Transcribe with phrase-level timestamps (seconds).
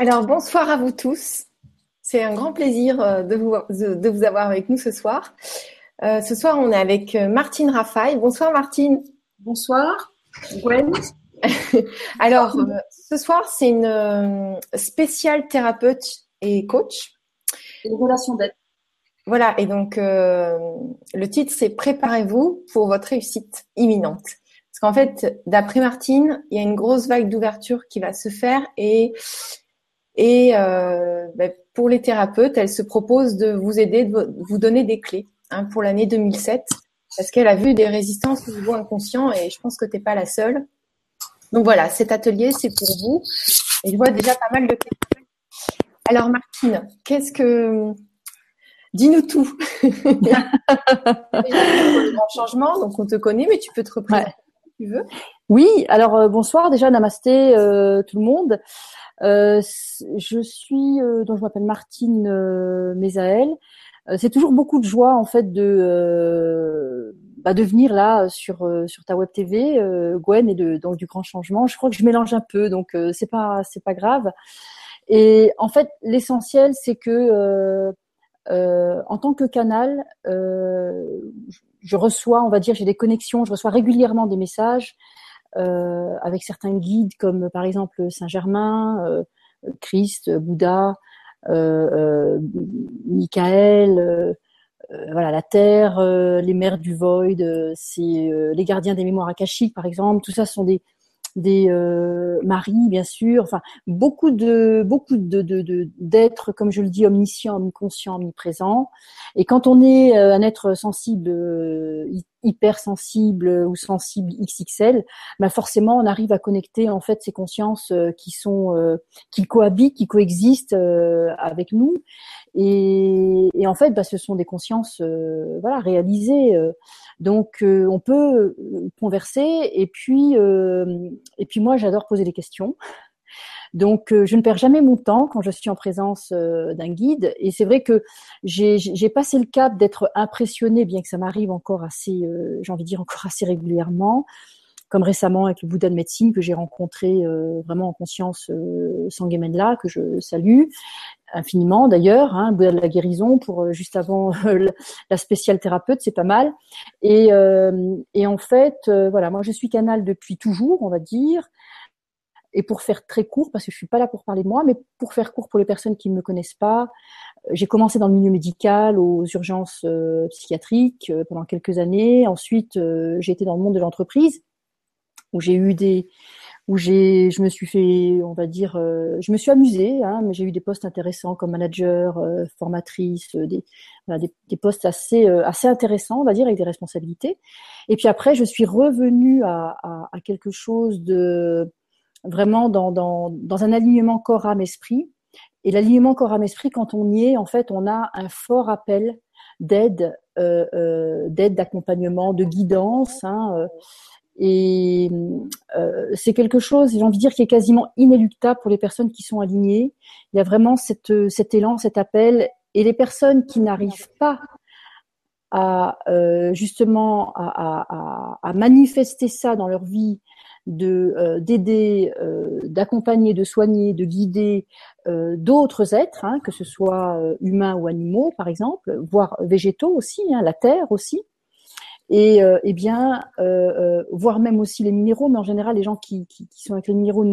[0.00, 1.46] Alors bonsoir à vous tous.
[2.02, 5.34] C'est un grand plaisir euh, de vous, de vous avoir avec nous ce soir.
[6.04, 8.16] Euh, ce soir, on est avec euh, Martine Raffaille.
[8.16, 9.02] Bonsoir Martine.
[9.40, 10.12] Bonsoir.
[10.62, 10.92] Gwen.
[12.20, 12.56] Alors,
[12.90, 16.04] ce soir, c'est une spéciale thérapeute
[16.42, 17.14] et coach.
[17.84, 18.54] Une relation d'aide.
[19.26, 24.24] Voilà, et donc le titre, c'est Préparez-vous pour votre réussite imminente.
[24.24, 28.28] Parce qu'en fait, d'après Martine, il y a une grosse vague d'ouverture qui va se
[28.28, 29.12] faire et
[30.18, 34.82] et euh, ben, pour les thérapeutes, elle se propose de vous aider, de vous donner
[34.82, 36.66] des clés hein, pour l'année 2007,
[37.16, 40.02] parce qu'elle a vu des résistances au niveau inconscient et je pense que tu n'es
[40.02, 40.66] pas la seule.
[41.52, 43.22] Donc voilà, cet atelier, c'est pour vous.
[43.84, 45.24] Et je vois déjà pas mal de questions.
[46.10, 47.92] Alors Martine, qu'est-ce que...
[48.94, 49.56] Dis-nous tout.
[49.82, 54.32] grand changement, donc on te connaît, mais tu peux te représenter
[54.64, 55.04] si tu veux.
[55.48, 58.60] Oui, alors euh, bonsoir déjà, namasté euh, tout le monde.
[59.22, 59.60] Euh,
[60.16, 63.48] je suis, euh, donc je m'appelle Martine euh, Mézaël.
[64.16, 69.16] c'est toujours beaucoup de joie en fait de bah, de venir là sur sur ta
[69.16, 69.78] web TV,
[70.16, 71.66] Gwen, et de donc du grand changement.
[71.66, 74.30] Je crois que je mélange un peu, donc c'est pas c'est pas grave.
[75.08, 77.94] Et en fait, l'essentiel, c'est que
[78.50, 81.04] euh, en tant que canal, euh,
[81.80, 84.96] je reçois, on va dire, j'ai des connexions, je reçois régulièrement des messages euh,
[85.58, 89.24] avec certains guides comme par exemple Saint-Germain, euh,
[89.80, 90.94] Christ, Bouddha,
[91.48, 92.38] euh,
[93.06, 94.36] Michael,
[95.12, 100.22] voilà la Terre, les mers du Void, c'est les gardiens des mémoires akashiques par exemple.
[100.24, 100.82] Tout ça sont des
[101.38, 107.06] des euh, maris, bien sûr, enfin beaucoup de beaucoup de d'êtres, comme je le dis,
[107.06, 108.90] omniscients, omniconscients, omniprésents.
[109.36, 111.30] Et quand on est euh, un être sensible,
[112.44, 115.04] euh, hypersensible ou sensible XXL,
[115.38, 118.98] bah forcément on arrive à connecter en fait ces consciences qui sont
[119.30, 120.76] qui cohabitent, qui coexistent
[121.38, 121.94] avec nous.
[122.54, 125.00] Et, et en fait, bah, ce sont des consciences
[125.60, 126.56] voilà réalisées.
[127.20, 132.32] Donc euh, on peut euh, converser et puis euh, et puis moi j'adore poser des
[132.32, 132.76] questions.
[133.74, 137.50] Donc je ne perds jamais mon temps quand je suis en présence d'un guide et
[137.50, 138.02] c'est vrai que
[138.44, 142.22] j'ai passé le cap d'être impressionné, bien que ça m'arrive encore assez,
[142.62, 144.26] j'ai envie de dire encore assez régulièrement,
[144.88, 147.22] comme récemment avec le Bouddha de médecine que j'ai rencontré
[147.66, 149.08] vraiment en conscience euh,
[149.52, 150.64] là que je salue
[151.32, 154.68] infiniment d'ailleurs, hein, Bouddha de la guérison pour euh, juste avant euh,
[155.10, 156.52] la spéciale thérapeute, c'est pas mal.
[157.02, 161.48] Et, euh, et en fait, voilà, moi je suis canal depuis toujours, on va dire.
[162.54, 164.64] Et pour faire très court, parce que je suis pas là pour parler de moi,
[164.64, 166.88] mais pour faire court pour les personnes qui ne me connaissent pas,
[167.52, 169.84] j'ai commencé dans le milieu médical, aux urgences
[170.30, 172.26] psychiatriques pendant quelques années.
[172.26, 172.78] Ensuite,
[173.20, 174.42] j'ai été dans le monde de l'entreprise,
[175.32, 176.08] où j'ai eu des
[176.68, 180.20] où j'ai, je me suis fait, on va dire, euh, je me suis amusée, hein,
[180.22, 183.64] mais j'ai eu des postes intéressants comme manager, euh, formatrice, euh, des,
[184.06, 187.38] voilà, des, des, postes assez, assez intéressants, on va dire, avec des responsabilités.
[187.88, 191.72] Et puis après, je suis revenue à, à, à quelque chose de
[192.24, 195.10] vraiment dans, dans, un alignement corps âme esprit.
[195.64, 198.70] Et l'alignement corps âme esprit, quand on y est, en fait, on a un fort
[198.70, 199.18] appel
[199.60, 203.24] d'aide, euh, d'aide, d'accompagnement, de guidance.
[203.24, 203.68] Hein,
[204.38, 205.10] et
[205.76, 209.10] euh, c'est quelque chose, j'ai envie de dire, qui est quasiment inéluctable pour les personnes
[209.10, 209.92] qui sont alignées.
[210.32, 212.48] Il y a vraiment cette, cet élan, cet appel.
[212.74, 214.40] Et les personnes qui n'arrivent pas
[215.50, 220.20] à euh, justement à, à, manifester ça dans leur vie,
[220.70, 224.66] euh, d'aider, euh, d'accompagner, de soigner, de guider
[225.06, 230.22] euh, d'autres êtres, hein, que ce soit humains ou animaux par exemple, voire végétaux aussi,
[230.34, 231.22] hein, la terre aussi
[232.10, 233.20] et eh bien,
[234.10, 237.26] voire même aussi les minéraux, mais en général, les gens qui, sont avec les minéraux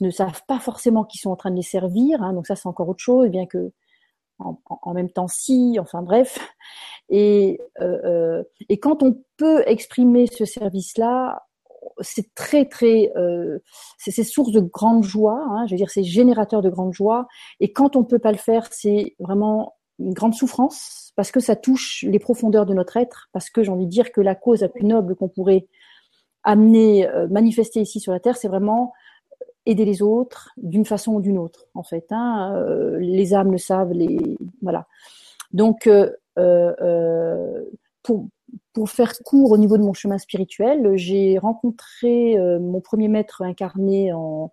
[0.00, 2.68] ne, savent pas forcément qu'ils sont en train de les servir, hein, donc ça c'est
[2.68, 3.72] encore autre chose, bien que
[4.38, 6.38] en, même temps si, enfin bref.
[7.08, 7.58] Et
[8.80, 11.45] quand on peut exprimer ce service-là,
[12.00, 13.58] c'est très très, euh,
[13.98, 15.42] c'est source de grande joie.
[15.50, 17.26] Hein, je veux dire, c'est générateur de grande joie.
[17.60, 21.56] Et quand on peut pas le faire, c'est vraiment une grande souffrance parce que ça
[21.56, 24.60] touche les profondeurs de notre être, parce que j'ai envie de dire que la cause
[24.60, 25.66] la plus noble qu'on pourrait
[26.42, 28.92] amener, euh, manifester ici sur la terre, c'est vraiment
[29.64, 32.06] aider les autres d'une façon ou d'une autre, en fait.
[32.10, 32.54] Hein.
[32.56, 34.86] Euh, les âmes le savent, les voilà.
[35.52, 35.88] Donc,
[38.02, 38.28] pour,
[38.72, 44.12] pour faire court au niveau de mon chemin spirituel, j'ai rencontré mon premier maître incarné
[44.12, 44.52] en,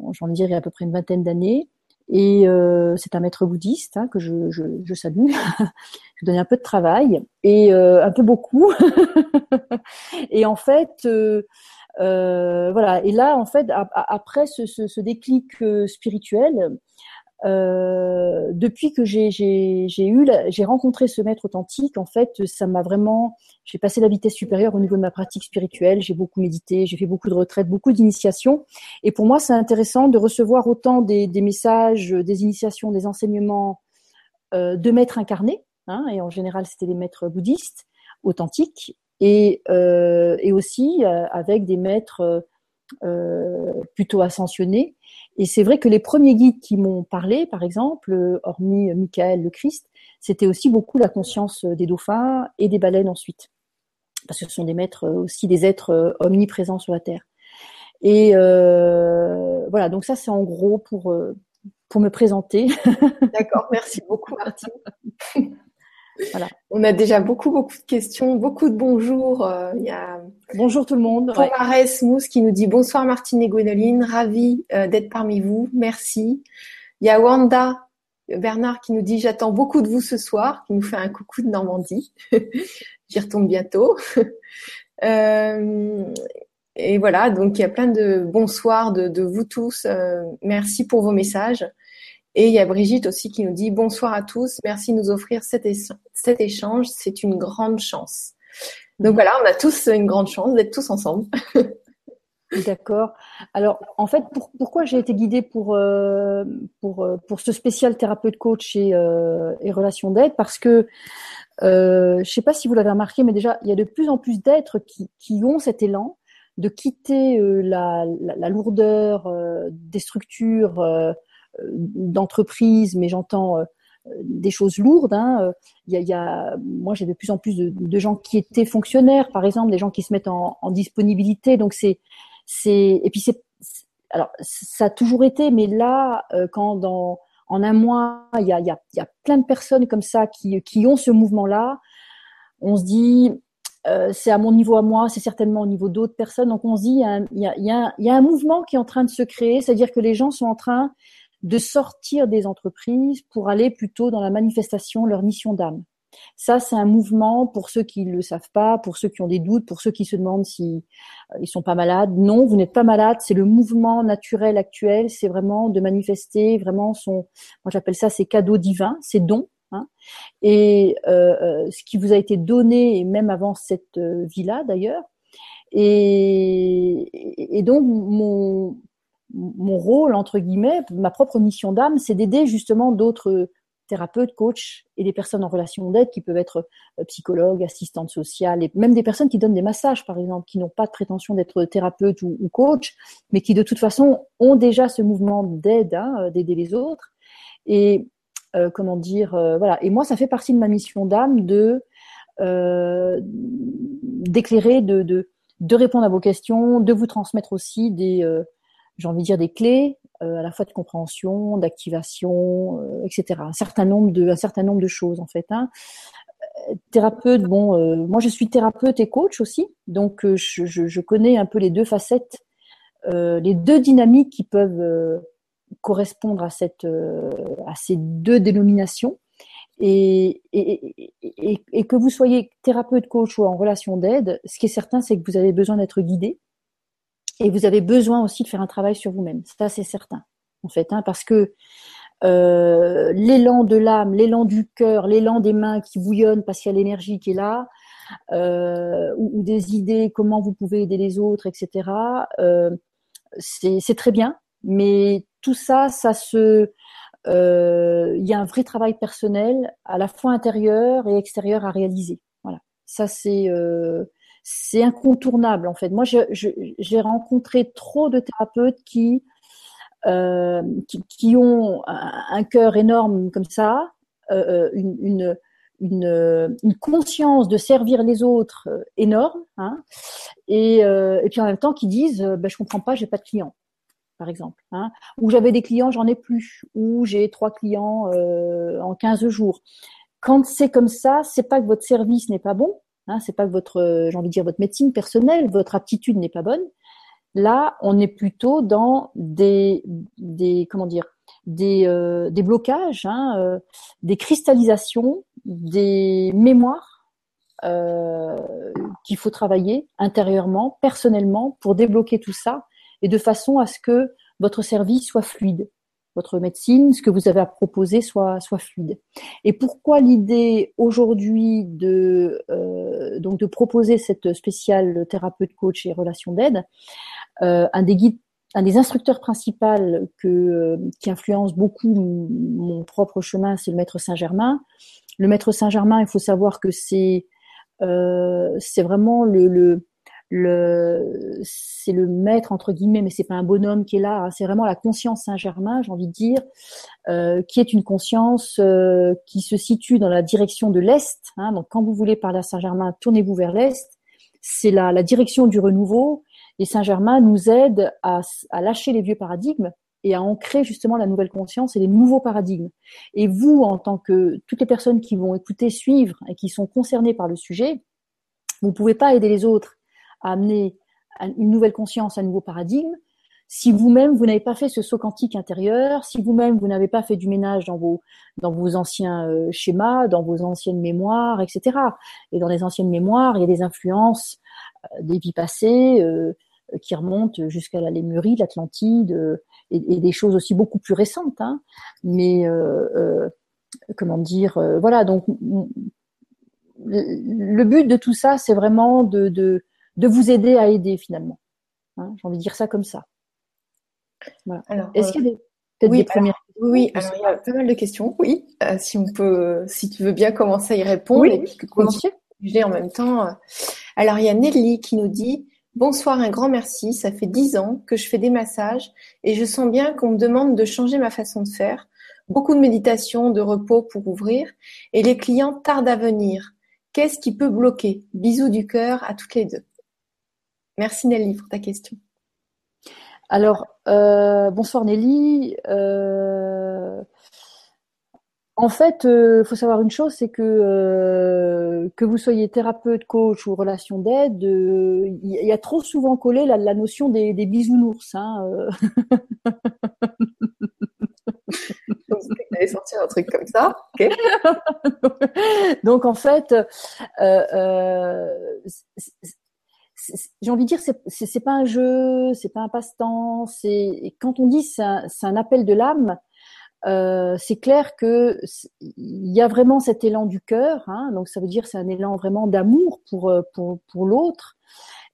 [0.00, 1.68] il y a à peu près une vingtaine d'années.
[2.10, 5.26] Et euh, c'est un maître bouddhiste hein, que je, je, je salue.
[6.16, 8.72] je donne un peu de travail et euh, un peu beaucoup.
[10.30, 11.42] et en fait, euh,
[12.72, 13.04] voilà.
[13.04, 15.52] Et là, en fait, après ce déclic
[15.86, 16.78] spirituel,
[17.44, 24.00] euh, depuis que j'ai rencontré ce maître authentique en fait ça m'a vraiment j'ai passé
[24.00, 26.02] la vitesse supérieure au niveau de ma pratique spirituelle.
[26.02, 28.64] J'ai beaucoup médité j'ai fait beaucoup de retraites beaucoup d'initiations.
[29.04, 33.80] Et pour moi c'est intéressant de recevoir autant des, messages des initiations des enseignements
[34.54, 37.86] euh, de maîtres incarnés hein, et en général c'était des maîtres bouddhistes
[38.24, 42.44] authentiques et euh, aussi avec des maîtres
[43.94, 44.96] plutôt ascensionnés
[45.38, 49.42] et c'est vrai que les premiers guides qui m'ont parlé, par exemple, euh, hormis Michael
[49.42, 49.88] le Christ,
[50.20, 53.50] c'était aussi beaucoup la conscience des dauphins et des baleines ensuite,
[54.26, 57.22] parce que ce sont des maîtres euh, aussi des êtres euh, omniprésents sur la terre.
[58.00, 61.14] Et euh, voilà, donc ça c'est en gros pour
[61.88, 62.68] pour me présenter.
[63.32, 65.54] D'accord, merci beaucoup Martine.
[66.32, 66.48] Voilà.
[66.70, 69.46] On a déjà beaucoup, beaucoup de questions, beaucoup de bonjours.
[69.46, 70.20] Euh, il y a
[70.54, 71.34] Bonjour tout le monde.
[71.34, 76.42] Thomas Mousse qui nous dit bonsoir Martine et Gwénoline, ravi euh, d'être parmi vous, merci.
[77.02, 77.86] Il y a Wanda
[78.28, 81.42] Bernard qui nous dit j'attends beaucoup de vous ce soir, qui nous fait un coucou
[81.42, 82.14] de Normandie.
[83.10, 83.98] J'y retombe bientôt.
[85.04, 86.04] euh,
[86.76, 89.84] et voilà, donc il y a plein de bonsoirs de, de vous tous.
[89.84, 91.66] Euh, merci pour vos messages.
[92.34, 95.10] Et il y a Brigitte aussi qui nous dit bonsoir à tous, merci de nous
[95.10, 95.66] offrir cet,
[96.40, 98.34] échange, c'est une grande chance.
[98.98, 101.26] Donc voilà, on a tous une grande chance d'être tous ensemble.
[102.64, 103.12] D'accord.
[103.52, 104.24] Alors, en fait,
[104.58, 106.44] pourquoi j'ai été guidée pour, euh,
[106.80, 110.34] pour, euh, pour ce spécial thérapeute coach et, euh, et relation d'aide?
[110.34, 110.86] Parce que,
[111.62, 113.84] euh, je ne sais pas si vous l'avez remarqué, mais déjà, il y a de
[113.84, 116.16] plus en plus d'êtres qui, qui ont cet élan
[116.56, 119.32] de quitter la, la, lourdeur
[119.70, 120.82] des structures
[121.72, 123.64] d'entreprise, mais j'entends euh,
[124.22, 125.12] des choses lourdes.
[125.12, 125.38] Hein.
[125.40, 125.52] A,
[125.86, 129.44] il y a, moi, j'ai de plus en plus de, gens qui étaient fonctionnaires, par
[129.44, 131.56] exemple, des gens qui se mettent en, disponibilité.
[131.56, 131.98] Donc c'est,
[132.46, 133.42] c'est, et puis c'est,
[134.10, 137.20] alors ça a toujours été, mais là, euh, quand dans
[137.50, 139.86] en un mois, il y a, il y a, il y a plein de personnes
[139.86, 141.80] comme ça qui, qui ont ce mouvement-là.
[142.60, 143.32] On se dit,
[143.86, 146.50] euh, c'est à mon niveau à moi, c'est certainement au niveau d'autres personnes.
[146.50, 147.00] Donc on se dit,
[147.32, 149.22] il y, a, y il y a un mouvement qui est en train de se
[149.22, 150.92] créer, c'est-à-dire que les gens sont en train
[151.42, 155.84] de sortir des entreprises pour aller plutôt dans la manifestation leur mission d'âme.
[156.36, 159.26] Ça, c'est un mouvement pour ceux qui ne le savent pas, pour ceux qui ont
[159.26, 160.84] des doutes, pour ceux qui se demandent si
[161.34, 162.16] euh, ils sont pas malades.
[162.16, 163.18] Non, vous n'êtes pas malade.
[163.20, 165.10] C'est le mouvement naturel actuel.
[165.10, 167.28] C'est vraiment de manifester vraiment son,
[167.64, 169.48] moi j'appelle ça ses cadeaux divins, ses dons.
[169.72, 169.86] Hein.
[170.42, 174.64] Et euh, euh, ce qui vous a été donné, et même avant cette euh, vie-là
[174.66, 175.02] d'ailleurs.
[175.72, 178.78] Et, et donc mon,
[179.38, 183.48] mon rôle, entre guillemets, ma propre mission d'âme, c'est d'aider justement d'autres
[183.88, 186.68] thérapeutes, coachs et des personnes en relation d'aide qui peuvent être
[187.00, 190.58] euh, psychologues, assistantes sociales, et même des personnes qui donnent des massages, par exemple, qui
[190.58, 192.94] n'ont pas de prétention d'être thérapeute ou, ou, coach,
[193.32, 197.10] mais qui de toute façon ont déjà ce mouvement d'aide, hein, euh, d'aider les autres.
[197.66, 198.08] Et
[198.56, 199.82] euh, comment dire, voilà.
[199.82, 201.82] Et moi, ça fait partie de ma mission d'âme de
[204.22, 205.02] d'éclairer, de,
[205.58, 208.22] de répondre à vos questions, de vous transmettre aussi des
[208.98, 213.40] j'ai envie de dire des clés euh, à la fois de compréhension, d'activation, euh, etc.
[213.42, 215.46] Un certain nombre de, un certain nombre de choses en fait.
[215.50, 215.70] Hein.
[216.68, 221.00] Euh, thérapeute, bon, euh, moi je suis thérapeute et coach aussi, donc euh, je, je,
[221.00, 222.38] connais un peu les deux facettes,
[223.10, 225.22] les deux dynamiques qui peuvent
[225.80, 229.18] correspondre à cette, à ces deux dénominations.
[229.80, 234.66] Et, et, et, et, que vous soyez thérapeute, coach ou en relation d'aide, ce qui
[234.66, 236.38] est certain, c'est que vous avez besoin d'être guidé
[237.40, 239.42] et vous avez besoin aussi de faire un travail sur vous-même.
[239.58, 240.24] Ça, c'est certain,
[240.62, 241.54] en fait, hein, parce que
[242.24, 246.74] euh, l'élan de l'âme, l'élan du cœur, l'élan des mains qui bouillonnent parce qu'il y
[246.74, 247.68] a l'énergie qui est là,
[248.32, 251.90] euh, ou, des idées, comment vous pouvez aider les autres, etc.
[252.40, 252.70] Euh,
[253.38, 256.70] c'est très bien, mais tout ça, ça se,
[257.26, 262.20] il y a un vrai travail personnel, à la fois intérieur et extérieur à réaliser.
[262.42, 263.48] Voilà, ça c'est
[264.50, 265.90] c'est incontournable en fait.
[265.90, 269.22] Moi, j'ai rencontré trop de thérapeutes qui,
[270.06, 270.62] euh,
[271.08, 273.92] qui, ont un, cœur énorme comme ça,
[274.30, 275.36] euh, euh une,
[275.80, 279.82] une, conscience de servir les autres énorme, hein,
[280.48, 280.82] et,
[281.30, 283.54] puis en même temps qui disent ben, je comprends pas, j'ai pas de clients,
[284.16, 288.10] par exemple, hein, ou j'avais des clients, j'en ai plus, ou j'ai trois clients
[288.80, 289.60] en 15 jours.
[290.20, 293.46] Quand c'est comme ça, c'est pas que votre service n'est pas bon, Hein, c'est pas
[293.46, 296.60] votre, euh, j'ai envie de dire, votre médecine personnelle, votre aptitude n'est pas bonne.
[297.34, 299.82] Là, on est plutôt dans des,
[300.70, 301.04] comment dire,
[301.46, 303.58] des, euh, blocages, hein, euh,
[304.02, 306.94] des cristallisations, des mémoires
[309.04, 312.66] qu'il faut travailler intérieurement, personnellement, pour débloquer tout ça
[313.02, 315.68] et de façon à ce que votre service soit fluide
[316.18, 318.98] votre médecine, ce que vous avez à proposer soit, soit fluide.
[319.44, 326.32] Et pourquoi l'idée aujourd'hui de, euh, donc de proposer cette spéciale thérapeute coach et relation
[326.32, 326.64] d'aide
[327.42, 328.18] euh, Un des guides
[328.54, 333.98] un des instructeurs principaux que, euh, qui influence beaucoup mon propre chemin, c'est le maître
[333.98, 334.62] Saint-Germain.
[335.18, 337.26] Le maître Saint-Germain, il faut savoir que c'est
[337.78, 339.86] vraiment le, le,
[340.30, 344.24] le c'est le maître entre guillemets, mais c'est pas un bonhomme qui est là.
[344.24, 344.30] Hein.
[344.30, 346.40] c'est vraiment la conscience Saint-Germain, j'ai envie de dire,
[347.08, 351.20] euh, qui est une conscience euh, qui se situe dans la direction de l'est.
[351.36, 351.52] Hein.
[351.52, 353.98] donc quand vous voulez parler à Saint-Germain, tournez-vous vers l'est.
[354.40, 356.24] C'est la, la direction du renouveau.
[356.58, 358.20] Et Saint-Germain nous aide à,
[358.50, 359.72] à lâcher les vieux paradigmes
[360.04, 362.68] et à ancrer justement la nouvelle conscience et les nouveaux paradigmes.
[363.14, 366.66] Et vous, en tant que toutes les personnes qui vont écouter, suivre et qui sont
[366.66, 367.82] concernées par le sujet,
[368.62, 369.77] vous ne pouvez pas aider les autres
[370.20, 370.76] à amener
[371.36, 372.94] une nouvelle conscience, un nouveau paradigme,
[373.50, 377.02] si vous-même vous, n'avez pas fait ce saut quantique intérieur, si vous-même vous, n'avez pas
[377.02, 378.02] fait du ménage dans vos
[378.42, 381.78] dans vos anciens euh, schémas, dans vos anciennes mémoires, etc.
[382.30, 384.38] Et dans les anciennes mémoires, il y a des influences
[384.84, 386.34] euh, des vies passées euh,
[386.82, 391.40] qui remontent jusqu'à la Lémurie, l'Atlantide, et, des choses aussi beaucoup plus récentes.
[391.40, 391.62] Hein.
[392.04, 392.46] Mais
[393.96, 395.06] comment dire, voilà.
[395.06, 395.24] Donc
[396.84, 399.64] le but de tout ça, c'est vraiment de
[399.98, 401.38] de vous aider à aider finalement.
[401.98, 403.04] Hein, j'ai envie de dire ça comme ça.
[404.94, 405.32] Est-ce qu'il y a
[405.80, 408.16] des, oui, premières Oui, alors il y a pas mal de questions.
[408.18, 411.46] Oui, euh, si on peut, si tu veux bien commencer à y répondre oui, et
[412.40, 413.26] puis en même temps.
[413.26, 413.32] Euh.
[413.96, 416.92] Alors il y a Nelly qui nous dit Bonsoir, un grand merci.
[416.92, 418.90] Ça fait dix ans que je fais des massages
[419.22, 421.88] et je sens bien qu'on me demande de changer ma façon de faire.
[422.28, 424.50] Beaucoup de méditation, de repos pour ouvrir
[424.92, 426.54] et les clients tardent à venir.
[426.92, 428.04] Qu'est-ce qui peut bloquer?
[428.12, 429.64] Bisous du cœur à toutes les deux.
[430.78, 431.96] Merci Nelly pour ta question.
[433.28, 435.56] Alors, euh, bonsoir Nelly.
[435.66, 437.02] Euh,
[438.56, 443.46] en fait, il euh, faut savoir une chose, c'est que que vous soyez thérapeute, coach
[443.46, 448.14] ou relation d'aide, il y, a trop souvent collé la, la notion des, bisounours.
[448.14, 448.48] Hein,
[452.56, 453.76] allait sortir un truc comme ça.
[455.84, 456.54] Donc en fait,
[460.42, 463.46] j'ai envie de dire, c'est, pas un jeu, c'est pas un passe-temps.
[463.46, 466.18] C'est quand on dit c'est un, appel de l'âme,
[466.86, 468.38] euh, c'est clair que
[468.80, 470.84] il y a vraiment cet élan du cœur.
[470.88, 474.56] Hein, donc ça veut dire c'est un élan vraiment d'amour pour euh, pour pour l'autre.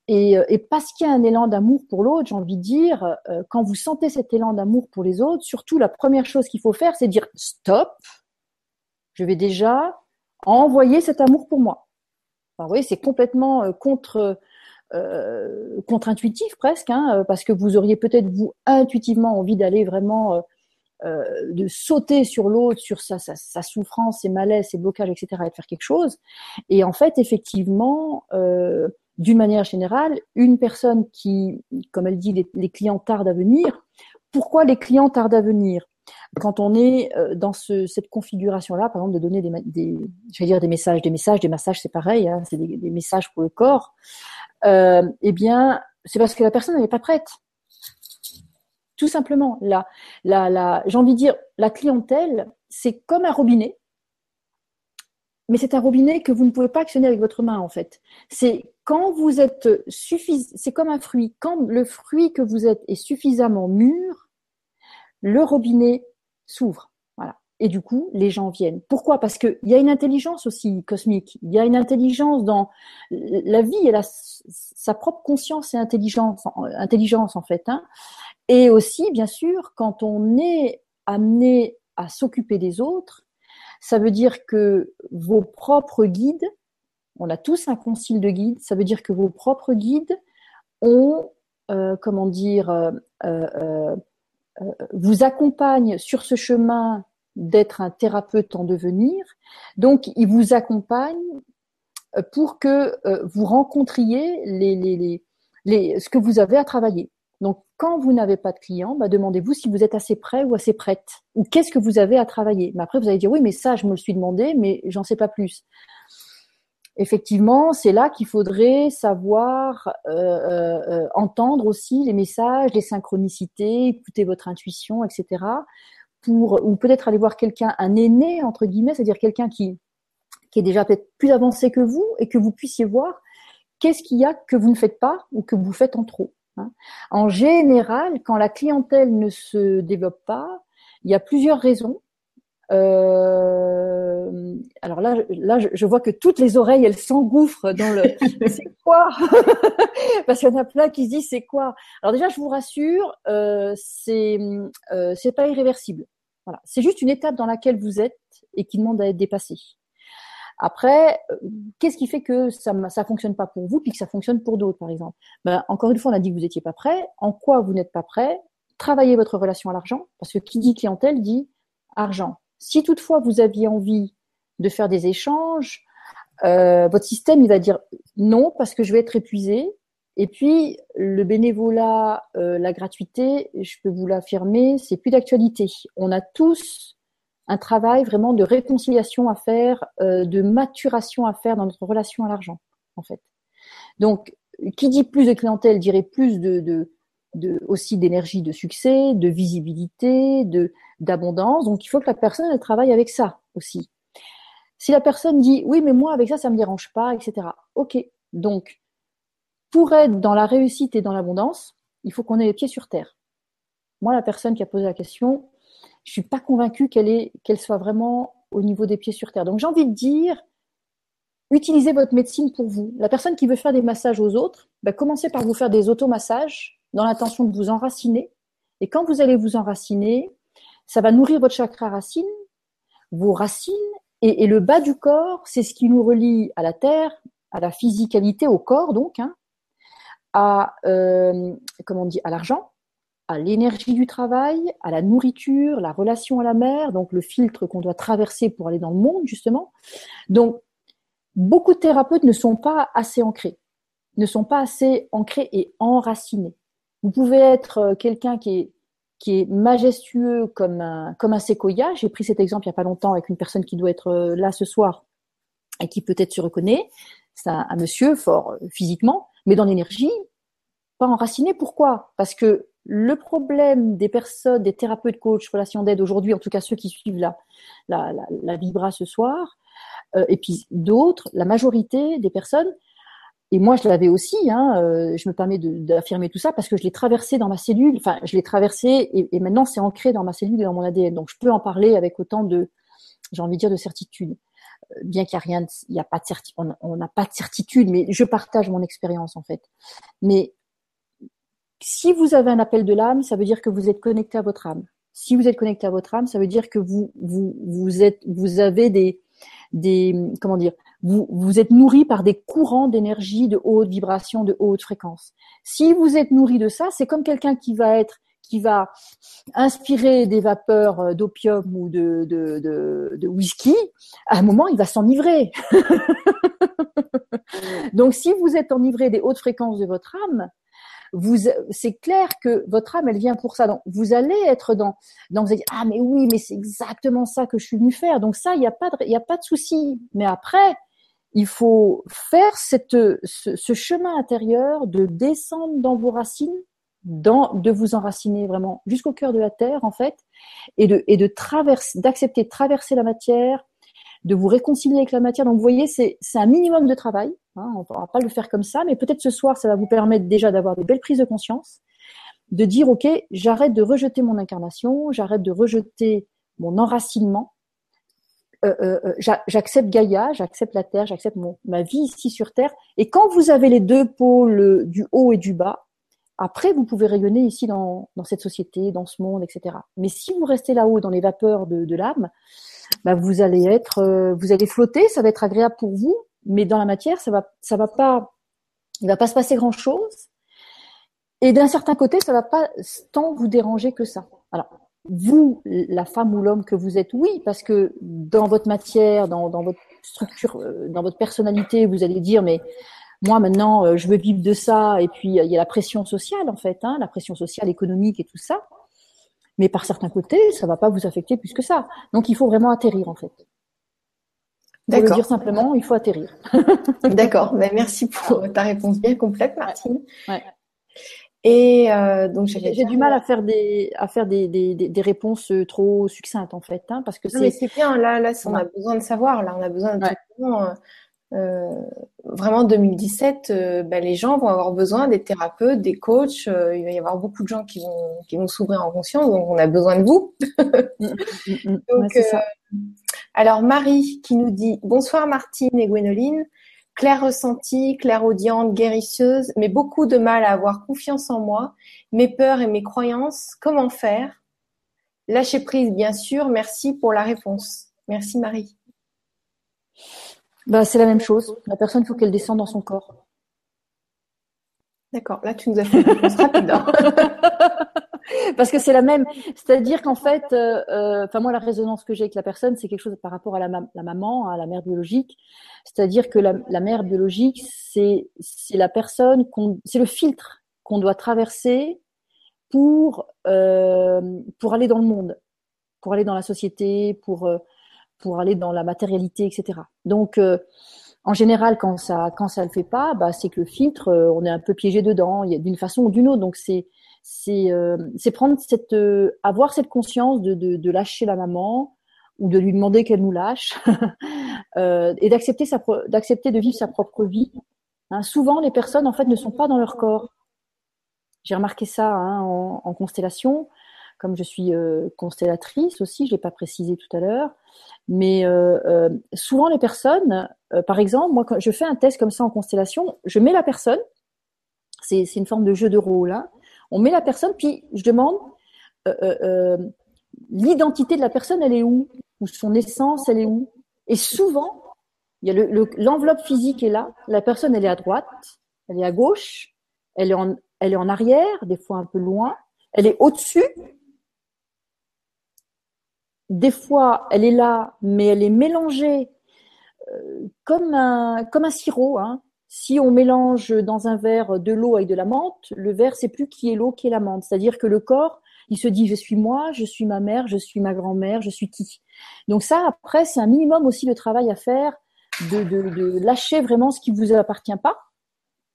[0.06, 2.62] Et, euh, et parce qu'il y a un élan d'amour pour l'autre, j'ai envie de
[2.62, 3.16] dire,
[3.48, 6.74] quand vous sentez cet élan d'amour pour les autres, surtout la première chose qu'il faut
[6.74, 7.90] faire, c'est dire stop.
[9.14, 9.98] Je vais déjà
[10.44, 11.88] envoyer cet amour pour moi.
[12.58, 14.38] Vous voyez, c'est complètement contre
[14.93, 20.45] euh, contre-intuitif presque, hein, euh, parce que vous auriez peut-être vous intuitivement envie d'aller vraiment
[21.05, 23.19] euh, de sauter sur l'autre, sur sa,
[23.62, 26.19] souffrance, ses malaises, ses blocages, etc., et de faire quelque chose.
[26.69, 28.25] Et en fait, effectivement,
[29.19, 33.85] d'une manière générale, une personne qui, comme elle dit, les, clients tardent à venir.
[34.33, 35.85] Pourquoi les clients tardent à venir?
[36.41, 39.50] Quand on est dans ce, cette configuration-là, par exemple, de donner des,
[40.69, 43.95] messages, des messages, des massages, c'est pareil, hein, c'est des, messages pour le corps
[44.64, 47.29] euh, eh bien, c'est parce que la personne n'est pas prête.
[48.97, 49.59] Tout simplement.
[49.62, 53.76] J'ai envie de dire, la clientèle, c'est comme un robinet,
[55.49, 58.00] mais c'est un robinet que vous ne pouvez pas actionner avec votre main en fait.
[58.31, 61.35] C'est quand vous êtes suffisant, c'est comme un fruit.
[61.38, 64.29] Quand le fruit que vous êtes est suffisamment mûr,
[65.21, 66.03] le robinet
[66.46, 66.90] s'ouvre.
[67.60, 68.80] Et du coup, les gens viennent.
[68.88, 69.20] Pourquoi?
[69.20, 71.38] Parce qu'il y a une intelligence aussi cosmique.
[71.42, 72.70] Il y a une intelligence dans
[73.10, 73.86] la vie.
[73.86, 76.46] Elle a sa propre conscience et intelligence,
[77.36, 77.62] en fait.
[77.68, 77.84] Hein.
[78.48, 83.24] Et aussi, bien sûr, quand on est amené à s'occuper des autres,
[83.80, 86.50] ça veut dire que vos propres guides,
[87.20, 90.18] on a tous un concile de guides, ça veut dire que vos propres guides
[90.82, 91.30] ont,
[91.70, 92.90] euh, comment dire, euh,
[93.24, 93.96] euh
[94.92, 97.04] vous accompagnent sur ce chemin
[97.37, 99.25] d'être un thérapeute en devenir.
[99.76, 101.16] Donc, il vous accompagne
[102.16, 107.11] euh, pour que euh, vous rencontriez ce que vous avez à travailler.
[107.40, 110.54] Donc, quand vous n'avez pas de clients, bah, demandez-vous si vous êtes assez prêt ou
[110.54, 112.73] assez prête, ou qu'est-ce que vous avez à travailler?
[112.75, 115.02] Mais après, vous allez dire oui, mais ça, je me le suis demandé, mais j'en
[115.02, 115.64] sais pas plus.
[116.96, 124.24] Effectivement, c'est là qu'il faudrait savoir euh, euh, entendre aussi les messages, les synchronicités, écouter
[124.24, 125.44] votre intuition, etc
[126.24, 129.78] pour ou peut-être aller voir quelqu'un, un aîné entre guillemets, c'est-à-dire quelqu'un qui
[130.50, 133.20] qui est déjà peut-être plus avancé que vous et que vous puissiez voir
[133.80, 136.32] qu'est-ce qu'il y a que vous ne faites pas ou que vous faites en trop.
[136.56, 136.70] Hein.
[137.10, 140.62] En général, quand la clientèle ne se développe pas,
[141.02, 142.00] il y a plusieurs raisons.
[142.73, 148.02] Euh, alors là, là, je vois que toutes les oreilles, elles s'engouffrent dans le.
[148.49, 149.09] c'est quoi
[150.26, 151.75] Parce qu'il y en a plein qui se disent c'est quoi?
[152.02, 154.38] Alors déjà, je vous rassure, euh, c'est
[154.92, 156.04] euh, c'est pas irréversible.
[156.47, 158.18] Voilà, c'est juste une étape dans laquelle vous êtes
[158.54, 159.56] et qui demande à être dépassée.
[160.59, 161.37] Après, euh,
[161.78, 164.59] qu'est-ce qui fait que ça ça fonctionne pas pour vous puis que ça fonctionne pour
[164.59, 165.16] d'autres, par exemple?
[165.44, 167.06] Ben, Encore une fois, on a dit que vous n'étiez pas prêt.
[167.18, 168.40] En quoi vous n'êtes pas prêt?
[168.78, 171.49] Travaillez votre relation à l'argent, parce que qui dit clientèle dit
[171.97, 172.37] argent.
[172.66, 174.14] Si toutefois vous aviez envie
[174.59, 175.85] de faire des échanges,
[176.44, 177.78] euh, votre système il va dire
[178.16, 179.71] non parce que je vais être épuisé.
[180.16, 185.66] Et puis le bénévolat, euh, la gratuité, je peux vous l'affirmer, c'est plus d'actualité.
[185.97, 186.97] On a tous
[187.49, 192.25] un travail vraiment de réconciliation à faire, euh, de maturation à faire dans notre relation
[192.25, 192.61] à l'argent,
[192.97, 193.21] en fait.
[193.99, 194.35] Donc,
[194.78, 196.93] qui dit plus de clientèle dirait plus de, de,
[197.67, 200.45] aussi d'énergie, de succès, de visibilité,
[201.00, 201.64] d'abondance.
[201.64, 203.91] Donc, il faut que la personne travaille avec ça aussi.
[204.79, 207.49] Si la personne dit oui, mais moi avec ça, ça me dérange pas, etc.
[207.75, 207.97] Ok.
[208.33, 208.81] Donc,
[209.71, 212.88] pour être dans la réussite et dans l'abondance, il faut qu'on ait les pieds sur
[212.88, 213.17] terre.
[214.03, 215.49] Moi, la personne qui a posé la question,
[216.05, 219.45] je suis pas convaincue qu'elle est, soit vraiment au niveau des pieds sur terre.
[219.45, 220.41] Donc j'ai envie de dire,
[221.50, 222.95] utilisez votre médecine pour vous.
[222.99, 225.88] La personne qui veut faire des massages aux autres, bah, commencez par vous faire des
[225.88, 228.30] automassages dans l'intention de vous enraciner.
[228.80, 230.30] Et quand vous allez vous enraciner,
[230.86, 232.24] ça va nourrir votre chakra racine,
[233.10, 233.74] vos racines,
[234.22, 237.10] et, le bas du corps, c'est ce qui nous relie à la terre,
[237.50, 239.34] à la physicalité, au corps donc, hein,
[240.32, 242.70] à euh, comment on dit, à l'argent,
[243.28, 247.66] à l'énergie du travail, à la nourriture, la relation à la mer, donc le filtre
[247.66, 249.72] qu'on doit traverser pour aller dans le monde, justement.
[250.30, 250.62] Donc,
[251.36, 253.58] beaucoup de thérapeutes ne sont pas assez ancrés,
[254.16, 256.56] ne sont pas assez ancrés et enracinés.
[257.04, 258.72] Vous pouvez être euh, quelqu'un qui est,
[259.18, 261.92] qui est majestueux comme un, comme un séquoia.
[261.94, 264.09] J'ai pris cet exemple il n'y a pas longtemps avec une personne qui doit être
[264.09, 265.05] euh, là ce soir
[265.81, 266.90] et qui peut-être se reconnaît.
[267.35, 270.11] C'est un, monsieur fort euh, physiquement, mais dans l'énergie,
[270.96, 271.52] pas enraciné.
[271.52, 272.14] Pourquoi?
[272.16, 276.62] Parce que le problème des personnes, des thérapeutes, coachs, relations d'aide aujourd'hui, en tout cas
[276.62, 277.37] ceux qui suivent la,
[277.88, 279.59] la, la, Vibra ce soir,
[280.29, 282.70] et puis d'autres, la majorité des personnes,
[283.50, 286.76] et moi je l'avais aussi, hein, euh, je me permets d'affirmer tout ça parce que
[286.76, 290.24] je l'ai traversé dans ma cellule, enfin je l'ai traversé et, maintenant c'est ancré dans
[290.24, 292.70] ma cellule et dans mon ADN, donc je peux en parler avec autant de,
[293.33, 294.37] j'ai envie de dire, de certitude.
[294.92, 297.24] Euh, bien qu'il n'y a rien, il n'y a pas de certitude, on n'a pas
[297.24, 299.62] de certitude, mais je partage mon expérience en fait.
[300.22, 300.52] Mais
[301.80, 304.42] si vous avez un appel de l'âme, ça veut dire que vous êtes connecté à
[304.42, 304.85] votre âme.
[305.12, 308.20] Si vous êtes connecté à votre âme, ça veut dire que vous vous vous êtes
[308.26, 309.20] vous avez des
[309.72, 310.72] des comment dire
[311.05, 315.33] vous vous êtes nourri par des courants d'énergie de haute vibration, de haute fréquence.
[315.62, 318.90] Si vous êtes nourri de ça, c'est comme quelqu'un qui va être qui va
[319.55, 323.75] inspirer des vapeurs euh, d'opium ou de, de, de, de, whisky,
[324.27, 325.51] à un moment, il va s'enivrer.
[327.95, 330.51] Donc, si vous êtes enivré des hautes fréquences de votre âme,
[331.14, 331.37] vous,
[331.71, 333.67] c'est clair que votre âme, elle vient pour ça.
[333.67, 334.97] Donc, vous allez être dans,
[335.31, 337.93] dans vous allez dire, ah, mais oui, mais c'est exactement ça que je suis venu
[337.93, 338.21] faire.
[338.21, 340.01] Donc ça, il n'y a pas de, il a pas de souci.
[340.12, 340.77] Mais après,
[341.35, 343.18] il faut faire ce,
[343.75, 346.57] chemin intérieur de descendre dans vos racines,
[347.05, 350.14] de vous enraciner vraiment jusqu'au cœur de la terre, en fait,
[350.79, 353.66] et de, traverser, d'accepter de traverser la matière,
[354.23, 355.44] de vous réconcilier avec la matière.
[355.44, 357.35] Donc, vous voyez, c'est, un minimum de travail.
[357.57, 359.77] Hein, on ne va pas le faire comme ça, mais peut-être ce soir, ça va
[359.77, 361.81] vous permettre déjà d'avoir des belles prises de conscience,
[362.51, 366.27] de dire, OK, j'arrête de rejeter mon incarnation, j'arrête de rejeter
[366.59, 367.54] mon enracinement,
[368.64, 369.14] euh, euh, euh
[369.46, 372.72] j'accepte Gaïa, j'accepte la Terre, j'accepte ma vie ici sur Terre.
[372.96, 375.87] Et quand vous avez les deux pôles du haut et du bas,
[376.37, 379.77] après, vous pouvez rayonner ici dans, cette société, dans ce monde, etc.
[379.96, 382.29] Mais si vous restez là-haut dans les vapeurs de, l'âme,
[383.05, 386.79] bah vous allez être, vous allez flotter, ça va être agréable pour vous, mais dans
[386.79, 388.33] la matière, ça va, ça va pas,
[389.00, 390.29] il va pas se passer grand chose.
[391.40, 392.68] Et d'un certain côté, ça va pas
[393.12, 394.27] tant vous déranger que ça.
[394.50, 394.66] Alors,
[395.09, 399.51] vous, la femme ou l'homme que vous êtes, oui, parce que dans votre matière, dans,
[399.51, 402.61] dans votre structure, euh, dans votre personnalité, vous allez dire, mais
[403.23, 405.01] moi maintenant, euh, je veux vivre de ça.
[405.01, 408.19] Et puis, il y a la pression sociale, en fait, hein, la pression sociale, économique
[408.21, 408.67] et tout ça.
[409.59, 411.87] Mais par certains côtés, ça va pas vous affecter plus que ça.
[412.12, 413.33] Donc, il faut vraiment atterrir, en fait.
[414.90, 416.35] Pour le dire simplement, il faut atterrir.
[417.05, 417.55] D'accord.
[417.55, 420.01] Ben, merci pour ta réponse bien complète, Martine.
[421.46, 425.50] Et euh, donc j'ai du mal à faire des à faire des, des, des, réponses
[425.50, 427.50] euh, trop succinctes en fait, hein, parce que c'est.
[427.50, 427.98] c'est bien.
[427.98, 429.42] Là, là, on a besoin de savoir.
[429.42, 430.07] Là, on a besoin de
[431.35, 431.68] euh,
[432.24, 436.46] vraiment 2017, euh, ben, les gens vont avoir besoin des thérapeutes, des coachs.
[436.46, 439.30] Euh, il va y avoir beaucoup de gens qui vont qui vont s'ouvrir en conscience,
[439.30, 440.35] donc on a besoin de vous.
[441.00, 441.07] Mm,
[441.46, 442.18] mm, mm, donc,
[443.35, 446.44] alors Marie qui nous dit bonsoir Martine et Gwénoline.
[446.94, 451.74] Claire ressentie, claire audiente, guérisseuse, mais beaucoup de mal à avoir confiance en moi,
[452.12, 453.54] mes peurs et mes croyances.
[453.61, 454.42] Comment faire?
[455.26, 456.48] Lâcher prise, bien sûr.
[456.48, 457.88] Merci pour la réponse.
[458.09, 458.76] Merci Marie.
[460.66, 461.57] Bah, c'est la même chose.
[461.66, 463.26] La personne, il faut qu'elle descende dans son corps.
[465.12, 465.40] D'accord.
[465.44, 466.70] Là, tu nous as fait une réponse rapide.
[466.70, 466.87] Hein.
[468.56, 469.24] Parce que c'est la même.
[469.54, 473.00] C'est-à-dire qu'en fait, euh, euh, moi, la résonance que j'ai avec la personne, c'est quelque
[473.00, 475.37] chose par rapport à la, maman, à la mère biologique.
[475.84, 479.46] C'est-à-dire que la, mère biologique, c'est c'est la personne
[479.84, 482.00] c'est le filtre qu'on doit traverser
[482.70, 485.38] pour euh, pour aller dans le monde,
[486.00, 487.48] pour aller dans la société, pour
[488.18, 489.80] pour aller dans la matérialité, etc.
[490.06, 490.40] Donc,
[491.24, 494.44] en général, quand ça quand ça le fait pas, bah, c'est que le filtre, on
[494.46, 496.40] est un peu piégé dedans, d'une façon ou d'une autre.
[496.40, 496.87] Donc, c'est
[497.26, 497.96] c'est euh,
[498.32, 498.94] prendre cette
[499.42, 501.96] avoir cette conscience de, de, de lâcher la maman
[502.38, 503.74] ou de lui demander qu'elle nous lâche
[504.76, 507.50] et d'accepter sa d'accepter de vivre sa propre vie.
[508.10, 510.34] Hein, souvent, les personnes en fait ne sont pas dans leur corps.
[511.42, 513.68] J'ai remarqué ça hein, en, en, constellation,
[514.18, 514.72] comme je suis
[515.16, 517.50] constellatrice aussi, je l'ai pas précisé tout à l'heure.
[518.08, 522.18] Mais euh, euh, souvent les personnes, euh, par exemple, moi quand je fais un test
[522.18, 523.98] comme ça en constellation, je mets la personne,
[525.02, 526.48] c'est une forme de jeu de rôle, hein.
[526.90, 528.37] On met la personne, puis je demande
[530.51, 532.09] l'identité de la personne, elle est où?
[532.40, 533.70] Ou son essence, elle est où?
[534.07, 534.85] Et souvent,
[535.42, 538.27] l'enveloppe le, physique est là, la personne elle est à droite,
[538.88, 539.75] elle est à gauche,
[540.16, 542.57] elle est en, arrière, des fois un peu loin,
[542.92, 543.64] elle est au-dessus,
[546.51, 549.31] des fois, elle est là, mais elle est mélangée
[550.12, 552.18] euh, comme un comme un sirop.
[552.18, 552.42] Hein.
[552.76, 556.28] Si on mélange dans un verre de l'eau avec de la menthe, le verre c'est
[556.28, 557.44] plus qui est l'eau, qui est la menthe.
[557.44, 560.56] C'est-à-dire que le corps, il se dit je suis moi, je suis ma mère, je
[560.56, 562.02] suis ma grand-mère, je suis qui.
[562.48, 564.92] Donc ça, après, c'est un minimum aussi de travail à faire,
[565.52, 567.96] de, lâcher vraiment ce qui vous appartient pas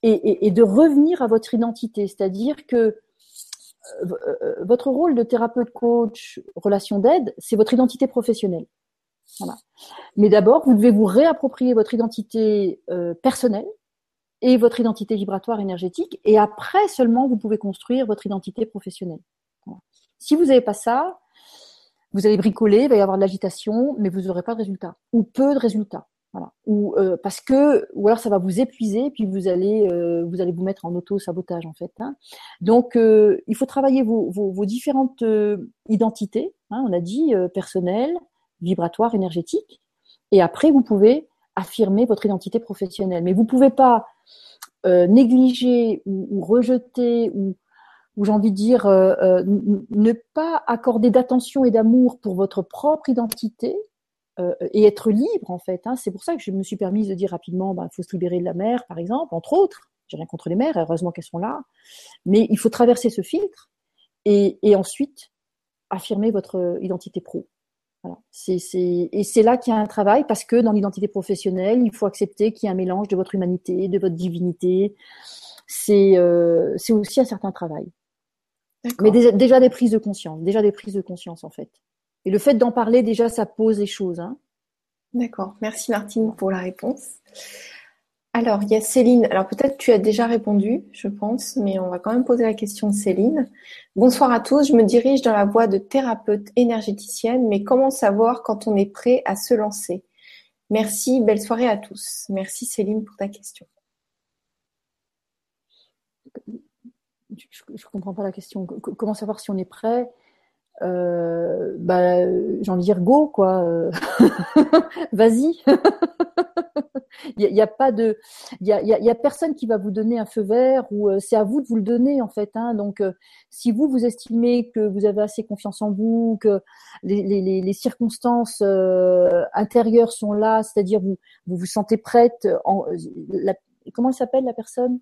[0.02, 2.08] et, et de revenir à votre identité.
[2.08, 8.66] C'est-à-dire que euh, euh, votre rôle de thérapeute, coach, relation d'aide, c'est votre identité professionnelle.
[9.40, 9.58] Voilà.
[10.16, 13.68] Mais d'abord, vous devez vous réapproprier votre identité euh, personnelle
[14.42, 19.20] et votre identité vibratoire énergétique, et après seulement vous pouvez construire votre identité professionnelle.
[20.18, 21.20] Si vous n'avez pas ça,
[22.12, 24.96] vous allez bricoler, il va y avoir de l'agitation, mais vous n'aurez pas de résultat
[25.14, 26.08] ou peu de résultats.
[26.34, 26.52] Voilà.
[26.68, 30.42] Ou euh, parce que, ou alors ça va vous épuiser, puis vous allez, euh, vous
[30.42, 31.92] allez vous mettre en auto sabotage en fait.
[32.00, 32.16] Hein.
[32.62, 35.24] Donc, euh, il faut travailler vos, vos, vos différentes
[35.88, 36.54] identités.
[36.70, 38.16] Hein, on a dit personnelle,
[38.62, 39.82] vibratoire, énergétique.
[40.32, 43.24] Et après, vous pouvez affirmer votre identité professionnelle.
[43.24, 44.06] Mais vous pouvez pas
[44.86, 47.56] négliger ou, ou, rejeter ou,
[48.16, 53.76] ou j'ai envie de dire ne pas accorder d'attention et d'amour pour votre propre identité
[54.40, 55.82] euh, et être libre en fait.
[55.86, 55.96] Hein.
[55.96, 58.12] C'est pour ça que je me suis permise de dire rapidement, il bah, faut se
[58.14, 59.92] libérer de la mer, par exemple, entre autres.
[60.08, 61.62] J'ai rien contre les mers, heureusement qu'elles sont là.
[62.26, 63.70] Mais il faut traverser ce filtre
[64.26, 65.32] et, et ensuite
[65.90, 67.48] affirmer votre identité pro.
[68.04, 68.18] Voilà.
[68.32, 71.82] C'est, c'est, et c'est là qu'il y a un travail parce que dans l'identité professionnelle,
[71.84, 74.96] il faut accepter qu'il y a un mélange de votre humanité, de votre divinité.
[75.68, 77.86] C'est, euh, aussi un certain travail.
[79.02, 81.70] Mais déjà, déjà des prises de conscience, déjà des prises de conscience en fait.
[82.26, 84.20] Et le fait d'en parler, déjà, ça pose les choses.
[84.20, 84.38] Hein.
[85.14, 85.56] D'accord.
[85.62, 87.18] Merci Martine pour la réponse.
[88.34, 89.26] Alors, il y a Céline.
[89.32, 92.54] Alors, peut-être tu as déjà répondu, je pense, mais on va quand même poser la
[92.54, 93.50] question de Céline.
[93.96, 94.68] Bonsoir à tous.
[94.68, 98.86] Je me dirige dans la voie de thérapeute énergéticienne, mais comment savoir quand on est
[98.92, 100.04] prêt à se lancer?
[100.70, 101.22] Merci.
[101.22, 102.28] Belle soirée à tous.
[102.30, 103.68] Merci Céline pour ta question.
[106.48, 108.66] Je ne comprends pas la question.
[108.66, 110.08] Comment savoir si on est prêt?
[110.82, 112.26] Euh, bah,
[112.62, 113.64] j'ai envie de dire go quoi.
[113.64, 113.92] Euh,
[115.14, 115.62] vas-y.
[117.38, 118.18] Il n'y a, pas de,
[118.62, 121.20] il y a, y a, personne qui va vous donner un feu vert ou euh,
[121.20, 122.52] c'est à vous de vous le donner en fait.
[122.56, 122.76] Hein.
[122.76, 123.04] Donc,
[123.50, 126.62] si vous vous estimez que vous avez assez confiance en vous, que
[127.04, 128.62] les, les, les circonstances
[129.54, 132.48] intérieures sont là, c'est-à-dire vous vous vous sentez prête.
[132.64, 132.86] En,
[133.30, 133.54] la,
[133.94, 135.00] comment elle s'appelle la personne?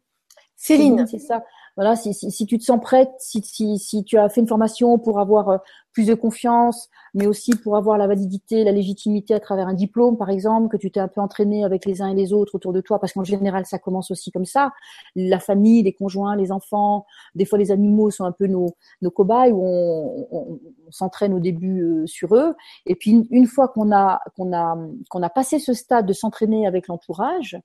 [0.56, 1.06] Céline.
[1.06, 1.44] C'est ça
[1.78, 4.48] voilà, si, si, si, tu te sens prête, si, si, si tu as fait une
[4.48, 5.58] formation pour avoir euh,
[5.94, 10.18] plus de confiance, mais aussi pour avoir la validité, la légitimité à travers un diplôme,
[10.18, 12.74] par exemple, que tu t'es un peu entraîné avec les uns et les autres autour
[12.74, 14.74] de toi, parce qu'en général, ça commence aussi comme ça.
[15.16, 19.12] La famille, les conjoints, les enfants, des fois les animaux sont un peu nos, nos
[19.12, 20.60] cobayes où on, on,
[20.90, 22.56] s'entraîne au début euh, sur eux.
[22.88, 24.78] Et puis une, une fois qu'on a qu'on a
[25.10, 27.60] qu'on a passé ce stade de s'entraîner avec l'entourage,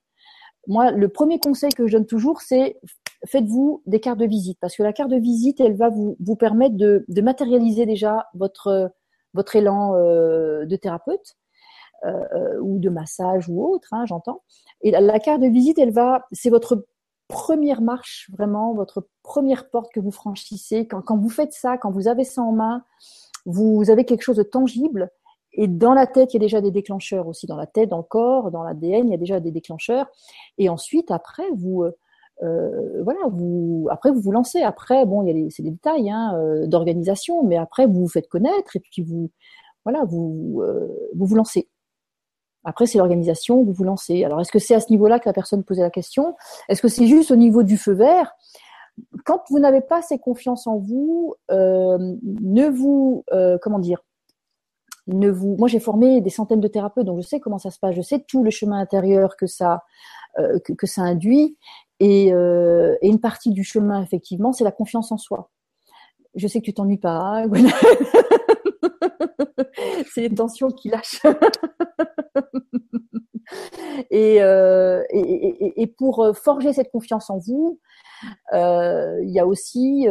[0.67, 2.79] moi, le premier conseil que je donne toujours, c'est
[3.25, 6.35] faites-vous des cartes de visite parce que la carte de visite, elle va vous, vous
[6.35, 8.91] permettre de, de matérialiser déjà votre,
[9.33, 11.35] votre élan euh, de thérapeute
[12.05, 14.41] euh, ou de massage ou autre, hein, j'entends.
[14.81, 16.85] Et la, la, carte de visite, elle va, c'est votre
[17.27, 20.87] première marche, vraiment, votre première porte que vous franchissez.
[20.87, 22.83] Quand, quand vous faites ça, quand vous avez ça en main,
[23.45, 25.09] vous avez quelque chose de tangible
[25.53, 27.45] et dans la tête, il y a déjà des déclencheurs aussi.
[27.45, 30.07] Dans la tête, dans le corps, dans l'ADN, il y a déjà des déclencheurs.
[30.57, 31.95] Et ensuite, après, vous, euh,
[32.41, 34.61] voilà, vous, après vous vous lancez.
[34.61, 38.07] Après, bon, il y a c'est des détails hein, euh, d'organisation, mais après vous vous
[38.09, 39.29] faites connaître et puis vous,
[39.85, 41.69] voilà, vous, euh, vous vous lancez.
[42.63, 44.23] Après, c'est l'organisation, vous vous lancez.
[44.23, 46.35] Alors, est-ce que c'est à ce niveau-là que la personne posait la question?
[46.69, 48.31] Est-ce que c'est juste au niveau du feu vert?
[49.25, 53.99] Quand vous n'avez pas assez confiance en vous, euh, ne vous, euh, comment dire,
[55.07, 55.55] ne vous.
[55.57, 57.95] Moi, j'ai formé des centaines de thérapeutes, donc je sais comment ça se passe.
[57.95, 59.83] Je sais tout le chemin intérieur que ça
[60.39, 61.59] euh, que, ça induit,
[61.99, 65.51] et, euh, et, une partie du chemin, effectivement, c'est la confiance en soi.
[66.33, 67.43] Je sais que tu t'ennuies pas.
[67.45, 67.51] Hein,
[70.11, 71.21] c'est les tensions qui lâchent.
[74.09, 77.79] et, euh, et, pour forger cette confiance en vous,
[78.51, 80.07] il y a aussi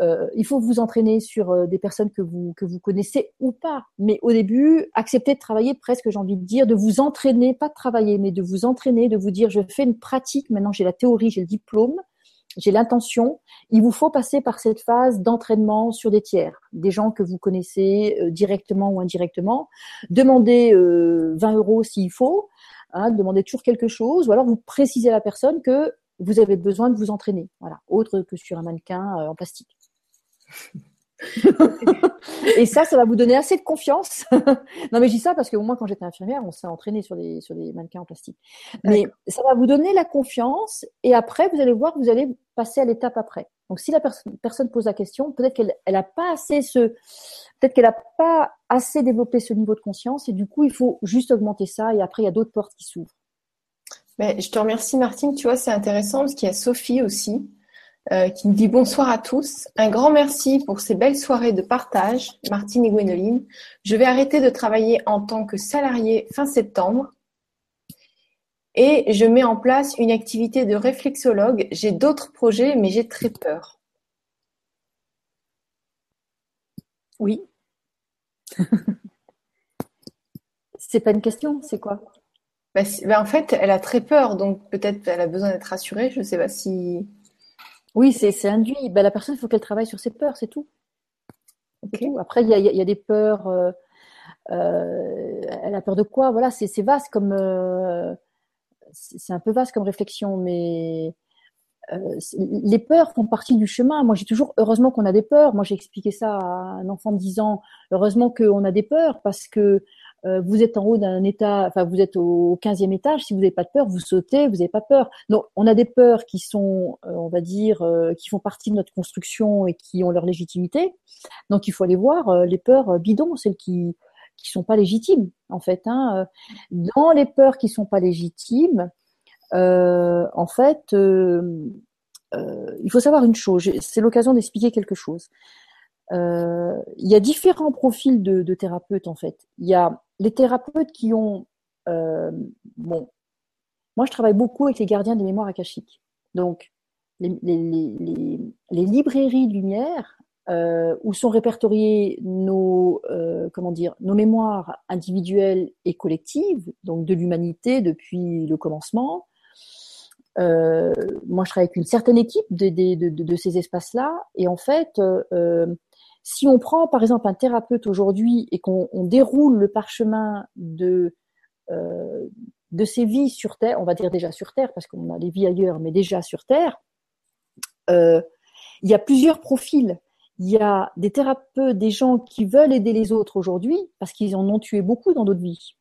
[0.00, 3.32] euh, euh, il faut vous entraîner sur euh, des personnes que vous que vous connaissez
[3.40, 3.84] ou pas.
[3.98, 7.68] Mais au début, acceptez de travailler presque, j'ai envie de dire, de vous entraîner, pas
[7.68, 10.50] de travailler, mais de vous entraîner, de vous dire, je fais une pratique.
[10.50, 11.96] Maintenant, j'ai la théorie, j'ai le diplôme,
[12.56, 13.40] j'ai l'intention.
[13.70, 17.38] Il vous faut passer par cette phase d'entraînement sur des tiers, des gens que vous
[17.38, 19.68] connaissez euh, directement ou indirectement.
[20.10, 22.48] Demandez 20 euros s'il faut.
[22.92, 26.56] Hein, demandez toujours quelque chose, ou alors vous précisez à la personne que vous avez
[26.56, 29.75] besoin de vous entraîner, voilà, autre que sur un mannequin en plastique.
[32.58, 34.24] Et ça, ça va vous donner assez de confiance.
[34.32, 37.16] non, mais je dis ça parce que moi, quand j'étais infirmière, on s'est entraîné sur
[37.16, 38.36] des, sur des mannequins en plastique.
[38.84, 42.28] Mais ça va vous donner la confiance et après, vous allez voir que vous allez
[42.54, 43.48] passer à l'étape après.
[43.68, 46.88] Donc, si la personne, personne pose la question, peut-être qu'elle elle a pas assez ce,
[47.58, 50.98] peut-être qu'elle a pas assez développé ce niveau de conscience et du coup, il faut
[51.02, 53.16] juste augmenter ça et après, il y a d'autres portes qui s'ouvrent.
[54.18, 55.34] Mais je te remercie, Martine.
[55.34, 57.50] Tu vois, c'est intéressant parce qu'il y a Sophie aussi
[58.12, 59.68] euh, qui me dit bonsoir à tous.
[59.76, 63.44] Un grand merci pour ces belles soirées de partage, Martine et Gwénoline.
[63.84, 67.12] Je vais arrêter de travailler en tant que salarié fin septembre
[68.76, 71.66] et je mets en place une activité de réflexologue.
[71.72, 73.80] J'ai d'autres projets, mais j'ai très peur.
[77.18, 77.42] Oui.
[80.78, 82.02] c'est pas une question, c'est quoi?
[82.74, 86.10] Bah, bah, En fait, elle a très peur, donc peut-être elle a besoin d'être rassurée.
[86.10, 87.08] Je ne sais pas si.
[87.96, 88.90] Oui, c'est induit.
[88.90, 90.68] Ben, la personne, il faut qu'elle travaille sur ses peurs, c'est tout.
[92.18, 93.48] Après, il y a, y a, des peurs.
[93.48, 93.72] Euh,
[94.50, 96.30] euh, elle a peur de quoi?
[96.30, 97.32] Voilà, c'est vaste comme.
[97.32, 98.14] Euh,
[98.92, 101.14] c'est un peu vaste comme réflexion, mais
[102.32, 104.04] les peurs font partie du chemin.
[104.04, 105.54] Moi, j'ai toujours, heureusement qu'on a des peurs.
[105.54, 107.62] Moi, j'ai expliqué ça à un enfant de 10 ans.
[107.92, 109.84] Heureusement qu'on a des peurs parce que
[110.26, 113.40] euh, vous êtes en haut d'un état, enfin vous êtes au 15e étage, si vous
[113.40, 115.08] n'avez pas de peur, vous sautez, vous n'avez pas peur.
[115.28, 118.70] Donc on a des peurs qui sont, euh, on va dire, euh, qui font partie
[118.70, 120.94] de notre construction et qui ont leur légitimité.
[121.48, 123.96] Donc il faut aller voir les peurs bidons, celles qui
[124.36, 125.82] qui sont pas légitimes en fait.
[125.86, 126.26] Hein.
[126.70, 128.90] Dans les peurs qui sont pas légitimes,
[129.52, 133.70] en fait, il faut savoir une chose.
[133.80, 135.28] C'est l'occasion d'expliquer quelque chose.
[136.12, 139.48] Euh, il y a différents profils de, de, thérapeutes en fait.
[139.58, 141.46] Il y a les thérapeutes qui ont,
[141.88, 142.30] euh,
[142.76, 143.08] bon,
[143.96, 146.00] moi je travaille beaucoup avec les gardiens des mémoires akashiques.
[146.34, 146.72] Donc
[147.18, 148.40] les, les, les,
[148.70, 150.16] les librairies de lumière
[150.48, 157.14] euh, où sont répertoriées nos, euh, comment dire, nos mémoires individuelles et collectives, donc de
[157.14, 159.26] l'humanité depuis le commencement.
[160.38, 160.92] Euh,
[161.26, 165.00] moi, je travaille avec une certaine équipe de, de, de, ces espaces-là, et en fait,
[165.00, 165.66] euh,
[166.28, 171.14] si on prend par exemple un thérapeute aujourd'hui et qu'on déroule le parchemin de
[171.70, 172.26] euh,
[172.72, 175.30] de ses vies sur Terre, on va dire déjà sur Terre parce qu'on a des
[175.30, 176.82] vies ailleurs, mais déjà sur Terre,
[177.90, 178.20] euh,
[178.82, 180.00] il y a plusieurs profils.
[180.40, 184.34] Il y a des thérapeutes, des gens qui veulent aider les autres aujourd'hui parce qu'ils
[184.34, 185.76] en ont tué beaucoup dans d'autres vies.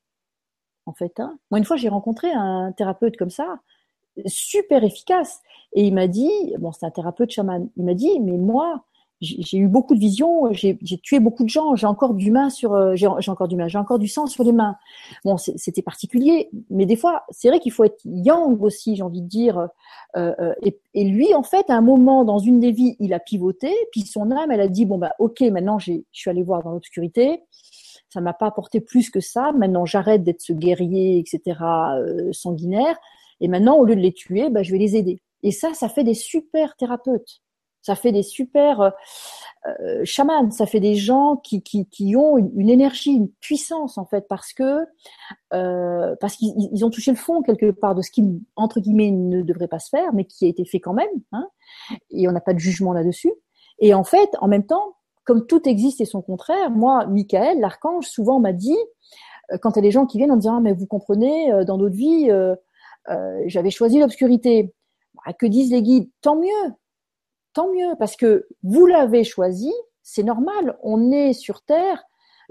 [0.86, 1.39] En fait, hein.
[1.49, 3.62] moi une fois j'ai rencontré un thérapeute comme ça.
[4.27, 5.41] super efficace.
[5.73, 8.86] Et il m'a dit, bon, c'est un thérapeute chaman, il m'a dit, mais moi,
[9.21, 12.73] j'ai eu beaucoup de visions, j'ai tué beaucoup de gens, j'ai encore du main sur,
[12.73, 14.75] euh, j'ai encore du main, j'ai encore du sang sur les mains.
[15.23, 19.21] Bon, c'était particulier, mais des fois, c'est vrai qu'il faut être yang aussi, j'ai envie
[19.21, 19.69] de dire.
[20.17, 23.13] Euh, euh, et, et, lui, en fait, à un moment dans une des vies, il
[23.13, 26.43] a pivoté, puis son âme, elle a dit bon bah ok, maintenant je suis allé
[26.43, 27.43] voir dans l'obscurité,
[28.10, 29.51] ça m'a pas apporté plus que ça.
[29.54, 31.58] Maintenant, j'arrête d'être ce guerrier, etc.
[32.32, 32.97] sanguinaire,
[33.41, 35.21] et maintenant, au lieu de les tuer, bah, je vais les aider.
[35.43, 37.41] Et ça, ça fait des super thérapeutes
[37.85, 38.89] ça fait des super euh,
[39.67, 44.05] euh, chamans, ça fait des gens qui, qui, qui ont une, énergie, une puissance en
[44.05, 44.85] fait, parce que
[45.53, 48.23] euh, parce qu'ils ont touché le fond quelque part de ce qui
[48.55, 51.07] entre guillemets ne devrait pas se faire, mais qui a été fait quand même.
[51.31, 51.47] Hein,
[52.09, 53.33] et on n'a pas de jugement là-dessus.
[53.77, 58.05] Et en fait, en même temps, comme tout existe et son contraire, moi, Michael, l'archange,
[58.07, 58.77] souvent m'a dit,
[59.51, 61.51] euh, quand il y a des gens qui viennent en disant, ah, mais vous comprenez,
[61.65, 62.29] dans notre vie,
[63.09, 64.73] euh, j'avais choisi l'obscurité.
[65.13, 66.09] Bah, que disent les guides?
[66.21, 66.71] Tant mieux,
[67.55, 72.03] tant mieux, parce que vous l'avez choisi, c'est normal, on est sur Terre,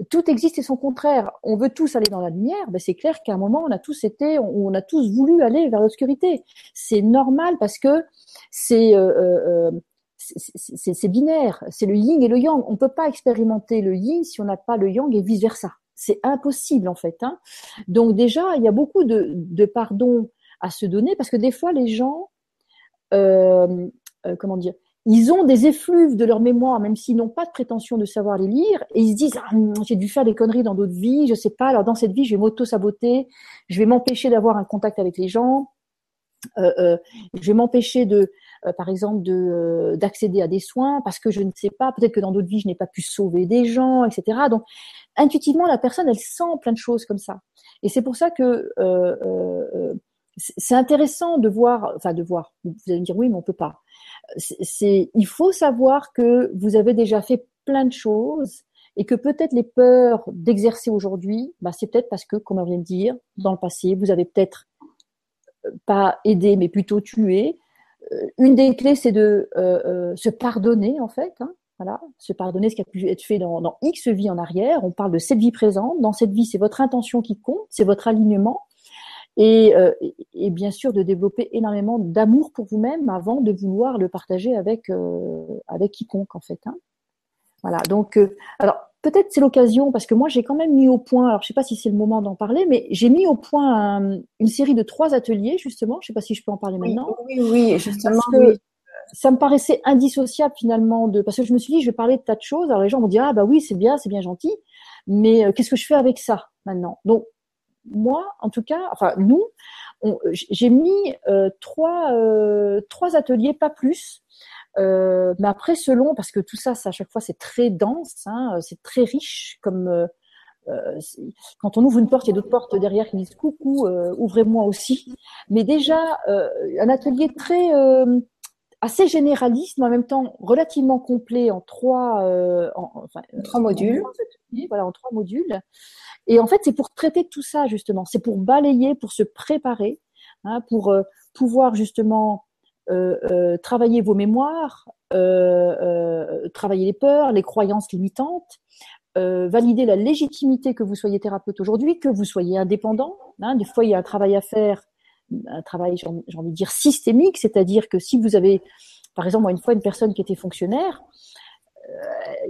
[0.09, 1.31] tout existe et son contraire.
[1.43, 3.79] On veut tous aller dans la lumière, ben c'est clair qu'à un moment, on a
[3.79, 6.43] tous été, on, a tous voulu aller vers l'obscurité.
[6.73, 8.03] C'est normal parce que
[8.51, 9.71] c'est euh, euh, euh
[10.17, 12.63] c'est binaire, c'est le yin et le yang.
[12.67, 15.73] On peut pas expérimenter le yin si on n'a pas le yang et vice versa.
[15.93, 17.17] C'est impossible en fait.
[17.21, 17.37] Hein.
[17.87, 21.51] Donc déjà, il y a beaucoup de, de pardon à se donner parce que des
[21.51, 22.31] fois, les gens,
[23.13, 23.87] euh,
[24.25, 24.73] euh comment dire,
[25.05, 28.37] ils ont des effluves de leur mémoire, même s'ils n'ont pas de prétention de savoir
[28.37, 29.55] les lire, et ils se disent ah,
[29.87, 31.67] j'ai dû faire des conneries dans d'autres vies, je sais pas.
[31.67, 33.27] Alors dans cette vie, je vais m'auto-saboter,
[33.69, 35.69] je vais m'empêcher d'avoir un contact avec les gens,
[36.57, 36.97] euh, euh,
[37.39, 38.31] je vais m'empêcher de,
[38.65, 41.91] euh, par exemple, de euh, d'accéder à des soins parce que je ne sais pas.
[41.91, 44.39] Peut-être que dans d'autres vies, je n'ai pas pu sauver des gens, etc.
[44.49, 44.63] Donc
[45.17, 47.39] intuitivement, la personne, elle sent plein de choses comme ça,
[47.83, 49.93] et c'est pour ça que euh,
[50.37, 52.53] c'est intéressant de voir, enfin de voir.
[52.63, 53.81] Vous allez me dire oui, mais on peut pas
[54.37, 58.63] c'est, il faut savoir que vous avez déjà fait plein de choses
[58.97, 62.77] et que peut-être les peurs d'exercer aujourd'hui, bah, c'est peut-être parce que, comme on vient
[62.77, 64.67] de dire, dans le passé, vous avez peut-être
[65.65, 67.59] euh, pas aidé, mais plutôt tué.
[68.13, 71.33] Euh, une des clés, c'est de euh, se pardonner, en fait.
[71.41, 74.37] Hein, voilà, se pardonner ce qui a pu être fait dans, dans X vie en
[74.37, 74.85] arrière.
[74.85, 75.99] On parle de cette vie présente.
[75.99, 78.61] Dans cette vie, c'est votre intention qui compte, c'est votre alignement.
[79.37, 84.07] Euh, et, et, bien sûr de développer énormément d'amour pour vous-même avant de vouloir le
[84.07, 86.59] partager avec euh, avec quiconque en fait.
[86.65, 86.75] Hein.
[87.61, 87.79] Voilà.
[87.89, 91.27] Donc, euh, alors peut-être c'est l'occasion parce que moi j'ai quand même mis au point.
[91.27, 94.19] Alors je sais pas si c'est le moment d'en parler, mais j'ai mis au point
[94.39, 95.99] une série de trois ateliers justement.
[96.01, 97.13] Je sais pas si je peux en parler maintenant.
[97.25, 98.21] Oui, oui, justement.
[98.31, 98.57] Parce que
[99.11, 102.15] ça me paraissait indissociable finalement de parce que je me suis dit je vais parler
[102.15, 102.69] de tas de choses.
[102.69, 104.55] Alors les gens vont dire ah bah oui c'est bien, c'est bien gentil,
[105.07, 106.99] mais qu'est-ce que je fais avec ça maintenant?
[107.03, 107.25] Donc
[107.89, 109.43] moi, en tout cas, enfin nous,
[110.31, 114.23] j'ai mis euh, trois, euh, trois ateliers, pas plus.
[114.77, 118.23] Euh, mais après, selon, parce que tout ça, ça à chaque fois, c'est très dense,
[118.25, 119.57] hein, c'est très riche.
[119.61, 120.07] Comme
[121.59, 124.63] quand on ouvre une porte, il y a d'autres portes derrière qui disent coucou, ouvrez-moi
[124.65, 125.13] aussi.
[125.49, 127.69] Mais déjà, un atelier très
[128.85, 132.21] assez généraliste, mais en même temps relativement complet en trois,
[132.75, 134.03] en, enfin, trois modules.
[134.69, 135.59] voilà, en trois modules.
[136.27, 139.99] Et en fait, c'est pour traiter tout ça justement, c'est pour balayer, pour se préparer,
[140.43, 142.45] hein, pour euh, pouvoir justement
[142.89, 144.85] euh, euh, travailler vos mémoires,
[146.53, 148.59] travailler les peurs, les croyances limitantes,
[149.15, 153.15] valider la légitimité que vous soyez thérapeute aujourd'hui, que vous soyez indépendant.
[153.41, 154.83] Hein, des fois, il y a un travail à faire,
[155.47, 158.61] un travail, j'ai envie de dire systémique, c'est-à-dire que si vous avez,
[159.15, 161.01] par exemple, une fois une personne qui était fonctionnaire,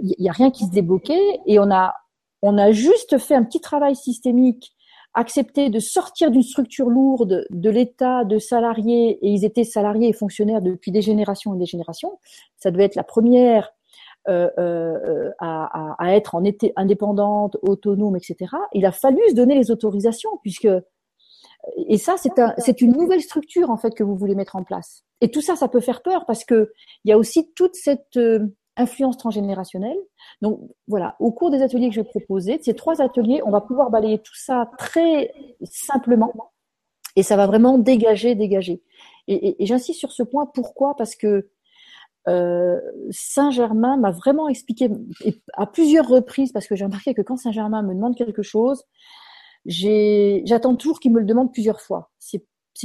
[0.02, 1.94] il n'y a rien qui se débloquait et on a
[2.42, 4.72] on a juste fait un petit travail systémique,
[5.14, 10.12] accepté de sortir d'une structure lourde de l'état de salariés, et ils étaient salariés et
[10.12, 12.18] fonctionnaires depuis des générations et des générations.
[12.58, 13.72] Ça devait être la première
[14.28, 18.52] euh, euh, à, être en été indépendante, autonome, etc.
[18.74, 20.68] Il a fallu se donner les autorisations, puisque
[21.88, 24.64] et ça, c'est un, c'est une nouvelle structure en fait que vous voulez mettre en
[24.64, 25.04] place.
[25.20, 26.72] Et tout ça, ça peut faire peur parce que
[27.04, 29.98] il y a aussi toute cette euh, influence transgénérationnelle.
[30.42, 33.60] Donc voilà, au cours des ateliers que je vais proposer, ces trois ateliers, on va
[33.60, 35.32] pouvoir balayer tout ça très
[35.64, 36.52] simplement
[37.16, 38.82] et ça va vraiment dégager, dégager.
[39.26, 40.94] Et, j'insiste sur ce point, pourquoi?
[40.96, 41.48] Parce que
[42.28, 42.78] euh,
[43.10, 44.90] Saint-Germain m'a vraiment expliqué
[45.54, 48.84] à plusieurs reprises, parce que j'ai remarqué que quand Saint-Germain me demande quelque chose,
[49.66, 52.10] j'attends toujours qu'il me le demande plusieurs fois.
[52.18, 52.40] C'est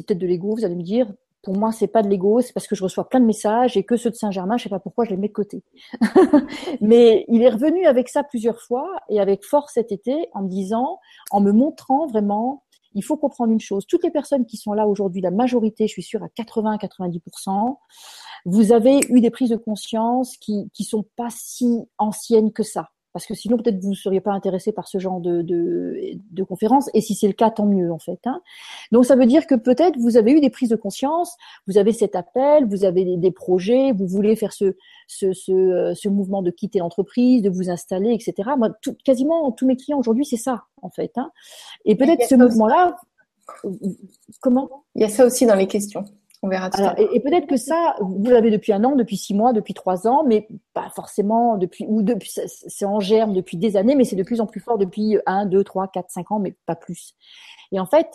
[0.06, 1.12] peut-être de l'ego, vous allez me dire,
[1.42, 3.84] pour moi, c'est pas de l'ego, c'est parce que je reçois plein de messages et
[3.84, 5.64] que ceux de Saint-Germain, je sais pas pourquoi je les mets de côté.
[6.82, 10.50] Mais il est revenu avec ça plusieurs fois et avec force cet été en me
[10.50, 11.00] disant,
[11.32, 12.64] en me montrant vraiment
[12.94, 13.86] il faut comprendre une chose.
[13.88, 17.78] Toutes les personnes qui sont là aujourd'hui, la majorité, je suis sûre à 80-90%,
[18.46, 22.90] vous avez eu des prises de conscience qui qui sont pas si anciennes que ça
[23.14, 25.96] parce que sinon peut-être vous ne seriez pas intéressé par ce genre de, de,
[26.32, 28.20] de conférence, et si c'est le cas, tant mieux en fait.
[28.26, 28.42] Hein.
[28.92, 31.36] Donc ça veut dire que peut-être vous avez eu des prises de conscience,
[31.68, 34.76] vous avez cet appel, vous avez des, projets, vous voulez faire ce,
[35.08, 38.52] ce, ce, ce mouvement de quitter l'entreprise, de vous installer, etc.
[38.58, 41.12] Moi, tout, quasiment tous mes clients aujourd'hui, c'est ça en fait.
[41.18, 41.32] Hein.
[41.86, 42.98] Et peut-être ce mouvement-là,
[44.42, 44.86] comment?
[44.96, 46.06] Il y a ça aussi dans les questions.
[46.44, 49.76] On verra et, peut-être que ça, vous l'avez depuis un an, depuis six mois, depuis
[49.76, 54.06] trois ans, mais pas forcément depuis, ou depuis, c'est en germe depuis des années, mais
[54.06, 56.76] c'est de plus en plus fort depuis un, deux, trois, quatre, cinq ans, mais pas
[56.76, 57.14] plus.
[57.72, 58.08] Et en fait,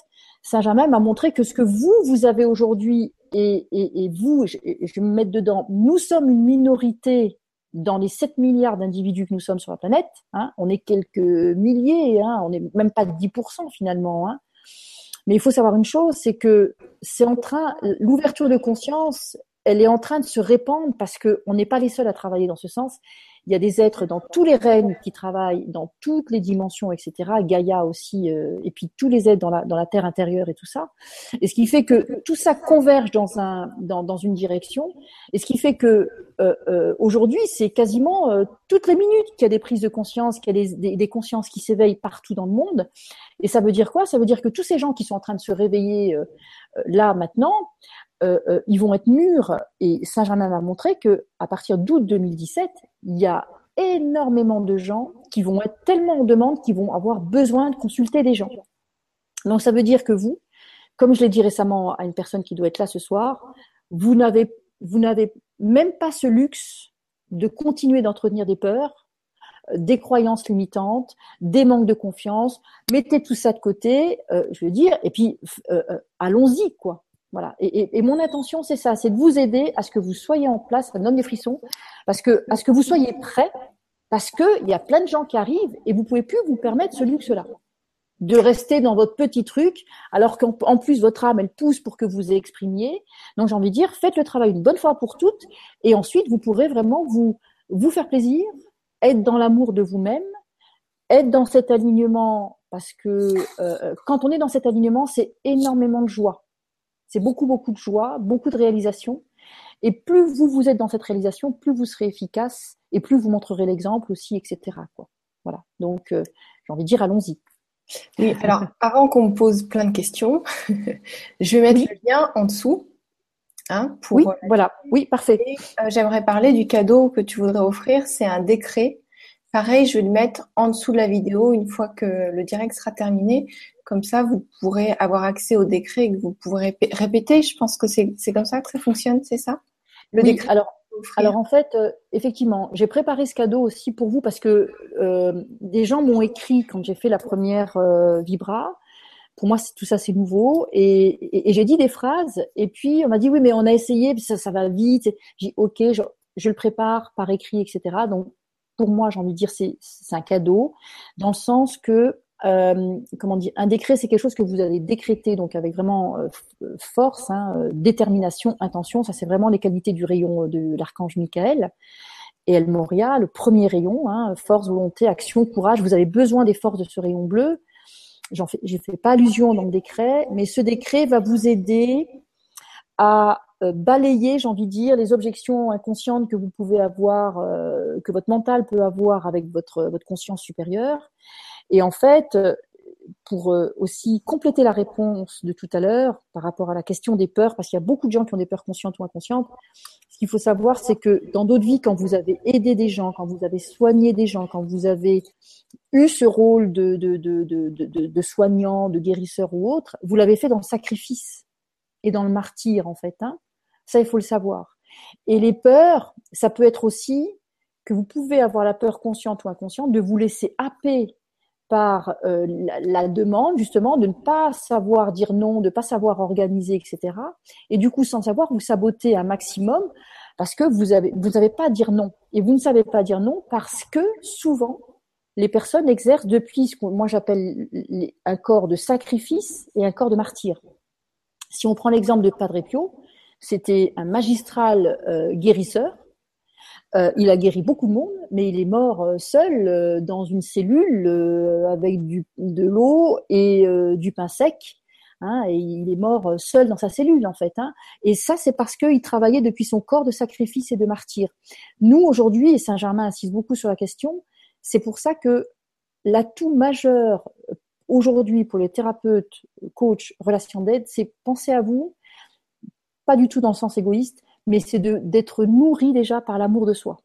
[0.42, 5.00] Saint-Germain m'a montré que ce que vous, vous avez aujourd'hui, et, et, vous, je, je
[5.00, 7.38] vais me mettre dedans, nous sommes une minorité
[7.74, 11.18] dans les 7 milliards d'individus que nous sommes sur la planète, hein, on est quelques
[11.18, 14.28] milliers, hein, on n'est même pas de 10% finalement.
[14.28, 14.40] Hein,
[15.26, 19.82] mais il faut savoir une chose, c'est que c'est en train, l'ouverture de conscience, elle
[19.82, 22.46] est en train de se répandre parce que on n'est pas les seuls à travailler
[22.46, 22.98] dans ce sens.
[23.48, 26.90] Il y a des êtres dans tous les règnes qui travaillent dans toutes les dimensions,
[26.90, 27.12] etc.
[27.42, 30.54] Gaïa aussi, euh, et puis tous les êtres dans la, dans la terre intérieure et
[30.54, 30.90] tout ça.
[31.40, 34.92] Et ce qui fait que tout ça converge dans, un, dans, dans une direction.
[35.32, 36.08] Et ce qui fait que
[36.40, 40.40] euh, euh, aujourd'hui, c'est quasiment toutes les minutes qu'il y a des prises de conscience,
[40.40, 42.88] qu'il y a des, des consciences qui s'éveillent partout dans le monde.
[43.40, 44.06] Et ça veut dire quoi?
[44.06, 46.18] Ça veut dire que tous ces gens qui sont en train de se réveiller
[46.86, 47.52] là maintenant,
[48.22, 49.56] euh, euh, ils vont être mûrs.
[49.80, 52.70] Et Saint-Germain a montré que à partir d'août 2017,
[53.02, 57.20] il y a énormément de gens qui vont être tellement en demande qu'ils vont avoir
[57.20, 58.50] besoin de consulter des gens.
[59.44, 60.40] Donc ça veut dire que vous,
[60.96, 63.54] comme je l'ai dit récemment à une personne qui doit être là ce soir,
[63.90, 66.90] vous n'avez vous n'avez même pas ce luxe
[67.30, 69.05] de continuer d'entretenir des peurs,
[69.74, 72.60] des croyances limitantes, des manques de confiance.
[72.92, 75.38] Mettez tout ça de côté, euh, je veux dire, et puis
[75.70, 75.82] euh,
[76.18, 77.04] allons-y quoi.
[77.32, 77.54] Voilà.
[77.58, 80.58] Et, mon intention, c'est ça, c'est de vous aider à ce que vous soyez en
[80.58, 81.60] place, ça donne des frissons,
[82.06, 83.50] parce que à ce que vous soyez prêts,
[84.08, 86.56] parce que il y a plein de gens qui arrivent et vous pouvez plus vous
[86.56, 87.44] permettre ce luxe-là
[88.20, 92.06] de rester dans votre petit truc, alors qu'en plus votre âme elle pousse pour que
[92.06, 93.02] vous exprimiez.
[93.36, 95.44] Donc j'ai envie de dire, faites le travail une bonne fois pour toutes,
[95.82, 97.38] et ensuite vous pourrez vraiment vous
[97.68, 98.44] vous faire plaisir,
[99.02, 100.22] être dans l'amour de vous-même,
[101.10, 106.02] être dans cet alignement, parce que euh, quand on est dans cet alignement, c'est énormément
[106.02, 106.44] de joie.
[107.08, 109.22] C'est beaucoup, beaucoup de joie, beaucoup de réalisation.
[109.82, 113.30] Et plus vous vous êtes dans cette réalisation, plus vous serez efficace et plus vous
[113.30, 114.78] montrerez l'exemple aussi, etc.
[114.94, 115.08] Quoi.
[115.44, 115.62] Voilà.
[115.78, 116.24] Donc, euh,
[116.64, 117.38] j'ai envie de dire, allons-y.
[118.18, 120.42] Oui, alors avant qu'on me pose plein de questions,
[121.40, 122.88] je vais mettre le lien en dessous.
[123.68, 124.72] Hein, pour, oui, voilà.
[124.92, 125.40] Oui, parfait.
[125.80, 128.06] Euh, j'aimerais parler du cadeau que tu voudrais offrir.
[128.06, 129.00] C'est un décret.
[129.52, 132.74] Pareil, je vais le mettre en dessous de la vidéo une fois que le direct
[132.74, 133.46] sera terminé.
[133.84, 137.42] Comme ça, vous pourrez avoir accès au décret que vous pourrez répéter.
[137.42, 139.60] Je pense que c'est comme ça que ça fonctionne, c'est ça?
[140.12, 140.48] Le décret.
[140.48, 140.76] Alors,
[141.16, 145.44] alors en fait, euh, effectivement, j'ai préparé ce cadeau aussi pour vous parce que euh,
[145.60, 148.72] des gens m'ont écrit quand j'ai fait la première euh, Vibra.
[149.36, 153.18] Pour moi, tout ça c'est nouveau et, j'ai dit des phrases et puis on m'a
[153.18, 155.04] dit oui mais on a essayé, ça, va vite.
[155.36, 157.80] J'ai dit ok, je, le prépare par écrit, etc.
[158.08, 158.32] Donc
[158.76, 159.76] pour moi, j'ai envie de dire c'est
[160.12, 160.74] un cadeau
[161.18, 164.78] dans le sens que euh, comment dire, un décret, c'est quelque chose que vous avez
[164.78, 166.28] décrété, donc avec vraiment euh,
[166.78, 169.02] force, hein, euh, détermination, intention.
[169.02, 171.70] Ça, c'est vraiment les qualités du rayon de l'archange Michael.
[172.46, 175.80] Et El Moria, le premier rayon, hein, force, volonté, action, courage.
[175.80, 177.62] Vous avez besoin des forces de ce rayon bleu.
[178.32, 182.08] J'en fais, je fais pas allusion dans le décret, mais ce décret va vous aider
[182.98, 187.34] à balayer, j'ai envie de dire, les objections inconscientes que vous pouvez avoir,
[188.04, 191.10] que votre mental peut avoir avec votre votre conscience supérieure,
[191.70, 192.54] et en fait, euh,
[193.24, 197.16] pour euh, aussi compléter la réponse de tout à l'heure par rapport à la question
[197.16, 199.04] des peurs, parce qu'il y a beaucoup de gens qui ont des peurs conscientes ou
[199.04, 199.48] inconscientes,
[200.16, 203.12] ce qu'il faut savoir, c'est que dans d'autres vies, quand vous avez aidé des gens,
[203.12, 205.22] quand vous avez soigné des gens, quand vous avez
[205.92, 210.36] eu ce rôle de, de, de, de, de soignant, de guérisseur ou autre, vous l'avez
[210.36, 211.44] fait dans le sacrifice
[212.02, 213.16] et dans le martyr, en fait.
[213.20, 213.38] Hein.
[213.84, 214.78] Ça, il faut le savoir.
[215.26, 217.28] Et les peurs, ça peut être aussi
[217.84, 221.14] que vous pouvez avoir la peur consciente ou inconsciente de vous laisser happer
[221.68, 222.46] par euh,
[222.82, 227.14] la, demande justement de ne pas savoir dire non, de ne pas savoir organiser, etc.
[227.70, 229.82] Et du coup, sans savoir, vous sabotez un maximum
[230.36, 232.12] parce que vous avez vous n'avez pas à dire non.
[232.32, 234.78] Et vous ne savez pas dire non parce que souvent
[235.36, 237.68] les personnes exercent depuis ce que moi j'appelle
[238.24, 240.60] un corps de sacrifice et un corps de martyr.
[241.50, 242.94] Si on prend l'exemple de Padre Pio,
[243.40, 245.96] c'était un magistral euh, guérisseur
[246.94, 250.24] Euh, il a guéri beaucoup de monde, mais il est mort euh, seul euh, dans
[250.24, 251.08] une cellule
[251.68, 253.66] avec du, de l'eau et
[253.96, 254.56] du pain sec.
[255.22, 257.52] Hein, et il est mort seul dans sa cellule en fait.
[257.56, 257.72] Hein.
[258.02, 261.28] Et ça, c'est parce qu'il travaillait depuis son corps de sacrifice et de martyr.
[261.80, 264.24] Nous aujourd'hui, et Saint Germain insiste beaucoup sur la question,
[264.60, 265.46] c'est pour ça que
[266.04, 267.30] l'atout majeur
[267.88, 269.42] aujourd'hui pour les thérapeutes,
[269.74, 271.96] coachs, relations d'aide, c'est penser à vous,
[273.06, 276.74] pas du tout dans le sens égoïste, mais c'est d'être nourri déjà par l'amour de
[276.74, 276.98] soi.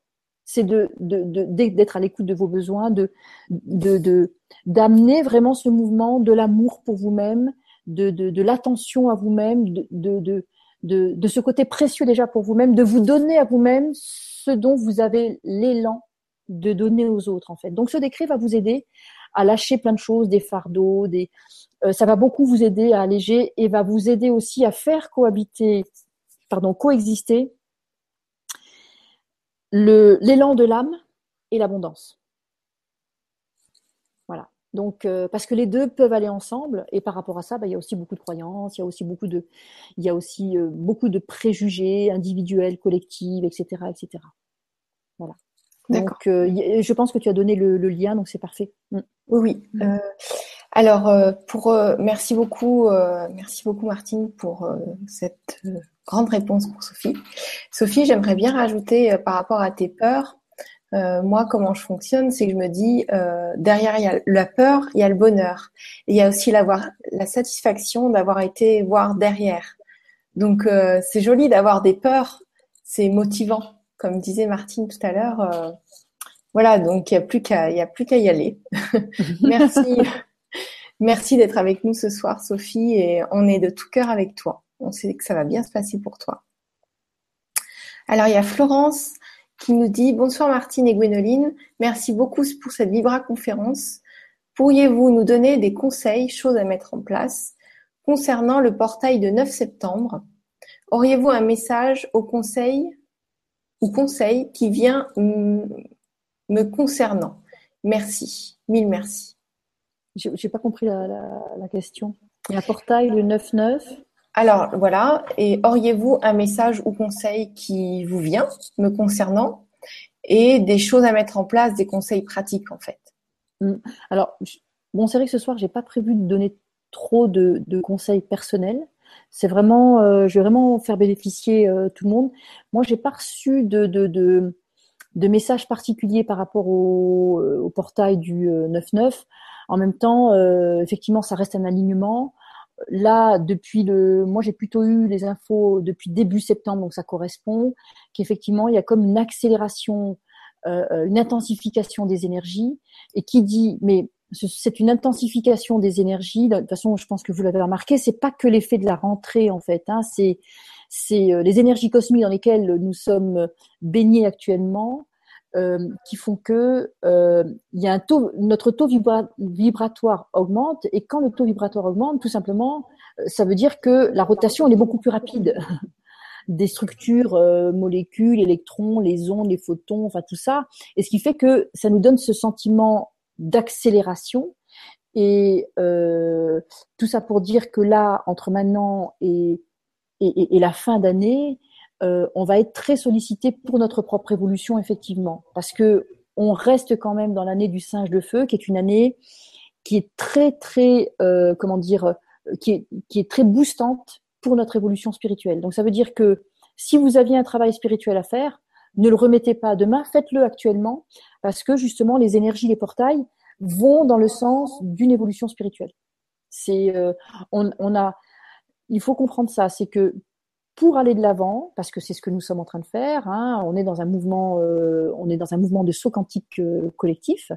[0.46, 3.12] C'est de d'être à l'écoute de vos besoins, de
[3.50, 4.34] de
[4.66, 7.54] d'amener vraiment ce mouvement de l'amour pour vous-même,
[7.88, 10.46] de de, l'attention à vous-même, de, de
[10.84, 14.76] de de ce côté précieux déjà pour vous-même, de vous donner à vous-même ce dont
[14.76, 16.02] vous avez l'élan
[16.50, 17.72] de donner aux autres en fait.
[17.72, 18.86] Donc ce décret va vous aider
[19.34, 21.30] à lâcher plein de choses, des fardeaux, des
[21.86, 25.10] euh, ça va beaucoup vous aider à alléger et va vous aider aussi à faire
[25.10, 25.84] cohabiter
[26.52, 27.52] pardon, coexister
[29.72, 30.92] l'élan de l'âme
[31.50, 32.20] et l'abondance.
[34.28, 34.50] Voilà.
[34.74, 37.68] Donc, euh, parce que les deux peuvent aller ensemble, et par rapport à ça, bah,
[37.68, 39.48] il y a aussi beaucoup de croyances, il y a aussi beaucoup de,
[39.98, 44.24] il y a aussi euh, beaucoup de préjugés individuels, collectifs, etc., etc.
[45.20, 45.36] Voilà.
[45.90, 48.72] Donc, euh, je pense que tu as donné le, lien, donc c'est parfait.
[48.92, 49.00] Mm.
[49.28, 49.40] Oui.
[49.40, 49.86] oui.
[49.86, 50.00] Mm.
[50.72, 52.90] alors, pour merci beaucoup,
[53.34, 54.70] merci beaucoup Martine pour
[55.08, 55.62] cette
[56.06, 57.14] grande réponse pour Sophie.
[57.72, 60.38] Sophie, j'aimerais bien rajouter euh, par rapport à tes peurs.
[60.94, 64.20] Euh, moi, comment je fonctionne, c'est que je me dis euh, derrière il y a
[64.28, 65.72] la peur, il y a le bonheur,
[66.08, 66.66] il y a aussi la,
[67.12, 69.78] la satisfaction d'avoir été voir derrière.
[70.36, 70.64] Donc
[71.12, 72.42] c'est joli d'avoir des peurs,
[72.84, 73.62] c'est motivant,
[73.98, 75.78] comme disait Martine tout à l'heure.
[76.54, 78.60] voilà, donc il n'y a plus qu'à, il y a plus qu'à y aller.
[79.42, 79.98] Merci,
[81.02, 84.64] merci d'être avec nous ce soir, Sophie, et on est de tout cœur avec toi
[84.82, 86.44] on sait que ça va bien se passer pour toi.
[88.08, 89.14] Alors il y a Florence
[89.60, 94.00] qui nous dit Bonsoir Martine et Gwénoline, merci beaucoup pour cette Vibra conférence.
[94.56, 97.56] Pourriez-vous nous donner des conseils, choses à mettre en place
[98.04, 100.24] concernant le portail de 9 septembre?
[100.92, 102.98] Auriez-vous un message au conseil
[103.80, 107.42] ou conseil qui vient me concernant?
[107.84, 109.38] Merci, mille merci.
[110.16, 111.08] J'ai pas compris la,
[111.58, 112.16] la question.
[112.50, 113.80] Il y a un portail le 9-9
[114.34, 119.68] alors voilà, et auriez-vous un message ou conseil qui vous vient me concernant
[120.24, 123.00] et des choses à mettre en place, des conseils pratiques en fait?
[123.60, 123.74] Mmh.
[124.10, 124.38] Alors,
[124.94, 126.56] bon, c'est vrai que ce soir, j'ai pas prévu de donner
[126.92, 128.88] trop de, conseils personnels.
[129.30, 132.32] C'est vraiment, euh, je vais vraiment faire bénéficier euh, tout le monde.
[132.74, 138.18] Moi, j'ai pas reçu de, de, de, messages particuliers par rapport au, euh, au portail
[138.18, 139.26] du 9-9.
[139.68, 140.34] En même temps,
[140.82, 142.34] effectivement, ça reste un alignement
[142.90, 147.74] là, depuis le, moi j'ai plutôt eu les infos depuis début septembre, donc ça correspond
[148.14, 150.18] qu'effectivement il y a comme une accélération,
[150.68, 152.80] euh, euh, une intensification des énergies,
[153.16, 156.48] et qui dit, mais c'est une intensification des énergies.
[156.48, 158.96] De toute façon, je pense que vous l'avez remarqué, c'est pas que l'effet de la
[158.96, 160.40] rentrée en fait, hein, c'est
[160.90, 163.48] c'est euh, les énergies cosmiques dans lesquelles nous sommes
[163.82, 165.08] baignés actuellement
[165.58, 167.44] euh, qui font que euh,
[167.74, 168.88] il y a un taux, notre taux
[169.38, 170.88] vibratoire augmente.
[170.94, 172.88] Et quand le taux vibratoire augmente, tout simplement,
[173.20, 175.58] euh, ça veut dire que la rotation elle est beaucoup plus rapide.
[176.48, 177.34] Des structures,
[177.74, 181.90] molécules, électrons, les ondes, les photons, enfin tout ça, et ce qui fait que ça
[181.90, 184.56] nous donne ce sentiment d'accélération.
[185.14, 189.62] Et tout ça pour dire que là, entre maintenant et,
[190.20, 191.60] et, et la fin d'année,
[192.04, 196.98] euh, on va être très sollicité pour notre propre évolution, effectivement, parce que on reste
[196.98, 199.18] quand même dans l'année du singe de feu, qui est une année
[199.84, 202.14] qui est très très euh, comment dire, euh,
[202.60, 205.62] qui est, qui est très boostante pour notre évolution spirituelle.
[205.62, 206.44] Donc ça veut dire que
[206.78, 208.62] si vous aviez un travail spirituel à faire,
[208.98, 211.06] ne le remettez pas demain, faites-le actuellement,
[211.42, 213.24] parce que justement les énergies des portails
[213.60, 215.92] vont dans le sens d'une évolution spirituelle.
[216.50, 216.94] C'est,
[217.52, 218.16] on, on a,
[218.90, 220.16] il faut comprendre ça, c'est que
[220.82, 223.28] pour aller de l'avant, parce que c'est ce que nous sommes en train de faire.
[223.28, 226.58] Hein, on est dans un mouvement, euh, on est dans un mouvement de saut quantique
[226.58, 227.52] euh, collectif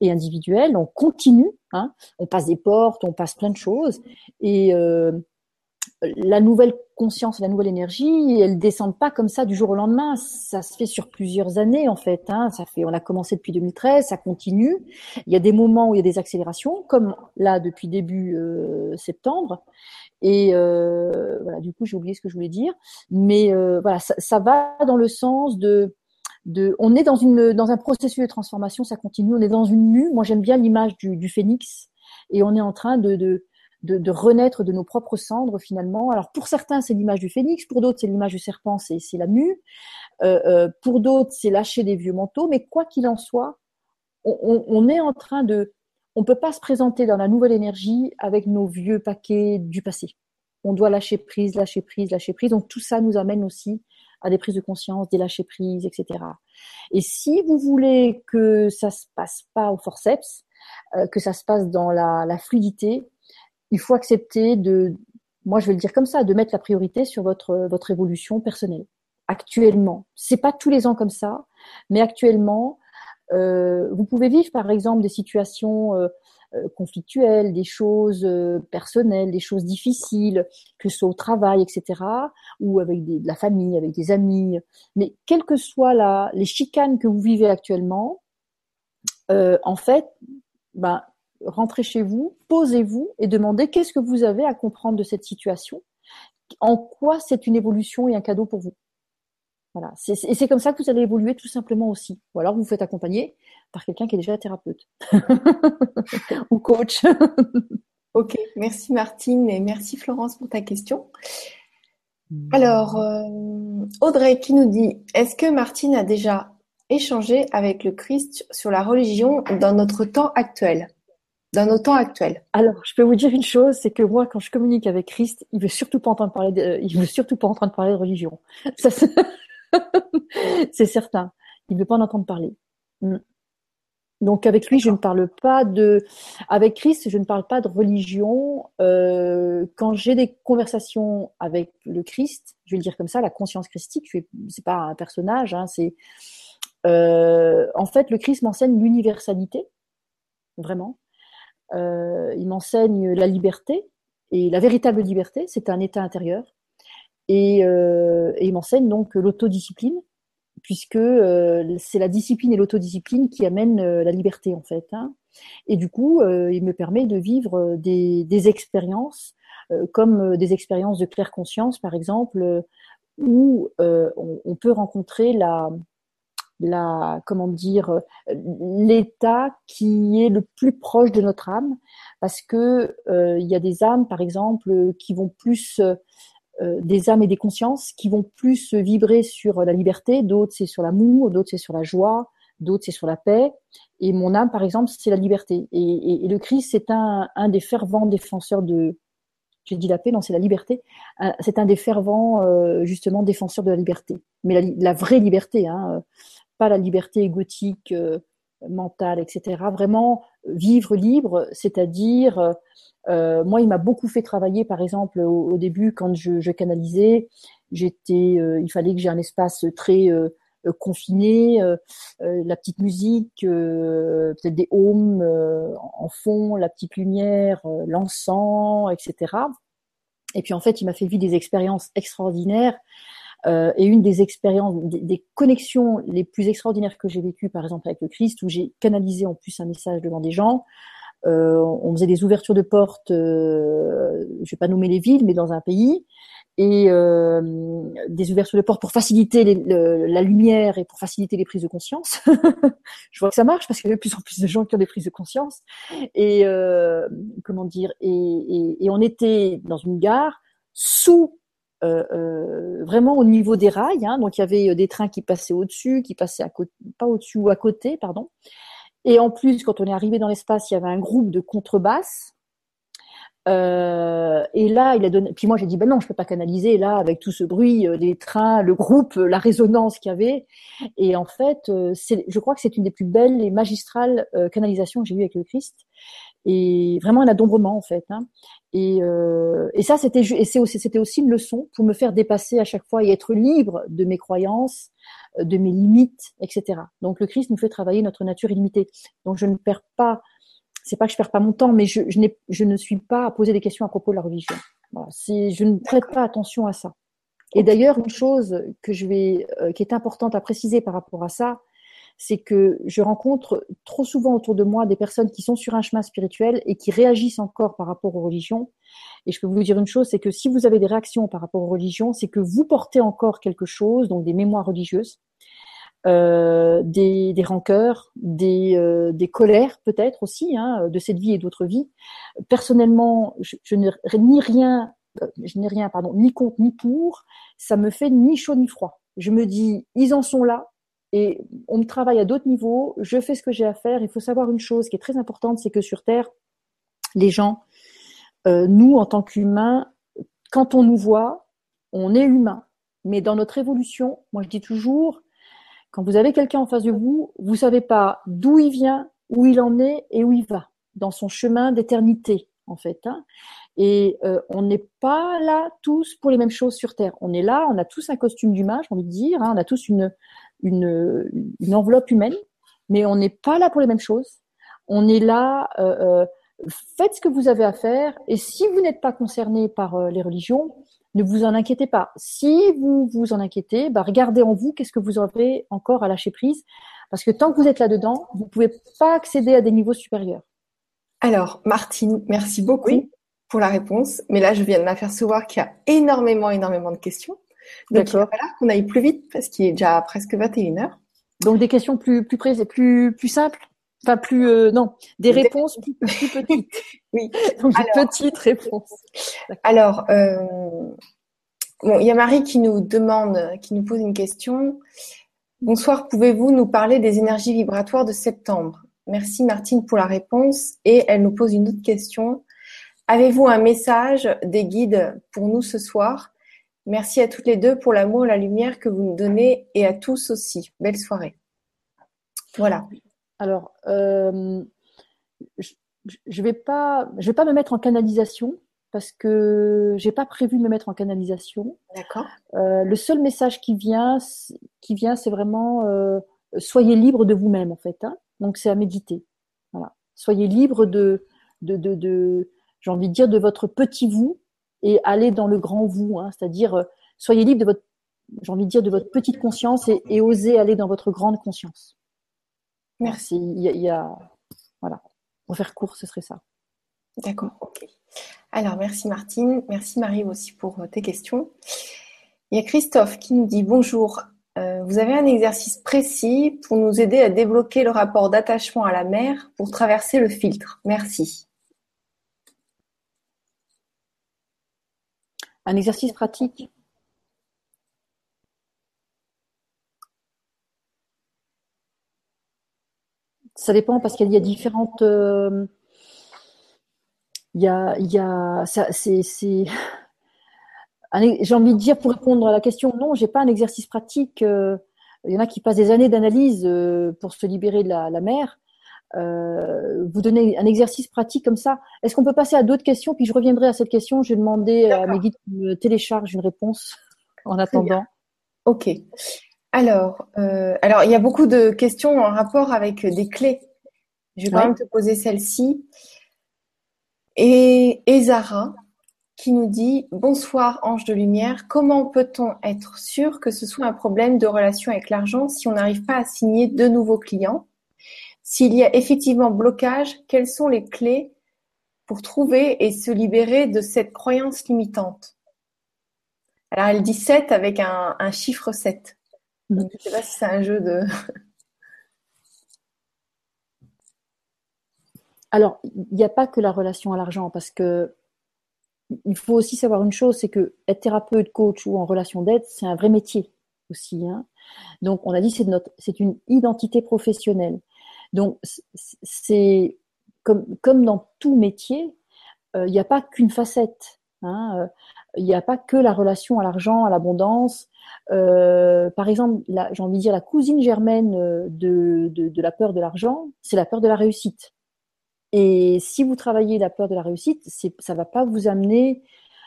[0.00, 0.76] et individuel.
[0.76, 4.02] On continue, hein, on passe des portes, on passe plein de choses,
[4.40, 5.12] et euh,
[6.02, 10.16] la nouvelle conscience, la nouvelle énergie, elle descend pas comme ça du jour au lendemain.
[10.16, 12.24] Ça se fait sur plusieurs années en fait.
[12.26, 12.50] Hein.
[12.50, 14.84] Ça fait, on a commencé depuis 2013, ça continue.
[15.28, 18.36] Il y a des moments où il y a des accélérations, comme là depuis début
[18.96, 19.62] septembre.
[20.24, 22.72] Et euh, voilà, du coup, j'ai oublié ce que je voulais dire.
[23.10, 25.94] Mais euh, voilà, ça, va dans le sens de,
[26.78, 29.34] on est dans une dans un processus de transformation, ça continue.
[29.34, 30.10] On est dans une mue.
[30.12, 31.90] Moi, j'aime bien l'image du, du phénix,
[32.30, 33.44] et on est en train de, de
[33.82, 36.10] de, renaître de nos propres cendres finalement.
[36.10, 39.26] Alors pour certains c'est l'image du phénix, pour d'autres c'est l'image du serpent, c'est la
[39.26, 39.60] mue,
[40.22, 43.58] euh, pour d'autres c'est lâcher des vieux manteaux, mais quoi qu'il en soit,
[44.24, 45.74] on, on, est en train de,
[46.16, 50.16] on peut pas se présenter dans la nouvelle énergie avec nos vieux paquets du passé.
[50.62, 52.50] On doit lâcher prise, lâcher prise, lâcher prise.
[52.50, 53.82] Donc tout ça nous amène aussi
[54.22, 56.20] à des prises de conscience, des lâcher prises, etc.
[56.92, 60.44] Et si vous voulez que ça se passe pas au forceps,
[60.96, 63.06] euh, que ça se passe dans la, la fluidité,
[63.70, 64.94] il faut accepter de,
[65.44, 68.40] moi je vais le dire comme ça, de mettre la priorité sur votre votre évolution
[68.40, 68.86] personnelle.
[69.28, 71.44] Actuellement, c'est pas tous les ans comme ça,
[71.90, 72.78] mais actuellement,
[73.32, 76.08] vous pouvez vivre par exemple des situations euh,
[76.54, 80.46] euh conflictuelles, des choses euh, personnelles, des choses difficiles,
[80.78, 82.02] que ce soit au travail, etc.,
[82.60, 84.58] ou avec de la famille, avec des amis.
[84.96, 88.22] Mais quelles que soient les chicanes que vous vivez actuellement,
[89.30, 90.06] euh, en fait,
[90.74, 91.02] ben,
[91.44, 95.82] rentrez chez vous, posez-vous et demandez qu'est-ce que vous avez à comprendre de cette situation,
[96.60, 98.74] en quoi c'est une évolution et un cadeau pour vous.
[99.74, 99.92] Voilà.
[100.08, 102.20] Et c'est comme ça que vous allez évoluer tout simplement aussi.
[102.34, 103.34] Ou alors vous vous faites accompagner
[103.72, 104.86] par quelqu'un qui est déjà thérapeute
[106.50, 107.04] ou coach.
[108.14, 111.06] ok, merci Martine et merci Florence pour ta question.
[112.52, 116.52] Alors, euh, Audrey qui nous dit, est-ce que Martine a déjà
[116.88, 120.88] échangé avec le Christ sur la religion dans notre temps actuel?
[121.52, 124.40] Dans nos temps actuels Alors, je peux vous dire une chose, c'est que moi, quand
[124.40, 127.36] je communique avec Christ, il veut surtout pas entendre parler, de, euh, il veut surtout
[127.36, 128.40] pas entendre parler de religion.
[130.72, 131.32] c'est certain.
[131.68, 132.54] Il veut pas en entendre parler.
[133.00, 133.16] Mm.
[134.20, 136.02] Donc avec lui, je ne parle pas de,
[136.48, 138.70] avec Christ, je ne parle pas de religion.
[138.80, 143.30] Euh, quand j'ai des conversations avec le Christ, je vais le dire comme ça, la
[143.30, 144.08] conscience christique,
[144.48, 145.94] c'est pas un personnage, hein, c'est,
[146.86, 149.66] euh, en fait, le Christ m'enseigne l'universalité,
[150.56, 150.98] vraiment.
[151.74, 153.84] Euh, il m'enseigne la liberté
[154.30, 156.44] et la véritable liberté, c'est un état intérieur.
[157.28, 160.00] Et, euh, et il m'enseigne donc l'autodiscipline,
[160.62, 164.86] puisque euh, c'est la discipline et l'autodiscipline qui amènent la liberté en fait.
[164.92, 165.14] Hein.
[165.66, 169.34] Et du coup, il me permet de vivre des, expériences,
[169.92, 172.62] comme des expériences de claire conscience, par exemple,
[173.18, 175.70] où on, peut rencontrer la,
[177.26, 181.76] comment dire l'état qui est le plus proche de notre âme
[182.20, 185.94] parce que euh, il y a des âmes par exemple qui vont plus euh,
[186.60, 190.82] des âmes et des consciences qui vont plus vibrer sur la liberté d'autres c'est sur
[190.82, 192.30] l'amour d'autres c'est sur la joie
[192.60, 193.50] d'autres c'est sur la paix
[193.98, 197.28] et mon âme par exemple c'est la liberté et, et, et le Christ c'est un,
[197.34, 198.96] un des fervents défenseurs de
[199.64, 200.82] j'ai dit la paix, non, c'est la liberté.
[201.40, 204.18] C'est un des fervents, euh, justement, défenseurs de la liberté.
[204.44, 206.02] Mais la, la vraie liberté, hein,
[206.58, 208.18] pas la liberté égotique, euh,
[208.68, 209.62] mentale, etc.
[209.72, 212.54] Vraiment vivre libre, c'est-à-dire,
[213.08, 217.28] euh, moi, il m'a beaucoup fait travailler, par exemple, au, début, quand je, canalisais,
[217.72, 220.08] j'étais, euh, il fallait que j'ai un espace très
[220.78, 221.60] confiné,
[222.20, 225.22] la petite musique, peut-être des ohms
[225.98, 229.36] en fond, la petite lumière, l'encens, etc.
[230.34, 232.76] Et puis en fait, il m'a fait vivre des expériences extraordinaires
[233.46, 237.88] euh, et une des expériences, des, connexions les plus extraordinaires que j'ai vécues, par exemple
[237.88, 240.64] avec le Christ, où j'ai canalisé en plus un message devant des gens.
[241.26, 245.32] Euh, on faisait des ouvertures de portes, euh, je vais pas nommer les villes, mais
[245.32, 246.04] dans un pays,
[246.56, 247.40] et euh,
[248.08, 252.20] des ouvertures de portes pour faciliter la lumière et pour faciliter les prises de conscience.
[253.10, 254.64] je vois que ça marche parce qu'il y a de plus en plus de gens
[254.64, 255.60] qui ont des prises de conscience.
[256.14, 257.08] Et euh,
[257.44, 260.42] comment dire et on était dans une gare
[260.74, 261.38] sous
[261.84, 264.06] euh, euh, vraiment au niveau des rails.
[264.06, 266.50] Hein, donc il y avait euh, des trains qui passaient au-dessus, qui passaient à
[266.98, 268.30] pas au-dessus ou à côté, pardon.
[269.04, 271.40] Et en plus, quand on est arrivé dans l'espace, il y avait un groupe de
[271.40, 272.32] contrebasses.
[273.46, 275.34] Euh, et là, il a donné.
[275.34, 277.86] Puis moi, j'ai dit ben non, je peux pas canaliser là avec tout ce bruit,
[277.98, 280.46] les trains, le groupe, la résonance qu'il y avait.
[280.96, 285.08] Et en fait, je crois que c'est une des plus belles et magistrales canalisations que
[285.08, 285.74] j'ai eues avec le Christ
[286.44, 288.04] et vraiment un adombrement en fait.
[288.10, 288.26] Hein.
[288.72, 292.64] Et, euh, et ça, c'était aussi, c'était aussi une leçon pour me faire dépasser à
[292.64, 294.90] chaque fois et être libre de mes croyances,
[295.38, 296.80] euh, de mes limites, etc.
[297.00, 298.88] Donc le Christ nous fait travailler notre nature illimitée.
[299.24, 300.22] Donc je ne perds pas,
[300.82, 302.02] c'est pas que je perds pas mon temps, mais je,
[302.64, 304.54] ne suis pas à poser des questions à propos de la religion.
[304.92, 306.94] Voilà, je ne prête pas attention à ça.
[307.54, 311.22] Et d'ailleurs, une chose que je vais, euh, qui est importante à préciser par rapport
[311.22, 311.60] à ça,
[312.16, 315.82] c'est que je rencontre trop souvent autour de moi des personnes qui sont sur un
[315.82, 318.70] chemin spirituel et qui réagissent encore par rapport aux religions.
[319.26, 321.40] Et je peux vous dire une chose, c'est que si vous avez des réactions par
[321.40, 325.20] rapport aux religions, c'est que vous portez encore quelque chose, donc des mémoires religieuses.
[326.06, 331.38] euh, des, des rancœurs, des, euh, des colères peut-être aussi hein, de cette vie et
[331.38, 331.88] d'autres vies.
[332.48, 334.92] Personnellement, je, je n'ai ni rien,
[335.22, 337.24] euh, je n'ai rien, pardon, ni contre ni pour.
[337.58, 339.00] Ça me fait ni chaud ni froid.
[339.16, 340.66] Je me dis, ils en sont là
[341.16, 341.38] et
[341.68, 342.96] on me travaille à d'autres niveaux.
[342.98, 344.02] Je fais ce que j'ai à faire.
[344.02, 346.28] Il faut savoir une chose qui est très importante, c'est que sur Terre,
[347.14, 347.62] les gens,
[348.48, 349.86] euh, nous en tant qu'humains,
[350.50, 351.46] quand on nous voit,
[351.92, 352.64] on est humain.
[353.04, 355.22] Mais dans notre évolution, moi je dis toujours,
[355.92, 359.46] quand vous avez quelqu'un en face de vous, vous savez pas d'où il vient, où
[359.46, 362.98] il en est et où il va dans son chemin d'éternité en fait.
[363.04, 363.24] Hein.
[363.76, 367.12] Et euh, on n'est pas là tous pour les mêmes choses sur Terre.
[367.20, 369.52] On est là, on a tous un costume d'humain, j'ai envie de dire, hein.
[369.54, 370.12] on a tous une,
[370.62, 371.28] une,
[371.60, 372.34] une, enveloppe humaine,
[372.88, 374.38] mais on n'est pas là pour les mêmes choses.
[374.88, 376.26] On est là, euh, euh,
[376.96, 380.10] faites ce que vous avez à faire, et si vous n'êtes pas concerné par euh,
[380.10, 380.74] les religions,
[381.14, 382.10] ne vous en inquiétez pas.
[382.16, 386.08] Si vous vous en inquiétez, bah, regardez en vous qu'est-ce que vous avez encore à
[386.08, 386.64] lâcher prise.
[387.10, 389.92] Parce que tant que vous êtes là-dedans, vous ne pouvez pas accéder à des niveaux
[389.92, 390.42] supérieurs.
[391.20, 393.08] Alors, Martine, merci beaucoup
[393.48, 394.22] pour la réponse.
[394.28, 397.36] Mais là, je viens de m'apercevoir qu'il y a énormément, énormément de questions.
[397.90, 400.98] Donc, il va falloir qu'on aille plus vite parce qu'il est déjà presque 21 heures.
[401.42, 403.58] Donc, des questions plus, plus prises et plus, plus simples?
[404.06, 406.68] Enfin, plus euh, non, des réponses plus, plus petites.
[407.12, 407.30] oui.
[407.60, 408.92] Donc Alors, petites réponses.
[409.62, 410.36] Alors, euh,
[411.82, 414.78] bon, il y a Marie qui nous demande, qui nous pose une question.
[415.62, 418.82] Bonsoir, pouvez-vous nous parler des énergies vibratoires de septembre?
[419.06, 420.74] Merci Martine pour la réponse.
[420.84, 422.44] Et elle nous pose une autre question.
[423.06, 426.33] Avez-vous un message des guides pour nous ce soir?
[426.86, 429.86] Merci à toutes les deux pour l'amour et la lumière que vous nous donnez et
[429.86, 430.70] à tous aussi.
[430.80, 431.38] Belle soirée.
[432.56, 432.86] Voilà.
[433.38, 434.62] Alors, euh,
[435.58, 435.72] je
[436.26, 438.54] ne vais, pas, je vais pas me mettre en canalisation
[438.90, 441.78] parce que j'ai pas prévu de me mettre en canalisation.
[441.96, 442.26] D'accord.
[442.54, 444.18] Euh, le seul message qui vient,
[444.80, 446.20] qui vient, c'est vraiment euh,
[446.58, 448.04] soyez libre de vous-même en fait.
[448.04, 449.24] Hein Donc c'est à méditer.
[449.72, 449.94] Voilà.
[450.14, 451.26] Soyez libre de,
[451.62, 454.38] de, de, de j'ai envie de dire de votre petit vous
[454.84, 456.20] et allez dans le grand vous.
[456.20, 456.84] Hein C'est-à-dire euh,
[457.18, 457.82] soyez libre de votre,
[458.42, 461.38] j'ai envie de dire de votre petite conscience et, et osez aller dans votre grande
[461.38, 461.96] conscience.
[463.00, 463.34] Merci.
[463.36, 464.16] Il y, a, il y a,
[464.80, 465.02] voilà.
[465.46, 466.40] Pour faire court, ce serait ça.
[467.16, 467.50] D'accord.
[467.60, 467.84] Ok.
[468.52, 469.62] Alors, merci Martine.
[469.68, 471.50] Merci Marie aussi pour tes questions.
[472.50, 474.22] Il y a Christophe qui nous dit bonjour.
[474.56, 478.92] Euh, vous avez un exercice précis pour nous aider à débloquer le rapport d'attachement à
[478.92, 480.80] la mer pour traverser le filtre.
[480.84, 481.43] Merci.
[485.66, 486.70] Un exercice pratique
[493.54, 495.02] ça dépend parce qu'il y a différentes.
[495.02, 495.66] Euh,
[497.54, 499.22] il y a, il y a, c'est.
[501.40, 504.42] J'ai envie de dire pour répondre à la question, non, j'ai pas un exercice pratique.
[504.42, 504.76] Euh,
[505.24, 508.20] il y en a qui passent des années d'analyse euh, pour se libérer de la
[508.20, 508.58] mer.
[509.16, 511.80] Euh, vous donnez un exercice pratique comme ça.
[512.02, 513.14] Est-ce qu'on peut passer à d'autres questions?
[513.14, 514.22] Puis je reviendrai à cette question.
[514.22, 516.96] Je vais demander à mes guides de me téléchargent une réponse
[517.44, 518.04] en attendant.
[518.64, 518.88] Ok.
[519.72, 523.60] Alors, euh, alors, il y a beaucoup de questions en rapport avec des clés.
[524.36, 525.84] Je vais quand même te poser celle-ci.
[527.36, 528.74] Et Ezara
[529.36, 533.92] qui nous dit Bonsoir ange de lumière, comment peut-on être sûr que ce soit un
[533.92, 537.66] problème de relation avec l'argent si on n'arrive pas à signer de nouveaux clients?
[538.44, 541.32] S'il y a effectivement blocage, quelles sont les clés
[542.06, 545.38] pour trouver et se libérer de cette croyance limitante?
[546.70, 549.16] Alors elle dit 7 avec un, chiffre 7.
[549.70, 551.00] Je ne sais pas si c'est un jeu de.
[555.50, 558.14] Alors, il n'y a pas que la relation à l'argent, parce que
[559.24, 562.64] il faut aussi savoir une chose, c'est que être thérapeute, coach ou en relation d'aide,
[562.66, 563.52] c'est un vrai métier
[563.88, 564.26] aussi.
[564.26, 564.46] Hein.
[565.00, 567.80] Donc, on a dit c'est notre, c'est une identité professionnelle.
[568.34, 568.58] Donc,
[569.22, 569.96] c'est
[570.42, 572.14] comme dans tout métier,
[572.76, 574.20] euh, il n'y a pas qu'une facette.
[574.42, 574.76] Hein.
[574.78, 574.86] Euh,
[575.36, 577.88] il n'y a pas que la relation à l'argent, à l'abondance.
[578.30, 579.62] Euh, par exemple,
[579.92, 583.86] j'ai envie de dire la cousine germaine euh, de, la peur de l'argent, c'est la
[583.86, 584.72] peur de la réussite.
[585.52, 587.62] Et si vous travaillez la peur de la réussite,
[587.98, 589.22] ça va pas vous amener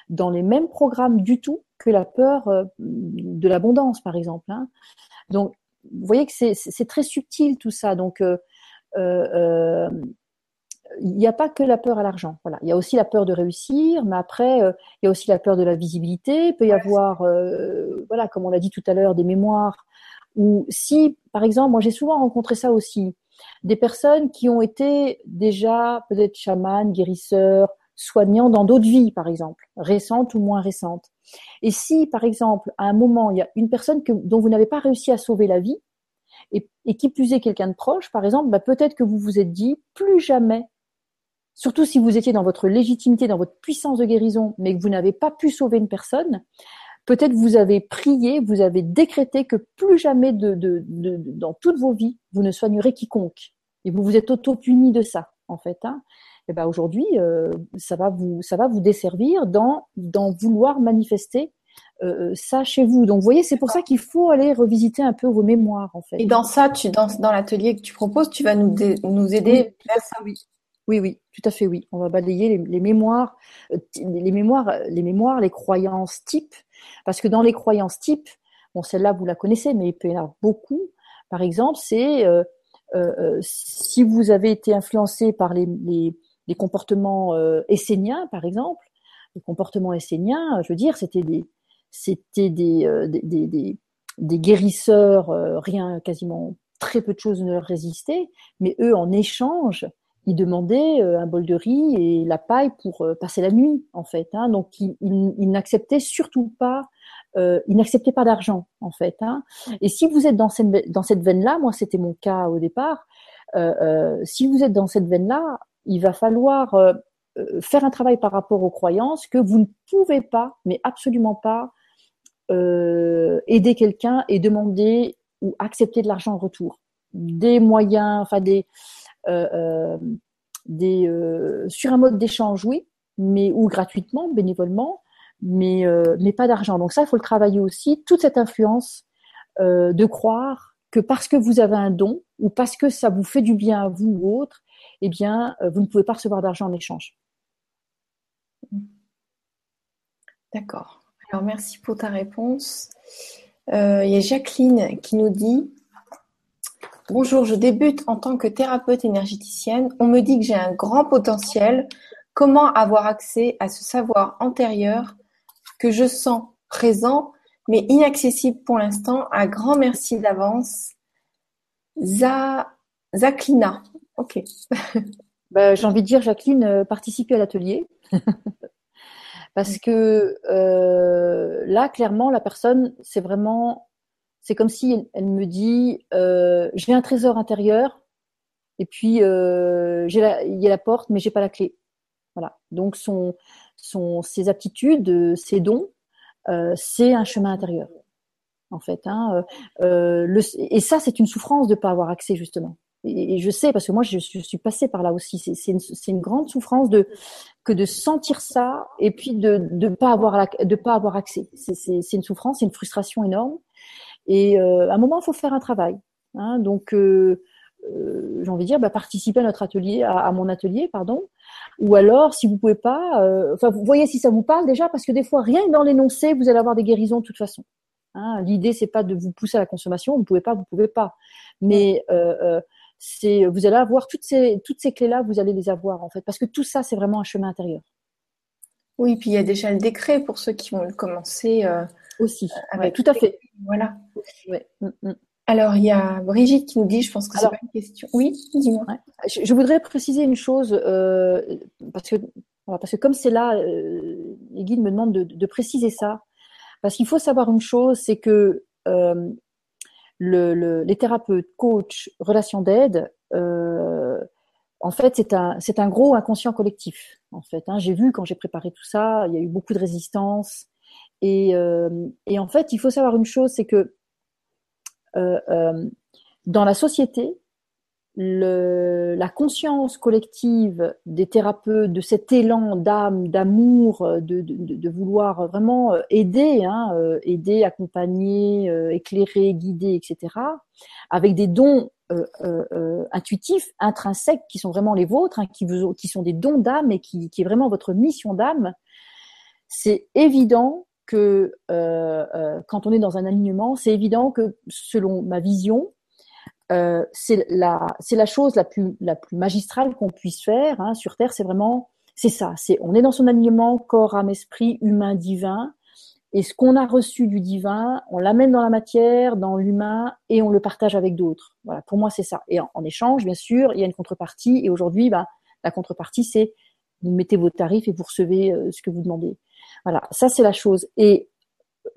[0.09, 4.51] dans les mêmes programmes du tout que la peur euh, de l'abondance, par exemple.
[4.51, 4.69] Hein.
[5.29, 5.55] Donc,
[5.91, 7.95] vous voyez que c'est très subtil tout ça.
[7.95, 8.37] Donc, euh, euh,
[10.99, 12.37] il n'y a pas que la peur à l'argent.
[12.43, 14.71] Voilà, il y a aussi la peur de réussir, mais après, euh,
[15.01, 16.47] il y a aussi la peur de la visibilité.
[16.47, 19.85] Il peut y avoir, euh, voilà, comme on l'a dit tout à l'heure, des mémoires.
[20.35, 23.15] Ou si, par exemple, moi j'ai souvent rencontré ça aussi,
[23.63, 29.67] des personnes qui ont été déjà peut-être chamanes, guérisseurs, soignants dans d'autres vies, par exemple,
[29.75, 31.11] récentes ou moins récentes.
[31.63, 34.49] Et si, par exemple, à un moment, il y a une personne que, dont vous
[34.49, 35.81] n'avez pas réussi à sauver la vie,
[36.51, 39.39] et, et qui plus est quelqu'un de proche, par exemple, bah, peut-être que vous vous
[39.39, 40.63] êtes dit plus jamais,
[41.53, 44.89] surtout si vous étiez dans votre légitimité, dans votre puissance de guérison, mais que vous
[44.89, 46.43] n'avez pas pu sauver une personne,
[47.05, 51.79] peut-être vous avez prié, vous avez décrété que plus jamais de, de, de, dans toutes
[51.79, 53.53] vos vies, vous ne soignerez quiconque.
[53.85, 55.79] Et vous vous êtes auto-puni de ça, en fait.
[55.83, 56.01] Hein.
[56.49, 61.51] Et ben aujourd'hui, euh, ça va vous, ça va vous desservir dans, dans vouloir manifester
[62.03, 63.05] euh, ça chez vous.
[63.05, 66.01] Donc, vous voyez, c'est pour ça qu'il faut aller revisiter un peu vos mémoires, en
[66.01, 66.17] fait.
[66.19, 69.75] Et dans ça, tu, dans, dans l'atelier que tu proposes, tu vas nous, nous aider
[69.79, 70.17] oui, ça.
[70.23, 70.33] Oui.
[70.87, 71.87] Oui, oui, tout à fait, oui.
[71.91, 73.35] On va balayer les, les mémoires,
[73.73, 76.55] euh, les mémoires, les mémoires, les croyances types,
[77.03, 78.29] parce que dans les croyances types,
[78.73, 80.81] bon, celle-là vous la connaissez, mais il peut y en avoir beaucoup.
[81.29, 82.43] Par exemple, c'est euh,
[82.95, 86.15] euh, si vous avez été influencé par les, les,
[86.47, 88.85] les comportements euh, esséniens, par exemple,
[89.35, 91.45] les comportements esséniens, je veux dire, c'était des,
[91.91, 93.77] c'était des, euh, des, des,
[94.17, 98.29] des, guérisseurs, euh, rien, quasiment très peu de choses ne leur résistaient,
[98.59, 99.87] mais eux, en échange,
[100.25, 104.03] ils demandaient euh, un bol de riz et la paille pour passer la nuit, en
[104.03, 104.27] fait.
[104.33, 104.49] Hein.
[104.49, 106.83] Donc, ils, ils, n'acceptaient surtout pas,
[107.37, 109.15] euh, ils n'acceptaient pas d'argent, en fait.
[109.21, 109.43] Hein.
[109.81, 113.05] Et si vous êtes dans cette, dans cette veine-là, moi, c'était mon cas au départ,
[113.55, 116.75] euh, euh, si vous êtes dans cette veine-là, il va falloir
[117.61, 121.71] faire un travail par rapport aux croyances que vous ne pouvez pas, mais absolument pas,
[122.49, 126.79] euh, aider quelqu'un et demander ou accepter de l'argent en retour.
[127.13, 128.65] Des moyens, enfin des,
[129.27, 129.97] euh,
[130.81, 132.87] euh, sur un mode d'échange, oui,
[133.17, 135.01] mais ou gratuitement, bénévolement,
[135.41, 135.85] mais
[136.19, 136.79] mais pas d'argent.
[136.79, 138.03] Donc ça, il faut le travailler aussi.
[138.05, 139.05] Toute cette influence
[139.59, 143.41] de croire que parce que vous avez un don ou parce que ça vous fait
[143.41, 144.61] du bien à vous ou autre,
[145.01, 147.17] eh bien, vous ne pouvez pas recevoir d'argent en échange.
[150.53, 151.06] D'accord.
[151.31, 152.89] Alors, merci pour ta réponse.
[153.73, 155.69] Euh, il y a Jacqueline qui nous dit
[157.09, 159.89] Bonjour, je débute en tant que thérapeute énergéticienne.
[159.99, 161.89] On me dit que j'ai un grand potentiel.
[162.33, 165.15] Comment avoir accès à ce savoir antérieur
[165.79, 167.33] que je sens présent
[167.67, 170.93] mais inaccessible pour l'instant Un grand merci d'avance.
[172.01, 172.67] Za...
[173.13, 173.83] Zaclina.
[174.15, 174.39] Ok.
[175.51, 177.85] ben, j'ai envie de dire, Jacqueline, euh, participez à l'atelier.
[179.57, 183.89] Parce que euh, là, clairement, la personne, c'est vraiment,
[184.39, 187.99] c'est comme si elle, me dit, euh, j'ai un trésor intérieur,
[188.77, 191.75] et puis euh, j'ai il y a la porte, mais j'ai pas la clé.
[192.35, 192.59] Voilà.
[192.69, 193.33] Donc son,
[193.77, 195.89] son, ses aptitudes, ses dons,
[196.49, 197.89] euh, c'est un chemin intérieur,
[198.69, 199.07] en fait.
[199.07, 199.43] Hein.
[199.79, 200.39] Le,
[200.71, 202.77] et ça, c'est une souffrance de pas avoir accès justement
[203.07, 205.39] et je sais parce que moi je, suis passée par là aussi.
[205.39, 206.89] C'est une, grande souffrance
[207.63, 211.49] que de sentir ça et puis de de pas avoir la, de pas avoir accès.
[211.53, 213.57] C'est une souffrance, c'est une frustration énorme.
[214.27, 215.97] Et euh, à un moment, il faut faire un travail.
[216.35, 217.41] Hein, donc euh,
[217.89, 221.23] euh, j'ai envie de dire, bah, participez à notre atelier, à, mon atelier, pardon.
[221.79, 225.11] Ou alors, si vous pouvez pas, vous voyez si ça vous parle déjà, parce que
[225.11, 227.63] des fois, rien que dans l'énoncé, vous allez avoir des guérisons de toute façon.
[228.13, 230.17] Hein, L'idée, c'est pas de vous pousser à la consommation.
[230.17, 231.15] Vous pouvez pas, vous pouvez pas.
[231.61, 232.03] Mais
[232.99, 236.09] c'est vous allez avoir toutes ces toutes ces clés là, vous allez les avoir en
[236.09, 237.81] fait, parce que tout ça c'est vraiment un chemin intérieur.
[238.97, 241.85] Oui, puis il y a déjà le décret pour ceux qui vont le commencer euh,
[242.19, 242.49] aussi.
[242.71, 243.39] Avec tout à fait.
[243.65, 243.95] Voilà.
[244.47, 244.67] Ouais.
[244.81, 245.15] Mm, mm.
[245.45, 248.07] Alors il y a Brigitte qui nous dit, je pense que c'est pas une question.
[248.13, 248.85] Oui, dis-moi.
[249.27, 251.41] Je, je, voudrais préciser une chose euh,
[251.93, 252.15] parce que
[252.65, 256.23] parce que comme c'est là, euh, les guides me demandent de, de préciser ça,
[256.81, 259.29] parce qu'il faut savoir une chose, c'est que euh,
[260.19, 264.19] le, le, les thérapeutes, coachs, relations d'aide, euh,
[264.79, 267.19] en fait, c'est un, un gros inconscient collectif.
[267.31, 267.79] En fait, hein.
[267.79, 270.67] j'ai vu quand j'ai préparé tout ça, il y a eu beaucoup de résistance.
[271.21, 271.89] Et, euh,
[272.25, 273.95] et en fait, il faut savoir une chose, c'est que
[275.15, 275.89] euh, euh
[276.45, 277.37] dans la société,
[278.19, 285.47] le, la conscience collective des thérapeutes, de cet élan d'âme, d'amour, de, de, de, vouloir
[285.47, 290.33] vraiment euh, aider, hein, euh, aider, accompagner, euh, éclairer, guider, etc.,
[291.11, 295.93] avec des dons euh, euh, intuitifs, intrinsèques, qui sont vraiment les vôtres, hein, qui, vous,
[295.93, 298.73] qui sont des dons d'âme et qui, qui est vraiment votre mission d'âme,
[299.67, 305.39] c'est évident que euh, quand on est dans un alignement, c'est évident que selon ma
[305.39, 305.93] vision,
[306.71, 310.93] euh, c'est la c'est la chose la plus la plus magistrale qu'on puisse faire hein,
[310.93, 314.77] sur terre c'est vraiment c'est ça c'est on est dans son alignement corps âme esprit
[314.81, 315.73] humain divin
[316.33, 320.41] et ce qu'on a reçu du divin on l'amène dans la matière dans l'humain et
[320.41, 321.55] on le partage avec d'autres.
[321.63, 322.41] Voilà pour moi c'est ça.
[322.49, 325.25] Et en, échange bien sûr il y a une contrepartie et aujourd'hui bah,
[325.63, 326.53] la contrepartie c'est
[327.01, 329.37] vous mettez vos tarifs et vous recevez euh, ce que vous demandez.
[329.85, 330.85] Voilà ça c'est la chose.
[330.97, 331.29] Et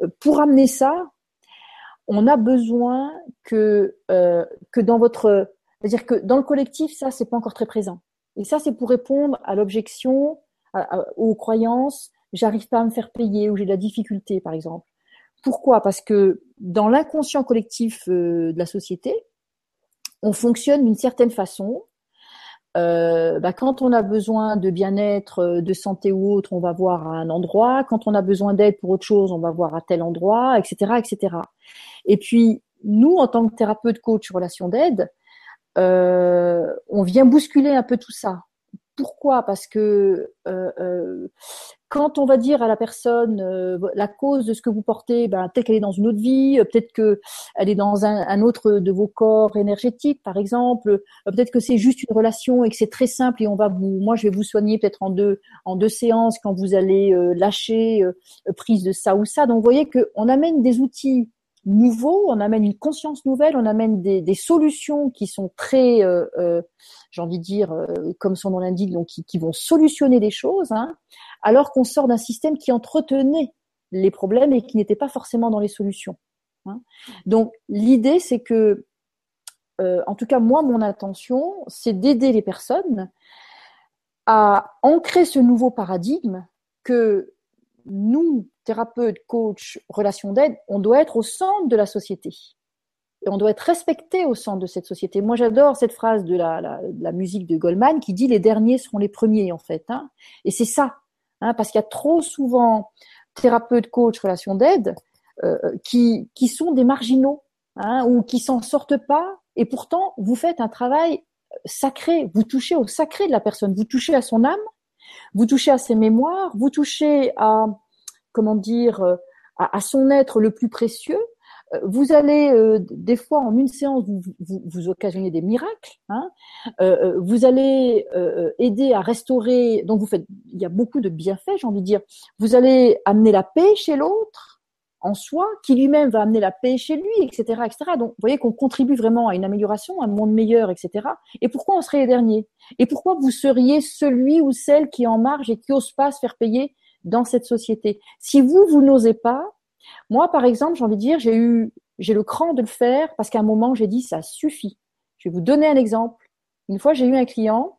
[0.02, 1.10] euh, pour amener ça
[2.11, 3.12] on a besoin
[3.44, 5.50] que euh, que dans votre,
[5.80, 8.00] c'est-à-dire que dans le collectif, ça c'est pas encore très présent.
[8.36, 10.38] Et ça c'est pour répondre à l'objection,
[11.16, 12.11] aux croyances.
[12.32, 14.86] J'arrive pas à me faire payer ou j'ai de la difficulté, par exemple.
[15.42, 15.80] Pourquoi?
[15.80, 19.14] Parce que dans l'inconscient collectif euh, de la société,
[20.22, 21.84] on fonctionne d'une certaine façon.
[22.76, 27.08] Euh, bah, quand on a besoin de bien-être, de santé ou autre, on va voir
[27.08, 27.84] à un endroit.
[27.84, 30.92] Quand on a besoin d'aide pour autre chose, on va voir à tel endroit, etc.,
[30.98, 31.36] etc.
[32.04, 35.10] Et puis nous, en tant que thérapeute, coach, relation d'aide,
[35.78, 38.42] euh, on vient bousculer un peu tout ça.
[38.96, 39.44] Pourquoi?
[39.44, 41.28] Parce que euh, euh,
[41.88, 43.42] quand on va dire à la personne
[43.94, 46.58] la cause de ce que vous portez, ben, peut-être qu'elle est dans une autre vie,
[46.70, 51.78] peut-être qu'elle est dans un, autre de vos corps énergétiques, par exemple, peut-être que c'est
[51.78, 54.34] juste une relation et que c'est très simple et on va vous, moi je vais
[54.34, 58.04] vous soigner peut-être en deux en deux séances quand vous allez lâcher
[58.56, 59.46] prise de ça ou ça.
[59.46, 61.30] Donc vous voyez qu'on amène des outils
[61.64, 66.62] nouveau, on amène une conscience nouvelle, on amène des, solutions qui sont très, euh, euh,
[67.11, 70.96] j'ai envie de dire, euh, comme son nom l'indique, qui, vont solutionner des choses, hein,
[71.42, 73.52] alors qu'on sort d'un système qui entretenait
[73.92, 76.16] les problèmes et qui n'était pas forcément dans les solutions.
[76.66, 76.80] Hein.
[77.26, 78.86] Donc l'idée, c'est que,
[80.06, 83.11] en tout cas moi, mon intention, c'est d'aider les personnes
[84.26, 86.46] à ancrer ce nouveau paradigme
[86.84, 87.32] que
[87.86, 92.30] nous, thérapeutes, coach, relations d'aide, on doit être au centre de la société.
[93.22, 95.22] Et on doit être respecté au centre de cette société.
[95.22, 99.08] Moi, j'adore cette phrase de la, musique de Goldman qui dit les derniers seront les
[99.08, 99.84] premiers, en fait.
[99.88, 100.08] Hein.
[100.44, 100.98] Et c'est ça,
[101.40, 102.92] hein, parce qu'il y a trop souvent
[103.34, 104.94] thérapeutes, coach, relations d'aide
[105.42, 107.42] euh, qui, qui sont des marginaux
[107.74, 109.40] hein, ou qui s'en sortent pas.
[109.56, 111.24] Et pourtant, vous faites un travail
[111.64, 112.30] sacré.
[112.34, 113.74] Vous touchez au sacré de la personne.
[113.74, 114.64] Vous touchez à son âme,
[115.34, 117.66] vous touchez à ses mémoires, vous touchez à,
[118.33, 119.16] comment dire, euh,
[119.57, 121.18] à, son être le plus précieux.
[121.74, 124.22] Euh, vous allez euh, des fois en une séance vous,
[124.66, 125.99] vous, occasionnez des miracles.
[126.09, 126.31] Hein.
[127.18, 128.07] vous allez
[128.59, 129.83] aider à restaurer.
[129.85, 132.01] Donc vous faites, il y a beaucoup de bienfaits, j'ai envie de dire.
[132.39, 134.61] Vous allez amener la paix chez l'autre
[135.03, 137.93] en soi, qui lui-même va amener la paix chez lui, etc., etc.
[137.99, 141.09] Donc, vous voyez qu'on contribue vraiment à une amélioration, à un monde meilleur, etc.
[141.41, 142.47] Et pourquoi on serait les derniers?
[142.78, 146.12] Et pourquoi vous seriez celui ou celle qui est en marge et qui ose pas
[146.12, 146.74] se faire payer
[147.05, 149.44] dans cette société Si vous, vous n'osez pas,
[150.09, 153.14] moi, par exemple, j'ai envie de dire, j'ai eu, j'ai le cran de le faire
[153.16, 154.78] parce qu'à un moment, j'ai dit, ça suffit.
[155.18, 156.30] Je vais vous donner un exemple.
[156.68, 157.78] Une fois, j'ai eu un client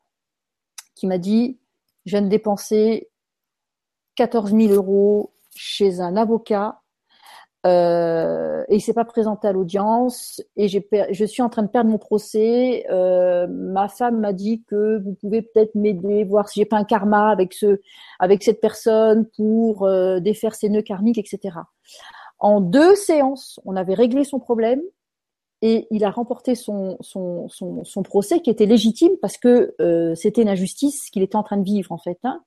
[0.96, 1.60] qui m'a dit,
[2.06, 3.10] je viens de dépenser
[4.16, 6.82] 14 000 euros chez un avocat
[7.66, 11.68] euh, et il s'est pas présenté à l'audience et j'ai je suis en train de
[11.68, 12.86] perdre mon procès.
[12.90, 16.84] Euh, ma femme m'a dit que vous pouvez peut-être m'aider, voir si j'ai pas un
[16.84, 17.80] karma avec ce
[18.20, 21.58] avec cette personne pour euh, défaire ses nœuds karmiques, etc.
[22.40, 24.82] En deux séances, on avait réglé son problème
[25.62, 30.16] et il a remporté son son son, son procès qui était légitime parce que euh,
[30.16, 32.18] c'était une injustice qu'il était en train de vivre en fait.
[32.24, 32.42] Hein.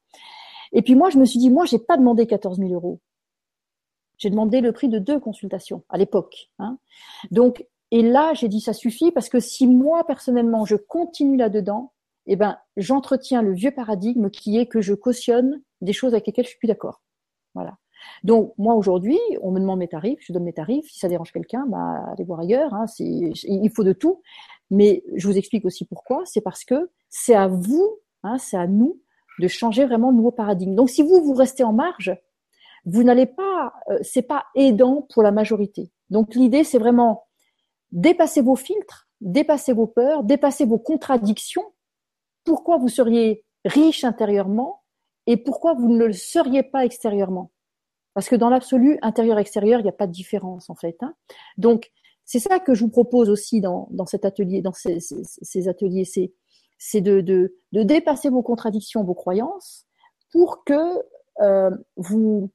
[0.75, 3.01] Et puis moi, je me suis dit, moi, j'ai pas demandé 14 000 euros.
[4.19, 6.51] J'ai demandé le prix de deux consultations à l'époque.
[6.59, 6.79] Hein.
[7.31, 11.93] Donc, et là, j'ai dit ça suffit parce que si moi personnellement je continue là-dedans,
[12.27, 16.47] eh ben, j'entretiens le vieux paradigme qui est que je cautionne des choses avec lesquelles
[16.47, 17.03] je suis plus d'accord.
[17.55, 17.77] Voilà.
[18.23, 20.91] Donc moi aujourd'hui, on me demande mes tarifs, je donne mes tarifs.
[20.91, 22.73] Si ça dérange quelqu'un, bah allez voir ailleurs.
[22.75, 24.23] Hein, il faut de tout.
[24.71, 26.23] Mais je vous explique aussi pourquoi.
[26.25, 29.01] C'est parce que c'est à vous, hein, c'est à nous
[29.39, 30.75] de changer vraiment le nouveau paradigme.
[30.75, 32.17] Donc si vous vous restez en marge,
[32.87, 35.91] vous n'allez pas, euh, c'est pas aidant pour la majorité.
[36.11, 37.27] Donc l'idée, c'est vraiment
[37.93, 41.73] dépasser vos filtres, dépasser vos peurs, dépasser vos contradictions.
[42.45, 44.83] Pourquoi vous seriez riche intérieurement
[45.27, 47.51] et pourquoi vous ne le seriez pas extérieurement?
[48.13, 50.97] Parce que dans l'absolu, intérieur-extérieur, il n'y a pas de différence en fait.
[51.03, 51.15] Hein.
[51.57, 51.91] Donc
[52.25, 56.05] c'est ça que je vous propose aussi dans, dans cet atelier, dans ces, ces, ateliers,
[56.05, 56.33] c'est
[56.79, 59.87] c'est de, de, de, dépasser vos contradictions, vos croyances,
[60.33, 61.03] pour que
[61.41, 62.51] euh, vous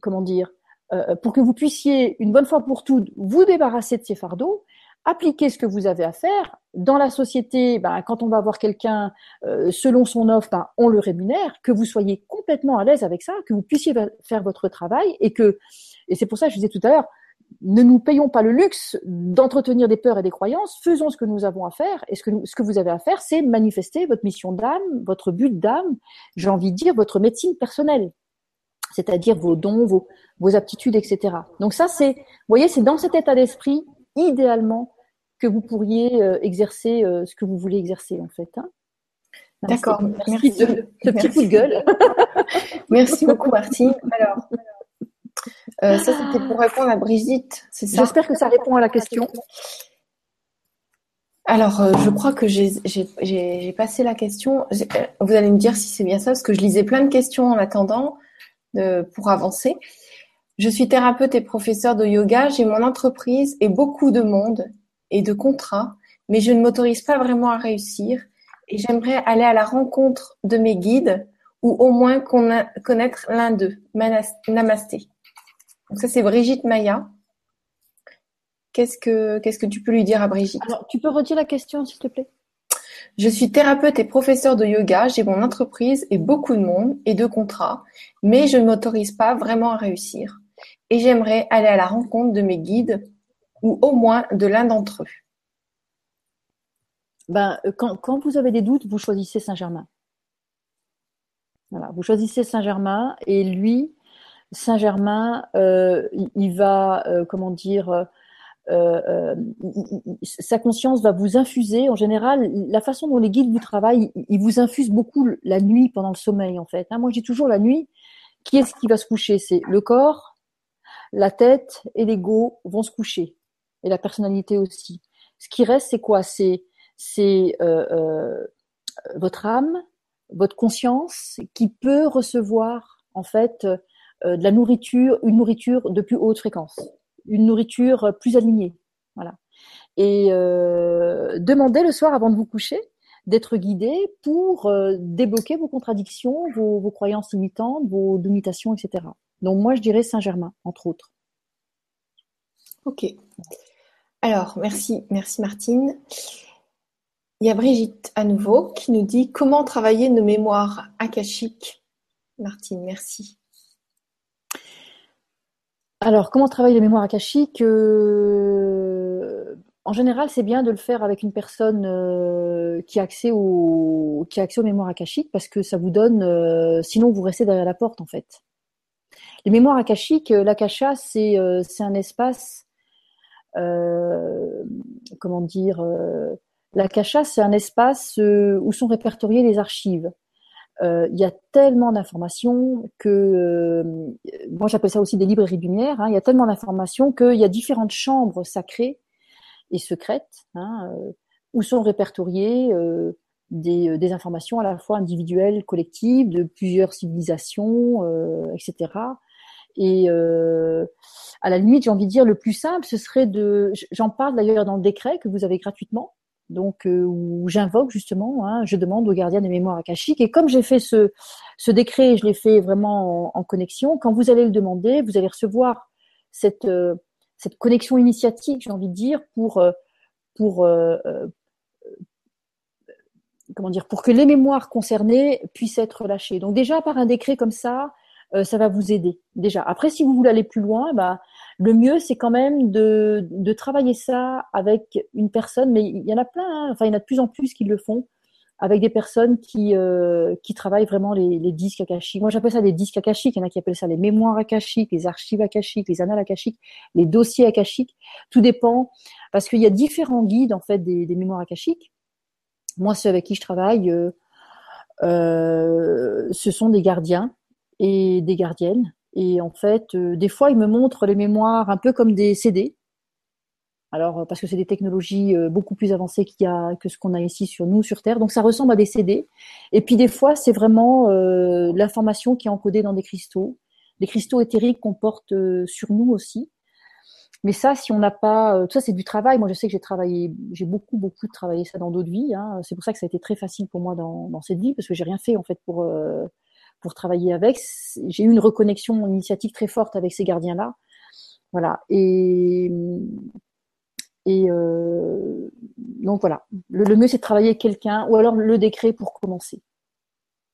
[0.00, 0.50] comment dire,
[0.92, 4.64] euh, pour que vous puissiez une bonne fois pour toutes vous débarrasser de ces fardeaux,
[5.04, 6.56] appliquer ce que vous avez à faire.
[6.74, 9.12] Dans la société, ben, quand on va voir quelqu'un
[9.44, 13.22] euh, selon son offre, ben, on le rémunère, que vous soyez complètement à l'aise avec
[13.22, 15.58] ça, que vous puissiez faire votre travail et que,
[16.08, 17.06] et c'est pour ça que je disais tout à l'heure,
[17.60, 21.24] ne nous payons pas le luxe d'entretenir des peurs et des croyances, faisons ce que
[21.24, 24.06] nous avons à faire, et ce que, ce que vous avez à faire, c'est manifester
[24.06, 25.96] votre mission d'âme, votre but d'âme,
[26.36, 28.12] j'ai envie de dire votre médecine personnelle
[28.94, 30.08] c'est-à-dire vos dons, vos,
[30.40, 31.36] vos aptitudes, etc.
[31.60, 33.84] Donc ça, c'est, vous voyez, c'est dans cet état d'esprit,
[34.16, 34.92] idéalement,
[35.38, 38.50] que vous pourriez euh, exercer euh, ce que vous voulez exercer, en fait.
[38.56, 38.68] Hein.
[39.62, 40.02] D'accord.
[40.28, 41.84] Merci, de ce petit coup de gueule.
[42.90, 43.94] merci beaucoup, Martine.
[44.10, 44.48] Alors,
[45.82, 48.02] Euh, ça, c'était pour répondre à Brigitte, c'est ça?
[48.02, 49.26] J'espère que ça répond à la question.
[51.44, 54.66] Alors, euh, je crois que j'ai passé la question.
[55.20, 57.46] Vous allez me dire si c'est bien ça, parce que je lisais plein de questions
[57.46, 58.16] en attendant
[59.14, 59.76] pour avancer.
[60.58, 62.48] Je suis thérapeute et professeur de yoga.
[62.48, 64.64] J'ai mon entreprise et beaucoup de monde
[65.10, 65.96] et de contrats,
[66.28, 68.22] mais je ne m'autorise pas vraiment à réussir.
[68.68, 71.28] Et j'aimerais aller à la rencontre de mes guides
[71.62, 73.76] ou au moins connaître l'un d'eux.
[74.48, 75.08] Namasté.
[75.90, 77.08] Donc ça, c'est Brigitte Maya.
[78.72, 80.62] Qu'est-ce que, qu'est-ce que tu peux lui dire à Brigitte?
[80.66, 82.30] Alors, tu peux redire la question, s'il te plaît?
[83.18, 85.08] Je suis thérapeute et professeur de yoga.
[85.08, 87.84] J'ai mon entreprise et beaucoup de monde et de contrats,
[88.22, 90.40] mais je ne m'autorise pas vraiment à réussir.
[90.90, 93.04] Et j'aimerais aller à la rencontre de mes guides
[93.62, 95.06] ou au moins de l'un d'entre eux.
[97.28, 99.86] Ben, euh, quand, vous avez des doutes, vous choisissez Saint-Germain.
[101.70, 103.94] Voilà, vous choisissez Saint-Germain et lui,
[104.50, 108.06] Saint-Germain, euh, il, va, euh, comment dire,
[108.70, 109.34] euh,
[110.22, 111.88] sa conscience va vous infuser.
[111.88, 115.88] En général, la façon dont les guides vous travaillent, ils vous infusent beaucoup la nuit
[115.88, 116.86] pendant le sommeil, en fait.
[116.90, 116.98] Hein.
[116.98, 117.88] moi, dis toujours la nuit.
[118.44, 119.38] Qui est-ce qui va se coucher?
[119.38, 120.36] C'est le corps,
[121.12, 123.36] la tête et l'ego vont se coucher,
[123.84, 125.00] et la personnalité aussi.
[125.38, 126.24] Ce qui reste, c'est quoi?
[126.24, 126.64] C'est
[126.96, 127.56] c'est
[129.16, 129.82] votre âme,
[130.34, 136.16] votre conscience qui peut recevoir en fait euh, de la nourriture, une nourriture de plus
[136.16, 136.78] haute fréquence,
[137.26, 138.74] une nourriture plus alignée.
[139.96, 142.80] Et euh, demandez le soir avant de vous coucher
[143.26, 143.92] d'être guidé
[144.22, 149.04] pour euh, débloquer vos contradictions, vos, vos, croyances limitantes, vos limitations, etc.
[149.42, 151.12] Donc moi, je dirais Saint-Germain, entre autres.
[152.84, 153.04] Ok.
[154.22, 155.96] Alors, merci, merci Martine.
[157.40, 161.84] Il y a Brigitte à nouveau qui nous dit comment travailler nos mémoires akashiques?
[162.38, 163.38] Martine, merci.
[166.04, 171.22] Alors, comment travailler les mémoires akashiques euh, En général, c'est bien de le faire avec
[171.22, 174.26] une personne euh, qui, a accès qui aux
[174.64, 176.24] mémoires akashiques parce que ça vous donne.
[176.24, 178.42] Euh, sinon, vous restez derrière la porte, en fait.
[179.44, 182.66] Les mémoires akashiques, l'akasha, c'est c'est un espace.
[183.54, 185.84] comment dire
[186.74, 190.10] L'akasha, c'est un espace où sont répertoriées les archives.
[190.80, 193.84] Euh, il y a tellement d'informations que, euh,
[194.50, 197.44] moi j'appelle ça aussi des librairies lumière, hein, il y a tellement d'informations qu'il y
[197.44, 198.98] a différentes chambres sacrées
[199.70, 201.12] et secrètes hein, euh,
[201.52, 202.72] où sont répertoriées
[203.50, 208.02] des, des, informations à la fois individuelles, collectives, de plusieurs civilisations,
[208.54, 208.90] etc.
[209.76, 214.08] Et à la limite, j'ai envie de dire, le plus simple, ce serait de, j'en
[214.08, 216.14] parle d'ailleurs dans le décret que vous avez gratuitement,
[216.52, 220.20] donc euh, où j'invoque justement, hein, je demande au gardien des mémoires akashiques.
[220.20, 221.10] Et comme j'ai fait ce,
[221.68, 223.98] décret, je l'ai fait vraiment en, connexion.
[223.98, 225.90] Quand vous allez le demander, vous allez recevoir
[226.30, 226.94] cette euh,
[227.58, 229.72] connexion initiatique, j'ai envie de dire, pour euh,
[233.56, 236.38] comment dire, pour que les mémoires concernées puissent être lâchées.
[236.38, 237.92] Donc déjà par un décret comme ça,
[238.44, 239.20] ça va vous aider.
[239.36, 239.60] Déjà.
[239.60, 241.20] Après, si vous voulez aller plus loin, bah
[241.62, 246.18] le mieux, c'est quand même de, travailler ça avec une personne, mais il y en
[246.18, 246.70] a plein, hein.
[246.72, 248.08] enfin il y en a de plus en plus qui le font,
[248.58, 252.20] avec des personnes qui, euh, qui travaillent vraiment les, disques akashiques.
[252.20, 253.34] Moi, j'appelle ça des disques akashiques.
[253.36, 256.18] Il y en a qui appellent ça les mémoires akashiques, les archives akashiques, les annales
[256.18, 256.60] akashiques,
[256.94, 257.96] les dossiers akashiques.
[258.30, 258.90] Tout dépend,
[259.32, 261.92] parce qu'il y a différents guides en fait des, des mémoires akashiques.
[262.78, 264.12] Moi, ceux avec qui je travaille, euh,
[265.02, 267.34] euh, ce sont des gardiens
[267.78, 271.76] et des gardiennes et en fait, euh, des fois, ils me montrent les mémoires un
[271.76, 272.76] peu comme des CD.
[273.92, 276.88] Alors, euh, parce que c'est des technologies euh, beaucoup plus avancées qu'il y a, que
[276.88, 278.18] ce qu'on a ici sur nous, sur Terre.
[278.18, 279.28] Donc, ça ressemble à des CD.
[279.70, 283.58] Et puis, des fois, c'est vraiment euh, l'information qui est encodée dans des cristaux.
[284.00, 285.32] Des cristaux éthériques qu'on porte
[285.66, 286.50] sur nous aussi.
[287.44, 289.38] Mais ça, si on n'a pas, tout ça, c'est du travail.
[289.38, 292.34] Moi, je sais que j'ai travaillé, j'ai beaucoup, beaucoup travaillé ça dans d'autres vies.
[292.34, 292.60] Hein.
[292.62, 294.74] C'est pour ça que ça a été très facile pour moi dans, dans cette vie,
[294.74, 295.84] parce que j'ai rien fait en fait pour
[296.82, 297.58] pour travailler avec.
[298.08, 300.74] J'ai eu une reconnexion initiatique très forte avec ces gardiens-là.
[301.52, 301.80] Voilà.
[301.88, 302.70] Et,
[304.26, 306.46] et euh, donc voilà.
[306.68, 309.62] Le, mieux, c'est de travailler avec quelqu'un ou alors le décret pour commencer.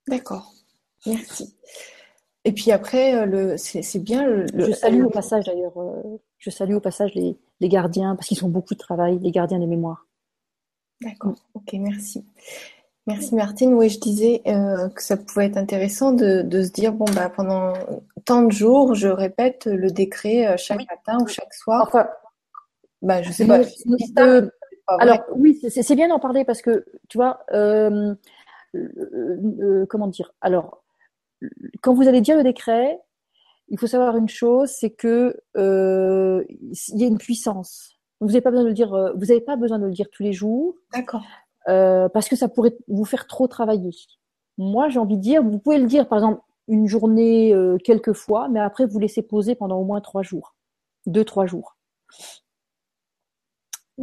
[0.06, 0.52] D'accord.
[1.06, 1.56] Merci.
[2.44, 4.26] Et puis après, euh, le, c'est, bien.
[4.26, 5.76] Le, je salue au passage d'ailleurs.
[5.76, 9.30] Euh, je salue au passage les, les gardiens parce qu'ils ont beaucoup de travail, les
[9.30, 10.06] gardiens des mémoires.
[11.00, 11.34] D'accord.
[11.54, 12.24] Ok, merci.
[13.08, 13.72] Merci Martine.
[13.72, 17.72] Oui, je disais euh, que ça pouvait être intéressant de, se dire bon bah pendant
[18.26, 21.84] tant de jours, je répète le décret euh, chaque matin ou chaque soir.
[21.86, 22.06] Enfin,
[23.00, 23.60] bah je sais pas.
[25.00, 28.14] alors oui, c'est bien d'en parler parce que tu vois, euh,
[29.88, 30.32] comment dire?
[30.42, 30.84] Alors
[31.82, 33.00] quand vous allez dire le décret,
[33.68, 37.98] il faut savoir une chose, c'est que euh, il y a une puissance.
[38.20, 38.92] Vous n'avez pas besoin de le dire.
[38.94, 41.24] euh, Vous n'avez pas besoin de le dire tous les jours D'accord.
[41.68, 43.90] Euh, parce que ça pourrait vous faire trop travailler.
[44.56, 48.12] Moi, j'ai envie de dire, vous pouvez le dire, par exemple, une journée, euh, quelques
[48.12, 50.54] fois, mais après vous laissez poser pendant au moins trois jours,
[51.06, 51.76] deux, trois jours.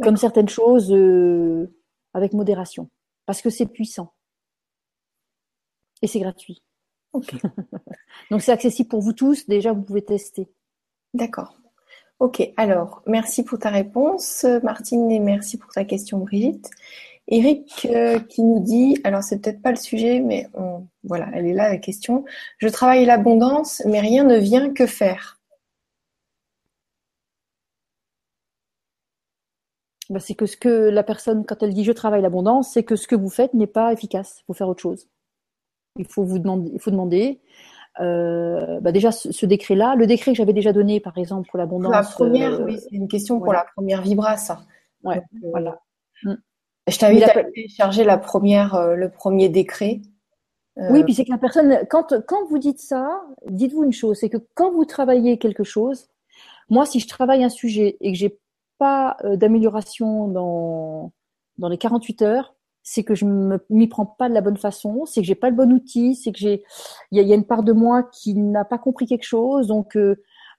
[0.02, 1.74] Comme certaines choses, euh,
[2.12, 2.90] avec modération,
[3.24, 4.12] parce que c'est puissant
[6.02, 6.62] et c'est gratuit.
[7.12, 7.34] Ok.
[8.30, 9.46] Donc c'est accessible pour vous tous.
[9.46, 10.50] Déjà, vous pouvez tester.
[11.14, 11.56] D'accord.
[12.18, 12.42] Ok.
[12.56, 16.70] Alors, merci pour ta réponse, Martine, et merci pour ta question, Brigitte.
[17.28, 21.46] Eric euh, qui nous dit, alors c'est peut-être pas le sujet, mais on- voilà, elle
[21.46, 22.24] est là la question.
[22.58, 24.72] Je travaille l'abondance, mais rien ne vient.
[24.72, 25.40] Que faire?
[30.08, 32.94] Bah, c'est que ce que la personne, quand elle dit je travaille l'abondance, c'est que
[32.94, 34.38] ce que vous faites n'est pas efficace.
[34.40, 35.08] Il faut faire autre chose.
[35.96, 37.40] Il faut vous demander, il faut demander.
[37.98, 41.58] Euh, bah déjà ce, ce décret-là, le décret que j'avais déjà donné, par exemple pour
[41.58, 41.92] l'abondance.
[41.92, 44.62] La première, euh, oui, c'est une question pour la première vibra, ça.
[45.02, 45.80] Ouais, Donc, voilà.
[46.88, 50.00] Je t'invite à télécharger la première, euh, le premier décret.
[50.78, 54.18] Euh, Oui, puis c'est que la personne, quand, quand vous dites ça, dites-vous une chose,
[54.20, 56.08] c'est que quand vous travaillez quelque chose,
[56.68, 58.38] moi, si je travaille un sujet et que j'ai
[58.78, 61.12] pas euh, d'amélioration dans,
[61.58, 63.24] dans les 48 heures, c'est que je
[63.68, 66.30] m'y prends pas de la bonne façon, c'est que j'ai pas le bon outil, c'est
[66.30, 66.62] que j'ai,
[67.10, 69.24] il y a, il y a une part de moi qui n'a pas compris quelque
[69.24, 70.14] chose, donc euh,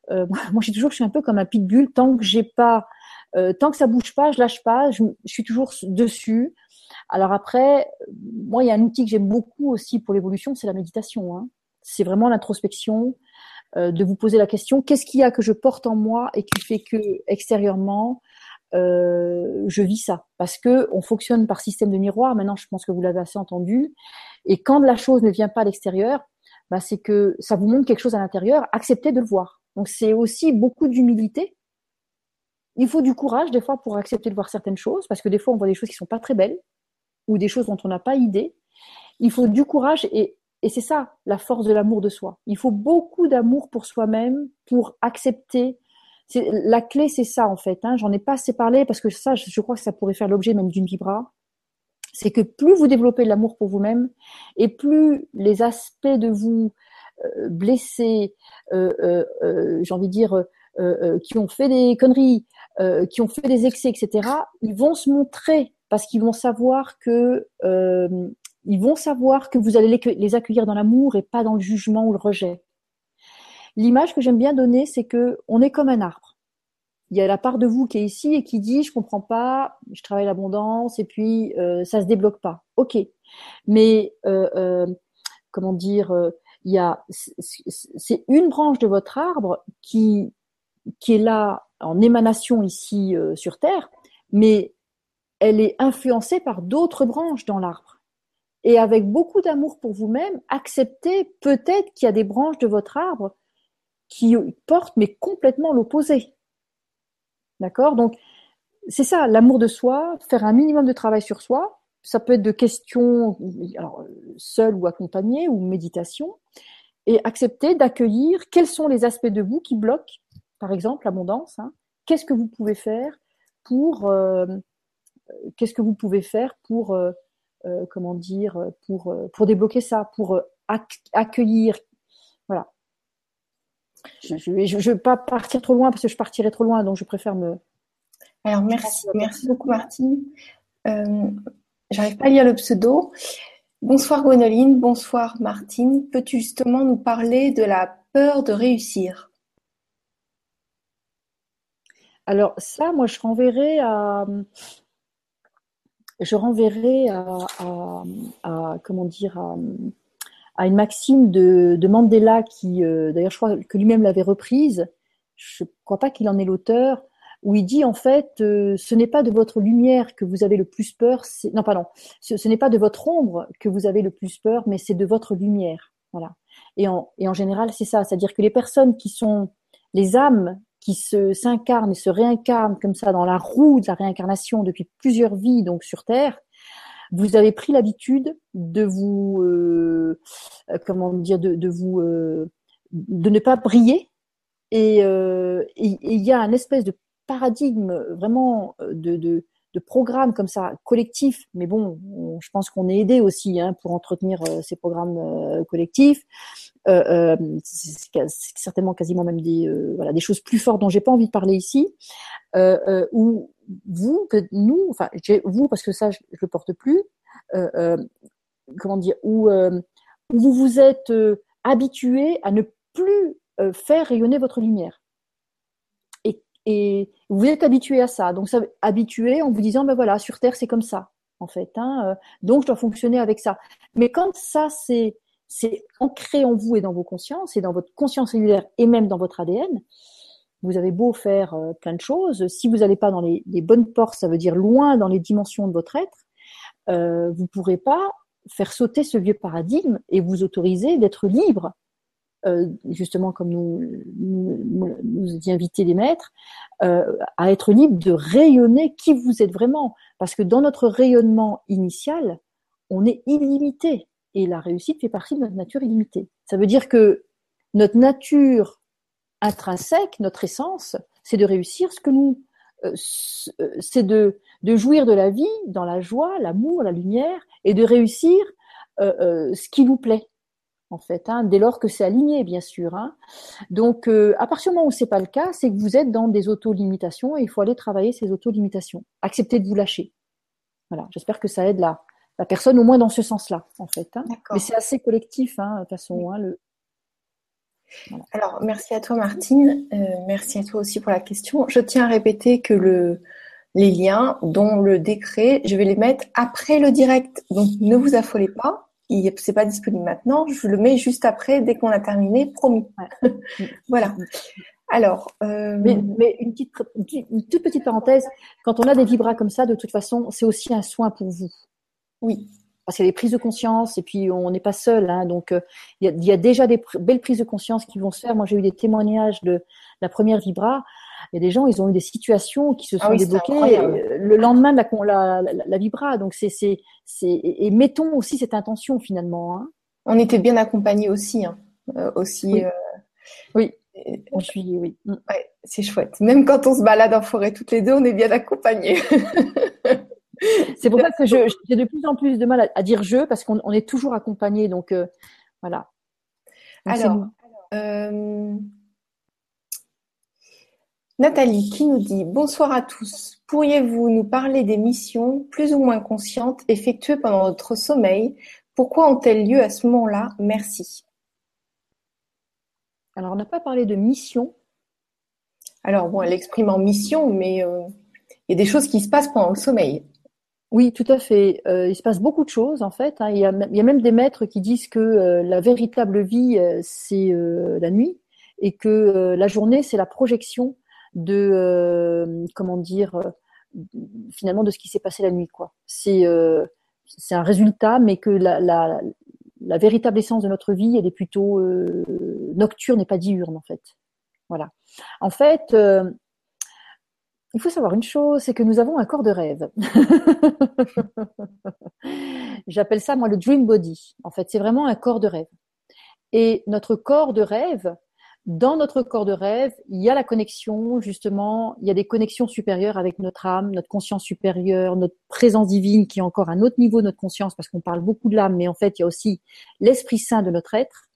[0.51, 2.87] moi, j'ai toujours, je suis un peu comme un pitbull, tant que j'ai pas,
[3.35, 6.55] euh, tant que ça bouge pas, je lâche pas, je, suis toujours dessus.
[7.09, 7.87] Alors après,
[8.45, 11.37] moi, il y a un outil que j'aime beaucoup aussi pour l'évolution, c'est la méditation.
[11.37, 11.49] Hein.
[11.81, 13.15] C'est vraiment l'introspection,
[13.75, 16.29] euh, de vous poser la question qu'est-ce qu'il y a que je porte en moi
[16.33, 16.97] et qui fait que
[17.27, 18.21] extérieurement
[18.73, 20.25] euh, je vis ça?
[20.37, 22.33] Parce que on fonctionne par système de miroir.
[22.35, 23.93] Maintenant, je pense que vous l'avez assez entendu.
[24.45, 26.21] Et quand la chose ne vient pas à l'extérieur,
[26.71, 28.65] bah, c'est que ça vous montre quelque chose à l'intérieur.
[28.71, 29.61] Acceptez de le voir.
[29.75, 31.56] Donc c'est aussi beaucoup d'humilité.
[32.77, 35.39] Il faut du courage des fois pour accepter de voir certaines choses, parce que des
[35.39, 36.57] fois on voit des choses qui sont pas très belles
[37.27, 38.55] ou des choses dont on n'a pas idée.
[39.19, 40.37] Il faut du courage et,
[40.69, 42.39] c'est ça la force de l'amour de soi.
[42.45, 45.77] Il faut beaucoup d'amour pour soi-même pour accepter.
[46.35, 47.79] La clé, c'est ça en fait.
[47.83, 47.95] Hein.
[47.97, 50.53] J'en ai pas assez parlé parce que ça, je crois que ça pourrait faire l'objet
[50.53, 51.31] même d'une vibra.
[52.13, 54.09] C'est que plus vous développez de l'amour pour vous-même
[54.57, 56.73] et plus les aspects de vous
[57.25, 58.35] euh, blessés,
[58.73, 60.43] euh, euh, j'ai envie de dire,
[61.23, 62.45] qui ont fait des conneries,
[63.09, 64.29] qui ont fait des excès, etc.,
[64.61, 68.29] ils vont se montrer parce qu'ils vont savoir que euh,
[68.65, 72.05] ils vont savoir que vous allez les, accueillir dans l'amour et pas dans le jugement
[72.05, 72.61] ou le rejet.
[73.77, 76.35] L'image que j'aime bien donner, c'est que on est comme un arbre.
[77.09, 79.21] Il y a la part de vous qui est ici et qui dit je comprends
[79.21, 82.65] pas, je travaille l'abondance et puis euh, ça se débloque pas.
[82.75, 82.97] Ok,
[83.65, 84.87] mais euh, euh,
[85.51, 86.13] comment dire,
[86.65, 90.33] il y a c'est une branche de votre arbre qui
[90.99, 93.89] qui est là en émanation ici sur Terre,
[94.31, 94.73] mais
[95.39, 97.99] elle est influencée par d'autres branches dans l'arbre.
[98.63, 102.97] Et avec beaucoup d'amour pour vous-même, acceptez peut-être qu'il y a des branches de votre
[102.97, 103.35] arbre
[104.09, 104.35] qui
[104.65, 106.33] portent mais complètement l'opposé.
[107.59, 107.95] D'accord?
[107.95, 108.17] Donc,
[108.87, 111.81] c'est ça, l'amour de soi, faire un minimum de travail sur soi.
[112.03, 113.37] Ça peut être de questions,
[113.77, 114.05] alors,
[114.37, 116.35] seul ou accompagné, ou méditation,
[117.05, 120.15] et accepter d'accueillir quels sont les aspects de vous qui bloquent,
[120.59, 121.59] par exemple, l'abondance.
[121.59, 121.73] Hein.
[122.05, 123.13] Qu'est-ce que vous pouvez faire
[123.63, 124.45] pour euh,
[125.57, 127.11] qu'est-ce que vous pouvez faire pour euh,
[127.65, 131.77] euh, comment dire pour pour débloquer ça pour ac accueillir
[132.47, 132.71] voilà.
[134.23, 137.03] Je ne vais pas partir trop loin parce que je partirais trop loin donc je
[137.03, 137.57] préfère me
[138.45, 140.23] alors merci merci beaucoup Martine.
[140.87, 141.29] Euh,
[141.91, 143.11] j'arrive pas à lire le pseudo.
[143.81, 144.79] Bonsoir Gwénoline.
[144.79, 146.09] Bonsoir Martine.
[146.09, 149.26] Peux-tu justement nous parler de la peur de réussir?
[152.27, 154.25] Alors ça moi je renverrai à
[156.19, 159.37] je renverrai à, comment dire
[160.55, 164.87] à, une maxime de, de Mandela qui euh, d'ailleurs je crois que lui-même l'avait reprise.
[165.35, 167.03] Je ne crois pas qu'il en est l'auteur
[167.43, 170.57] où il dit en fait euh, ce n'est pas de votre lumière que vous avez
[170.57, 171.21] le plus peur
[171.53, 171.85] non pardon
[172.19, 174.95] ce, ce n'est pas de votre ombre que vous avez le plus peur mais c'est
[174.95, 175.93] de votre lumière.
[176.11, 176.35] Voilà.
[176.77, 178.03] Et en, et en général c'est ça.
[178.03, 179.49] C'est-à-dire que les personnes qui sont
[179.93, 183.93] les âmes qui se s'incarne et se réincarne comme ça dans la roue de la
[183.93, 186.39] réincarnation depuis plusieurs vies donc sur Terre,
[187.11, 190.17] vous avez pris l'habitude de vous euh,
[190.85, 192.49] comment dire de, de vous euh,
[192.91, 194.09] de ne pas briller
[194.71, 200.47] et il euh, y a un espèce de paradigme vraiment de, de, de programmes comme
[200.47, 201.99] ça collectifs, mais bon,
[202.39, 206.23] je pense qu'on est aidé aussi hein, pour entretenir ces programmes collectifs.
[206.87, 211.31] C'est certainement quasiment même des voilà des choses plus fortes dont j'ai pas envie de
[211.31, 211.93] parler ici,
[213.11, 213.51] où
[213.85, 215.09] vous, que nous, enfin
[215.43, 217.03] vous parce que ça je, je le porte plus,
[218.79, 219.49] comment dire, où,
[220.33, 221.11] vous vous êtes
[221.63, 223.37] habitué à ne plus
[223.73, 225.01] faire rayonner votre lumière
[226.69, 228.33] et vous êtes habitué à ça.
[228.33, 231.71] Donc, ça, habitué en vous disant, ben voilà, sur Terre, c'est comme ça, en fait.
[231.77, 233.57] Hein, euh, donc, je dois fonctionner avec ça.
[233.95, 235.15] Mais quand ça, c'est
[235.47, 239.07] c'est ancré en vous et dans vos consciences et dans votre conscience cellulaire et même
[239.07, 239.81] dans votre ADN,
[240.63, 243.91] vous avez beau faire euh, plein de choses, si vous n'allez pas dans les, bonnes
[243.91, 246.25] portes, ça veut dire loin dans les dimensions de votre être,
[246.89, 248.09] euh, vous pourrez pas
[248.49, 251.73] faire sauter ce vieux paradigme et vous autoriser d'être libre
[252.45, 253.81] euh, justement comme nous,
[254.17, 256.31] nous, nous y inviter les maîtres,
[256.79, 259.95] à être libre de rayonner qui vous êtes vraiment.
[260.19, 262.39] Parce que dans notre rayonnement initial,
[262.89, 264.07] on est illimité.
[264.33, 266.29] Et la réussite fait partie de notre nature illimitée.
[266.45, 267.25] Ça veut dire que
[267.73, 268.81] notre nature
[269.41, 272.43] intrinsèque, notre essence, c'est de réussir ce que nous,
[272.85, 272.93] euh,
[273.79, 278.37] c'est de, jouir de la vie dans la joie, l'amour, la lumière, et de réussir
[278.99, 280.27] euh, ce qui nous plaît
[280.89, 282.95] en fait, hein, dès lors que c'est aligné, bien sûr.
[282.95, 283.15] Hein.
[283.69, 286.11] Donc, euh, à partir du moment où c'est pas le cas, c'est que vous êtes
[286.11, 289.03] dans des auto-limitations et il faut aller travailler ces auto-limitations.
[289.21, 290.13] Accepter de vous lâcher.
[290.89, 291.07] Voilà.
[291.11, 292.01] J'espère que ça aide la,
[292.39, 294.09] la personne au moins dans ce sens-là, en fait.
[294.15, 294.25] Hein.
[294.51, 296.31] Mais c'est assez collectif, hein, de toute façon.
[296.31, 296.59] Hein, le...
[298.31, 299.87] Alors, merci à toi, Martine.
[299.93, 299.97] Euh,
[300.27, 301.67] merci à toi aussi pour la question.
[301.67, 303.21] Je tiens à répéter que le,
[303.75, 307.43] les liens, dont le décret, je vais les mettre après le direct.
[307.49, 308.87] Donc, ne vous affolez pas
[309.37, 312.85] c'est pas disponible maintenant, je le mets juste après dès qu'on a terminé, promis.
[313.89, 314.13] voilà.
[314.89, 315.77] Alors, euh...
[315.79, 318.25] mais, mais une, petite, une, toute petite parenthèse,
[318.63, 321.29] quand on a des vibras comme ça, de toute façon, c'est aussi un soin pour
[321.29, 321.49] vous.
[322.21, 322.47] Oui.
[322.85, 325.25] Parce qu'il y a des prises de conscience et puis on n'est pas seul, hein,
[325.25, 325.59] donc euh,
[325.99, 328.21] il y, a, il y, a, déjà des belles prises de conscience qui vont se
[328.21, 328.33] faire.
[328.33, 329.61] Moi, j'ai eu des témoignages de
[330.01, 330.85] la première vibra
[331.31, 333.77] il y a des gens, ils ont eu des situations qui se ah sont débloquées
[333.77, 336.17] euh, le lendemain de la, la, la, vibra.
[336.17, 336.79] Donc c'est, c'est,
[337.23, 339.57] et mettons aussi cette intention finalement.
[339.57, 339.69] Hein.
[340.05, 341.57] On était bien accompagnés aussi, hein.
[341.97, 342.53] euh, aussi.
[342.53, 342.63] Oui.
[342.63, 342.69] Euh...
[343.55, 343.73] oui.
[344.31, 344.95] On suit, oui.
[345.07, 346.19] Ouais, c'est chouette.
[346.21, 348.99] Même quand on se balade en forêt toutes les deux, on est bien accompagnés.
[350.77, 353.43] c'est pour ça que j'ai de plus en plus de mal à, dire je parce
[353.43, 354.67] qu'on on est toujours accompagné.
[354.67, 355.05] Donc euh,
[355.61, 355.89] voilà.
[356.85, 357.27] Donc, alors,
[357.73, 358.55] euh,
[361.19, 363.41] Nathalie qui nous dit Bonsoir à tous.
[363.47, 368.35] Pourriez-vous nous parler des missions plus ou moins conscientes effectuées pendant notre sommeil?
[368.75, 370.29] Pourquoi ont-elles lieu à ce moment-là?
[370.37, 371.03] Merci.
[373.15, 374.53] Alors, on n'a pas parlé de mission.
[375.83, 377.81] Alors, bon, elle exprime en mission, mais euh,
[378.47, 380.05] il y a des choses qui se passent pendant le sommeil.
[380.71, 381.61] Oui, tout à fait.
[381.67, 383.15] Euh, il se passe beaucoup de choses, en fait.
[383.19, 383.29] Hein.
[383.29, 387.89] Il, y a, même des maîtres qui disent que euh, la véritable vie, c'est la
[387.89, 388.19] nuit
[388.59, 390.75] et que la journée, c'est la projection
[391.17, 393.31] de euh, comment dire euh,
[394.31, 395.73] finalement de ce qui s'est passé la nuit quoi.
[395.85, 396.65] C'est euh,
[397.31, 399.01] un résultat, mais que la, la,
[399.61, 401.59] la, véritable essence de notre vie, elle est plutôt
[402.55, 403.81] nocturne et pas diurne en fait.
[404.49, 404.71] Voilà.
[405.21, 405.75] En fait,
[407.53, 409.69] il faut savoir une chose, c'est que nous avons un corps de rêve.
[412.67, 414.15] J'appelle ça moi le dream body.
[414.23, 415.47] En fait, c'est vraiment un corps de rêve.
[416.33, 417.95] Et notre corps de rêve,
[418.45, 422.05] dans notre corps de rêve, il y a la connexion, justement, il y a des
[422.05, 426.61] connexions supérieures avec notre âme, notre conscience supérieure, notre présence divine qui est encore un
[426.61, 429.01] autre niveau de notre conscience parce qu'on parle beaucoup de l'âme, mais en fait, il
[429.01, 429.41] y a aussi
[429.79, 431.07] l'esprit saint de notre être.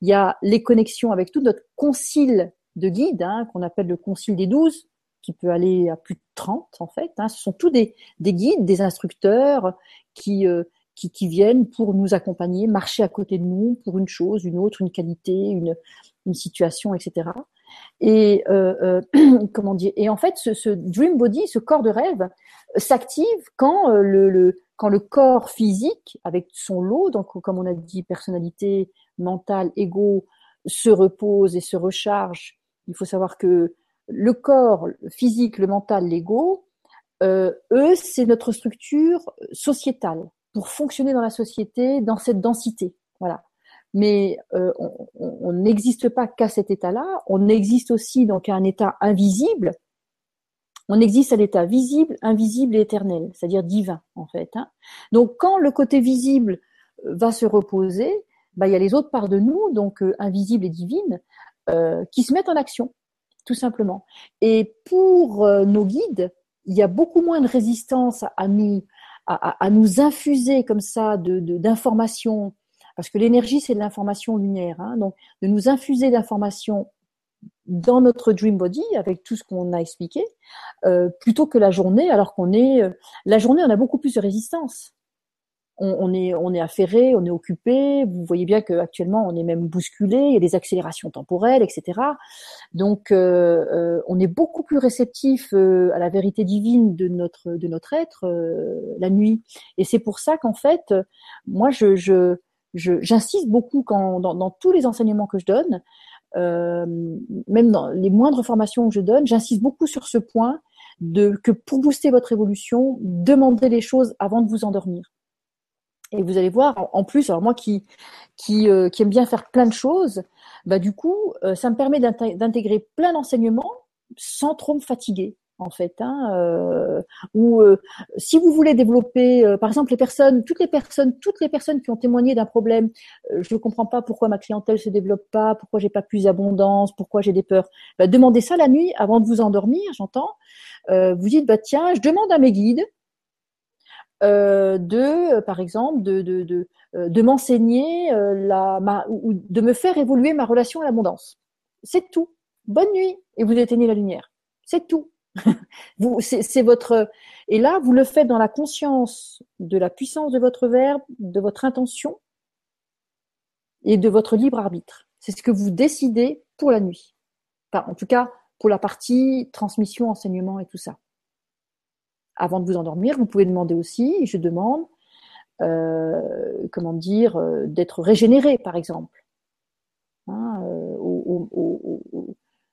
[0.00, 3.96] Il y a les connexions avec tout notre concile de guides, hein, qu'on appelle le
[3.96, 4.88] concile des douze,
[5.24, 7.12] qui peut aller à plus de 30 en fait.
[7.18, 7.28] Hein.
[7.28, 9.74] Ce sont tous des, des guides, des instructeurs
[10.12, 10.64] qui, euh,
[10.94, 14.58] qui, qui, viennent pour nous accompagner, marcher à côté de nous pour une chose, une
[14.58, 15.76] autre, une qualité, une,
[16.26, 17.30] une situation, etc.
[18.00, 21.90] Et euh, euh, comment dire Et en fait, ce, ce, dream body, ce corps de
[21.90, 22.28] rêve,
[22.76, 23.24] s'active
[23.56, 27.72] quand euh, le, le, quand le corps physique, avec son lot, donc comme on a
[27.72, 30.26] dit, personnalité, mentale, ego,
[30.66, 32.58] se repose et se recharge.
[32.88, 33.74] Il faut savoir que
[34.08, 36.66] le corps physique, le mental, l'ego,
[37.22, 42.94] euh, eux, c'est notre structure sociétale pour fonctionner dans la société, dans cette densité.
[43.20, 43.44] Voilà
[43.94, 44.72] mais euh,
[45.14, 49.70] on n'existe pas qu'à cet état-là, on existe aussi donc à un état invisible,
[50.88, 54.50] on existe à l'état visible, invisible et éternel, c'est-à-dire divin en fait.
[54.56, 54.68] Hein.
[55.12, 56.60] Donc quand le côté visible
[57.06, 58.12] euh, va se reposer,
[58.56, 61.20] bah, il y a les autres parts de nous, donc euh, invisibles et divines,
[61.70, 62.92] euh, qui se mettent en action,
[63.44, 64.04] tout simplement.
[64.40, 66.32] Et pour nos guides,
[66.64, 68.84] il y a beaucoup moins de résistance à nous,
[69.26, 72.54] à, nous infuser comme ça de d'informations,
[72.96, 76.88] parce que l'énergie c'est de l'information lumière, hein, donc de nous infuser d'informations
[77.66, 80.24] dans notre dream body avec tout ce qu'on a expliqué,
[80.84, 82.90] euh, plutôt que la journée, alors qu'on est euh,
[83.24, 84.94] la journée, on a beaucoup plus de résistance.
[85.76, 88.04] On, est on affairé, on est occupé.
[88.04, 92.00] Vous voyez bien qu'actuellement on est même bousculé, il y a des accélérations temporelles, etc.
[92.74, 97.92] Donc euh, euh, on est beaucoup plus réceptif euh, à la vérité divine de notre
[97.92, 98.26] être
[98.98, 99.42] la nuit.
[99.78, 100.94] Et c'est pour ça qu'en fait,
[101.46, 102.36] moi je je
[102.74, 105.82] j'insiste beaucoup quand dans, dans tous les enseignements que je donne
[106.36, 106.86] euh,
[107.46, 110.60] même dans les moindres formations que je donne, j'insiste beaucoup sur ce point
[111.00, 115.12] de que pour booster votre évolution, demandez les choses avant de vous endormir.
[116.16, 117.84] Et vous allez voir, en plus, alors moi qui
[118.36, 120.22] qui, euh, qui aime bien faire plein de choses,
[120.66, 123.70] bah du coup, euh, ça me permet d'intégrer plein d'enseignements
[124.16, 125.94] sans trop me fatiguer en fait.
[126.00, 127.00] Hein, euh,
[127.32, 127.62] ou
[128.16, 131.90] si vous voulez développer, par exemple, les personnes, toutes les personnes, toutes les personnes qui
[131.90, 132.90] ont témoigné d'un problème,
[133.30, 136.94] je ne comprends pas pourquoi ma clientèle se développe pas, pourquoi j'ai pas plus d'abondance,
[136.96, 137.68] pourquoi j'ai des peurs.
[138.00, 140.30] Bah, demandez ça la nuit avant de vous endormir, j'entends.
[140.88, 142.84] vous dites bah tiens, je demande à mes guides.
[144.22, 150.32] De, par exemple, de, de, de, de m'enseigner la, ma, ou de me faire évoluer
[150.32, 151.38] ma relation à l'abondance.
[151.82, 152.30] C'est tout.
[152.66, 154.32] Bonne nuit et vous éteignez la lumière.
[154.64, 155.10] C'est tout.
[155.98, 157.10] vous, c'est votre
[157.48, 161.40] et là vous le faites dans la conscience de la puissance de votre verbe, de
[161.40, 162.20] votre intention
[163.82, 165.06] et de votre libre arbitre.
[165.18, 167.14] C'est ce que vous décidez pour la nuit.
[167.72, 170.98] Enfin, en tout cas, pour la partie transmission, enseignement et tout ça.
[172.36, 174.86] Avant de vous endormir, vous pouvez demander aussi, je demande,
[175.62, 176.20] euh,
[176.72, 179.24] comment dire, euh, d'être régénéré, par exemple.
[180.26, 180.96] Hein, euh,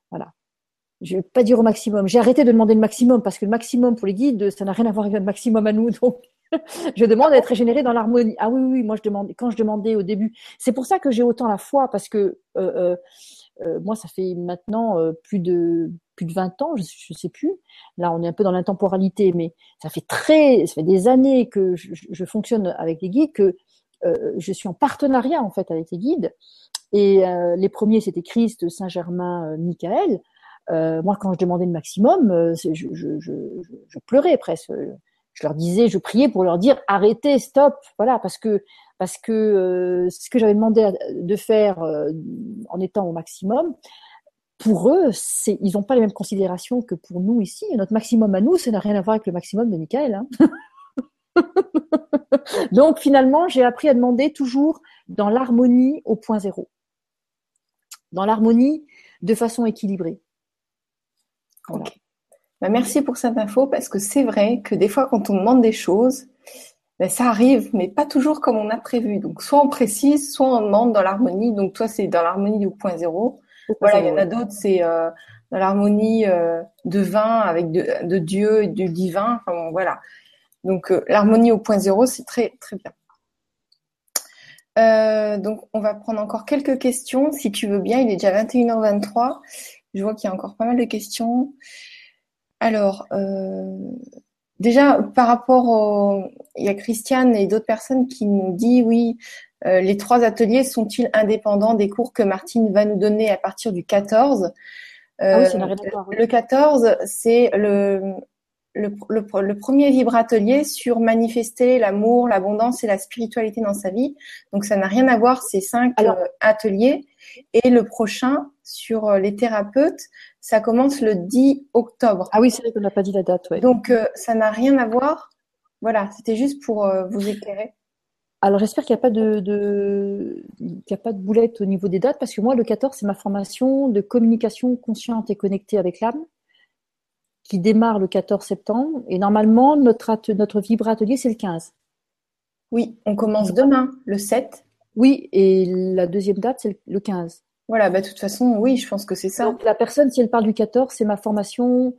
[0.10, 0.34] voilà
[1.02, 2.08] je vais pas dire au maximum.
[2.08, 4.72] J'ai arrêté de demander le maximum parce que le maximum pour les guides, ça n'a
[4.72, 5.90] rien à voir avec le maximum à nous.
[6.02, 6.22] Donc,
[6.96, 8.36] je demande d'être régénéré dans l'harmonie.
[8.38, 10.34] Ah oui, oui, moi je demandais quand je demandais au début.
[10.60, 15.40] C'est pour ça que j'ai autant la foi parce que moi, ça fait maintenant plus
[15.40, 15.92] de
[16.26, 17.52] plus de 20 ans, je, je sais plus.
[17.98, 21.50] Là, on est un peu dans l'intemporalité, mais ça fait très, ça fait des années
[21.50, 23.56] que je, fonctionne avec les guides, que
[24.06, 26.34] euh, je suis en partenariat en fait avec les guides.
[26.94, 27.24] Et
[27.56, 30.20] les premiers, c'était Christ, Saint Germain, Michael.
[30.70, 34.72] Euh, moi, quand je demandais le maximum, euh, je, je, pleurais presque.
[35.34, 38.64] Je leur disais, je priais pour leur dire arrêtez, stop, voilà, parce que
[38.98, 41.80] parce que euh, ce que j'avais demandé de faire
[42.70, 43.74] en étant au maximum,
[44.62, 45.10] pour eux,
[45.48, 47.66] ils n'ont pas les mêmes considérations que pour nous ici.
[47.76, 50.14] notre maximum à nous, ça n'a rien à voir avec le maximum de Michael.
[50.16, 50.28] Hein.
[52.72, 56.70] Donc finalement, j'ai appris à demander toujours dans l'harmonie au point zéro,
[58.12, 58.86] dans l'harmonie
[59.22, 60.20] de façon équilibrée.
[61.68, 65.62] Bah, merci pour cette info parce que c'est vrai que des fois, quand on demande
[65.62, 66.28] des choses,
[67.00, 69.18] bah, ça arrive, mais pas toujours comme on a prévu.
[69.18, 71.52] Donc, soit on précise, soit on demande dans l'harmonie.
[71.52, 73.42] Donc, toi, c'est dans l'harmonie du point zéro.
[73.80, 75.10] Voilà, il y en a d'autres, c'est euh,
[75.52, 79.40] dans l'harmonie euh, de vin avec de, Dieu et du divin.
[79.46, 80.00] Enfin, voilà.
[80.64, 82.92] Donc, euh, l'harmonie au point zéro, c'est très, très bien.
[85.38, 88.00] donc, on va prendre encore quelques questions, si tu veux bien.
[88.00, 89.40] Il est déjà 21h23.
[89.94, 91.54] Je vois qu'il y a encore pas mal de questions.
[92.60, 93.08] Alors,
[94.60, 96.24] déjà, par rapport au...
[96.56, 99.18] Il y a Christiane et d'autres personnes qui nous disent, oui,
[99.64, 103.84] les trois ateliers sont-ils indépendants des cours que Martine va nous donner à partir du
[103.84, 104.52] 14
[105.20, 105.46] ah oui,
[106.18, 108.16] Le 14, c'est le,
[108.74, 114.16] le, le, premier vibratelier sur manifester l'amour, l'abondance et la spiritualité dans sa vie.
[114.54, 117.06] Donc ça n'a rien à voir ces cinq euh, ateliers.
[117.54, 120.02] Et le prochain sur euh, les thérapeutes,
[120.40, 122.30] ça commence le 10 octobre.
[122.32, 123.50] Ah oui, c'est vrai qu'on n'a pas dit la date.
[123.52, 123.60] Ouais.
[123.60, 125.30] Donc euh, ça n'a rien à voir.
[125.82, 127.74] Voilà, c'était juste pour vous éclairer.
[128.42, 131.66] Alors j'espère qu'il n'y a pas de, de qu'il y a pas de boulette au
[131.66, 135.36] niveau des dates parce que moi le 14 c'est ma formation de communication consciente et
[135.36, 136.26] connectée avec l'âme
[137.44, 139.04] qui démarre le 14 septembre.
[139.10, 141.74] Et normalement, notre, notre atelier, c'est le 15.
[142.72, 144.66] Oui, on commence demain, le 7.
[144.96, 147.44] Oui, et la deuxième date, c'est le 15.
[147.68, 149.46] Voilà, bah, de toute façon, oui, je pense que c'est ça.
[149.46, 151.94] Donc, la personne, si elle parle du 14, c'est ma formation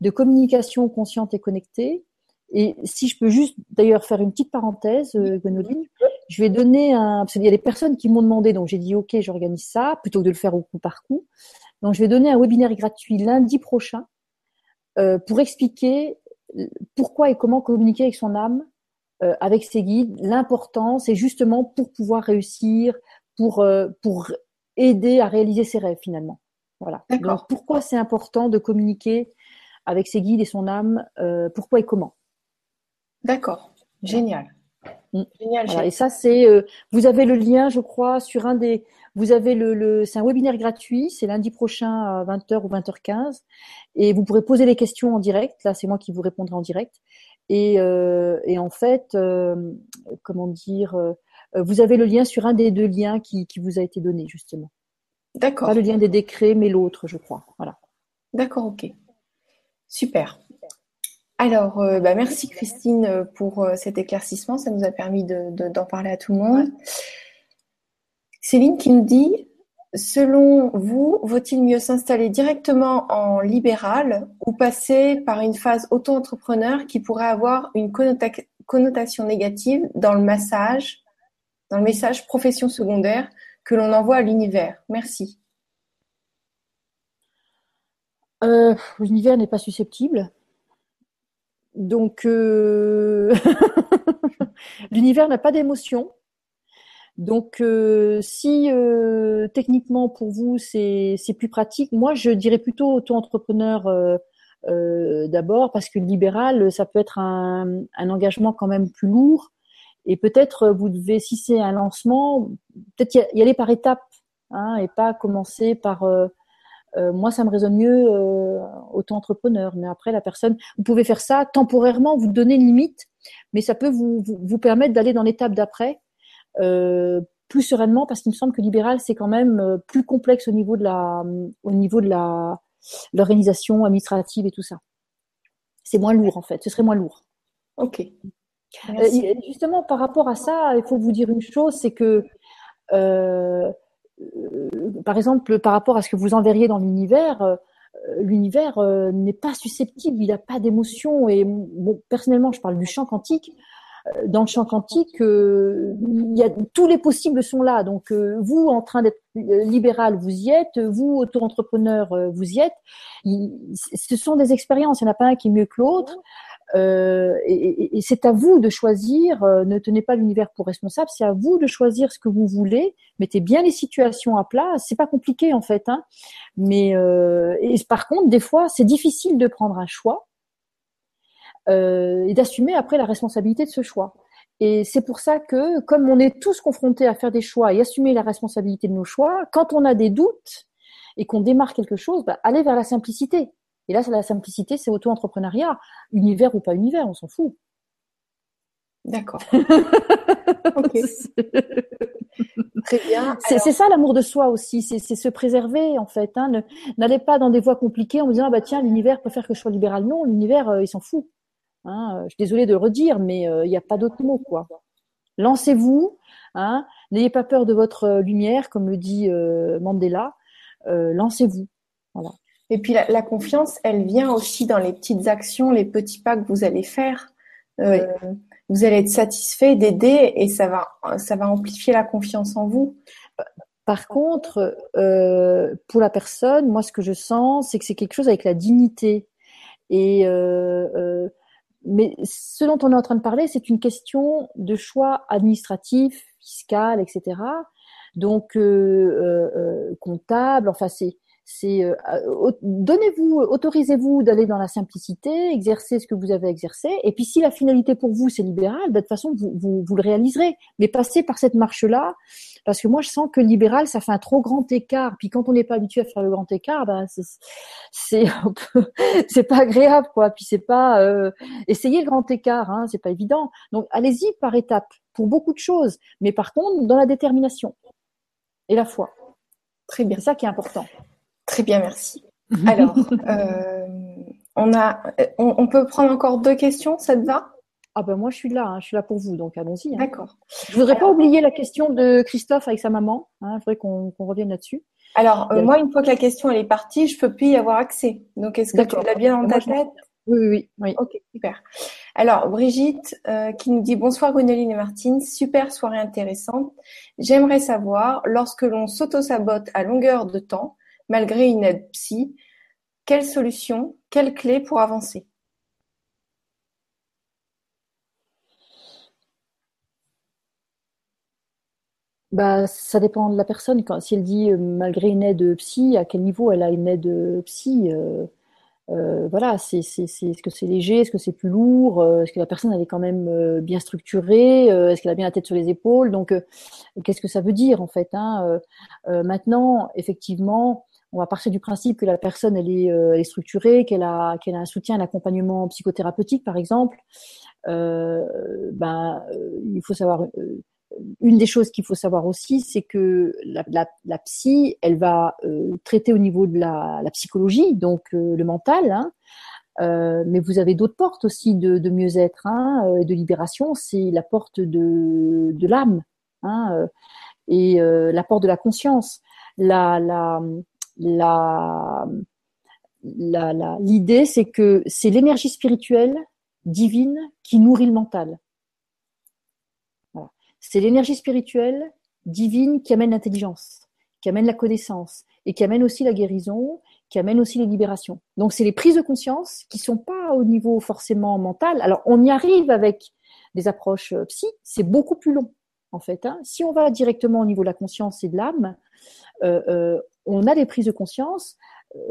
[0.00, 2.04] de communication consciente et connectée.
[2.52, 5.84] Et si je peux juste d'ailleurs faire une petite parenthèse, euh, Gwenoline,
[6.28, 8.78] je vais donner un, parce qu'il y a des personnes qui m'ont demandé, donc j'ai
[8.78, 11.26] dit ok, j'organise ça, plutôt que de le faire au coup par coup.
[11.82, 14.06] Donc je vais donner un webinaire gratuit lundi prochain
[14.98, 16.16] euh, pour expliquer
[16.58, 18.64] euh, pourquoi et comment communiquer avec son âme,
[19.22, 22.94] euh, avec ses guides, l'importance et justement pour pouvoir réussir,
[23.36, 23.66] pour
[24.00, 24.30] pour
[24.76, 26.40] aider à réaliser ses rêves finalement.
[26.80, 27.04] Voilà.
[27.10, 29.32] Donc pourquoi c'est important de communiquer
[29.86, 32.14] avec ses guides et son âme, euh, pourquoi et comment?
[33.24, 33.72] D'accord,
[34.02, 34.54] génial.
[35.12, 35.22] Mm.
[35.40, 38.84] Génial, Et ça, c'est, euh, vous avez le lien, je crois, sur un des,
[39.14, 43.42] vous avez le, le c'est un webinaire gratuit, c'est lundi prochain à 20h ou 20h15,
[43.94, 45.62] et vous pourrez poser des questions en direct.
[45.64, 47.00] Là, c'est moi qui vous répondrai en direct.
[47.48, 49.72] Et, euh, et en fait, euh,
[50.22, 50.96] comment dire,
[51.54, 54.26] vous avez le lien sur un des deux liens qui, qui vous a été donné
[54.26, 54.70] justement.
[55.34, 55.68] D'accord.
[55.68, 57.44] Pas le lien des décrets, mais l'autre, je crois.
[57.58, 57.78] Voilà.
[58.32, 58.86] D'accord, ok.
[59.88, 60.40] Super.
[61.44, 64.56] Alors, euh, bah, merci Christine euh, pour euh, cet éclaircissement.
[64.56, 66.72] Ça nous a permis d'en de, parler à tout le monde.
[68.40, 69.46] Céline qui nous dit,
[69.94, 77.00] selon vous, vaut-il mieux s'installer directement en libéral ou passer par une phase auto-entrepreneur qui
[77.00, 77.92] pourrait avoir une
[78.64, 81.02] connotation négative dans le massage,
[81.70, 83.28] dans le message profession secondaire
[83.64, 84.82] que l'on envoie à l'univers?
[84.88, 85.38] Merci.
[88.98, 90.30] l'univers n'est pas susceptible.
[91.74, 93.34] Donc, euh,
[94.90, 96.12] l'univers n'a pas d'émotion.
[97.16, 104.18] Donc, euh, si euh, techniquement pour vous c'est plus pratique, moi je dirais plutôt auto-entrepreneur
[105.28, 109.52] d'abord parce que libéral ça peut être un, un engagement quand même plus lourd
[110.06, 112.48] et peut-être vous devez si c'est un lancement
[112.96, 114.00] peut-être y aller par étapes
[114.50, 116.02] hein, et pas commencer par
[116.96, 118.60] euh, moi, ça me résonne mieux euh,
[118.92, 119.74] auto-entrepreneur.
[119.76, 123.06] Mais après, la personne, vous pouvez faire ça temporairement, vous donner une limite,
[123.52, 126.00] mais ça peut vous, vous, permettre d'aller dans l'étape d'après
[126.60, 130.48] euh, plus sereinement, parce qu'il me semble que libéral, c'est quand même euh, plus complexe
[130.48, 131.24] au niveau de la,
[131.62, 132.60] au niveau de la
[133.12, 134.76] l'organisation administrative et tout ça.
[135.84, 136.62] C'est moins lourd en fait.
[136.62, 137.24] Ce serait moins lourd.
[137.76, 138.06] Ok.
[139.46, 142.24] justement, par rapport à ça, il faut vous dire une chose, c'est que
[142.92, 143.72] euh, euh,
[145.04, 147.56] par exemple, par rapport à ce que vous enverriez dans l'univers, euh,
[148.18, 151.28] l'univers euh, n'est pas susceptible, il n'a pas d'émotion.
[151.28, 151.46] Et
[152.08, 153.52] personnellement, je parle du champ quantique.
[154.26, 157.82] Dans le champ quantique, y a, tous les possibles sont là.
[157.84, 160.78] Donc, vous, en train d'être libéral, vous y êtes.
[160.78, 162.74] Vous, auto-entrepreneur, vous y êtes.
[163.24, 165.00] ce sont des expériences.
[165.00, 166.18] Il n'y en a pas un qui est mieux que l'autre.
[166.74, 169.42] Euh, et, et, c'est à vous de choisir.
[169.42, 171.08] Euh, ne tenez pas l'univers pour responsable.
[171.14, 172.94] C'est à vous de choisir ce que vous voulez.
[173.18, 174.72] Mettez bien les situations à plat.
[174.78, 175.88] C'est pas compliqué en fait.
[175.88, 176.02] Hein.
[176.56, 180.26] Mais euh, et par contre, des fois, c'est difficile de prendre un choix
[181.68, 184.14] euh, et d'assumer après la responsabilité de ce choix.
[184.60, 187.80] Et c'est pour ça que, comme on est tous confrontés à faire des choix et
[187.80, 190.66] assumer la responsabilité de nos choix, quand on a des doutes
[191.16, 193.50] et qu'on démarre quelque chose, bah, allez vers la simplicité.
[193.88, 195.78] Et là, c'est la simplicité, c'est auto-entrepreneuriat.
[196.12, 197.54] Univers ou pas univers, on s'en fout.
[199.04, 199.42] D'accord.
[202.84, 203.36] Très bien.
[203.40, 206.32] C'est ça l'amour de soi aussi, c'est se préserver en fait.
[206.36, 206.62] Hein.
[206.96, 209.54] N'allez pas dans des voies compliquées en vous disant ah bah tiens l'univers préfère que
[209.54, 210.04] je sois libéral.
[210.04, 211.26] Non, l'univers euh, il s'en fout.
[211.84, 212.22] Hein.
[212.24, 214.66] Je suis désolée de le redire, mais euh, il n'y a pas d'autre mot quoi.
[215.36, 216.18] Lancez-vous,
[216.54, 216.86] hein.
[217.10, 219.28] n'ayez pas peur de votre euh, lumière, comme le dit
[219.80, 220.34] Mandela.
[220.86, 221.66] Lancez-vous.
[222.14, 222.30] Voilà.
[222.70, 226.46] Et puis la, confiance, elle vient aussi dans les petites actions, les petits pas que
[226.46, 227.28] vous allez faire.
[227.80, 228.06] Euh,
[228.68, 232.96] vous allez être satisfait d'aider et ça va, ça va amplifier la confiance en vous.
[233.84, 238.14] Par contre, euh, pour la personne, moi, ce que je sens, c'est que c'est quelque
[238.14, 239.28] chose avec la dignité.
[239.90, 241.28] Et euh,
[241.84, 246.24] mais ce dont on est en train de parler, c'est une question de choix administratif,
[246.40, 247.36] fiscal, etc.
[248.16, 248.56] Donc
[250.00, 250.70] comptable.
[250.70, 251.94] Enfin, c'est c'est euh,
[252.62, 256.88] donnez-vous, autorisez-vous d'aller dans la simplicité, exercer ce que vous avez exercé.
[257.02, 259.84] Et puis si la finalité pour vous c'est libéral, bah, de toute façon vous, vous,
[259.86, 260.56] vous, le réaliserez.
[260.78, 262.14] Mais passez par cette marche-là,
[262.64, 265.16] parce que moi je sens que libéral ça fait un trop grand écart.
[265.18, 267.22] Puis quand on n'est pas habitué à faire le grand écart, bah, c'est
[267.92, 270.30] c'est pas agréable quoi.
[270.30, 271.30] Puis c'est pas euh,
[271.68, 273.50] essayez le grand écart, hein, c'est pas évident.
[273.70, 277.74] Donc allez-y par étapes pour beaucoup de choses, mais par contre dans la détermination
[278.70, 279.10] et la foi.
[279.86, 280.16] Très bien.
[280.16, 280.86] C'est ça qui est important.
[281.46, 282.24] Très bien, merci.
[282.66, 282.96] Alors,
[283.28, 283.86] euh,
[284.56, 285.02] on, a,
[285.38, 287.50] on, peut prendre encore deux questions, ça te va?
[287.96, 289.94] Ah ben moi je suis là, hein, je suis là pour vous, donc allons-y.
[289.94, 289.98] Hein.
[289.98, 290.36] D'accord.
[290.68, 293.28] Je voudrais pas oublier la question de Christophe avec sa maman.
[293.40, 294.82] Hein, il faudrait qu'on revienne là-dessus.
[295.14, 297.56] Alors euh, moi, une fois que la question elle est partie, je peux plus y
[297.56, 298.22] avoir accès.
[298.36, 299.86] Donc est-ce que tu l'as bien dans ta tête?
[300.26, 301.62] oui, oui, oui, Ok, super.
[302.14, 306.72] Alors, Brigitte euh, qui nous dit bonsoir Gwénoline et Martine, super soirée intéressante.
[307.18, 310.76] J'aimerais savoir, lorsque l'on s'auto-sabote à longueur de temps,
[311.08, 312.36] malgré une aide psy,
[313.06, 315.26] quelle solution, quelle clé pour avancer?
[322.32, 323.82] Bah, ça dépend de la personne.
[324.00, 327.42] Si elle dit euh, malgré une aide psy, à quel niveau elle a une aide
[327.46, 328.26] psy euh,
[328.90, 332.46] euh, voilà, est-ce que c'est léger, est-ce que c'est plus lourd, euh, est-ce que la
[332.46, 335.56] personne elle est quand même euh, bien structurée, est-ce qu'elle a bien la tête sur
[335.56, 336.34] les épaules, donc
[337.04, 338.60] qu'est-ce que ça veut dire en fait hein?
[339.08, 344.02] Maintenant, effectivement, on va partir du principe que la personne est, elle est structurée, qu'elle
[344.02, 346.98] a, qu'elle a un soutien, un accompagnement psychothérapeutique par exemple.
[347.66, 349.22] ben,
[349.74, 350.26] il faut savoir
[351.20, 356.12] une des choses qu'il faut savoir aussi, c'est que la, psy, elle va euh, traiter
[356.12, 359.12] au niveau de la, psychologie, donc euh, le mental, hein,
[359.80, 363.74] euh, mais vous avez d'autres portes aussi de, mieux-être hein, euh, et de libération.
[363.74, 366.02] C'est la porte de, de l'âme
[366.42, 366.86] hein,
[367.48, 369.20] et la porte de la conscience.
[369.56, 370.40] La,
[370.96, 372.06] la,
[373.02, 376.16] l'idée, c'est que c'est l'énergie spirituelle
[376.64, 378.38] divine qui nourrit le mental.
[380.60, 381.92] C'est l'énergie spirituelle
[382.24, 383.82] divine qui amène l'intelligence,
[384.22, 386.80] qui amène la connaissance et qui amène aussi la guérison,
[387.10, 388.20] qui amène aussi les libérations.
[388.38, 391.82] Donc c'est les prises de conscience qui sont pas au niveau forcément mental.
[391.82, 393.12] Alors on y arrive avec
[393.54, 395.52] des approches euh, psy, c'est beaucoup plus long
[395.92, 396.24] en fait.
[396.24, 396.38] Hein.
[396.42, 398.76] Si on va directement au niveau de la conscience et de l'âme,
[399.42, 401.56] euh, euh, on a des prises de conscience.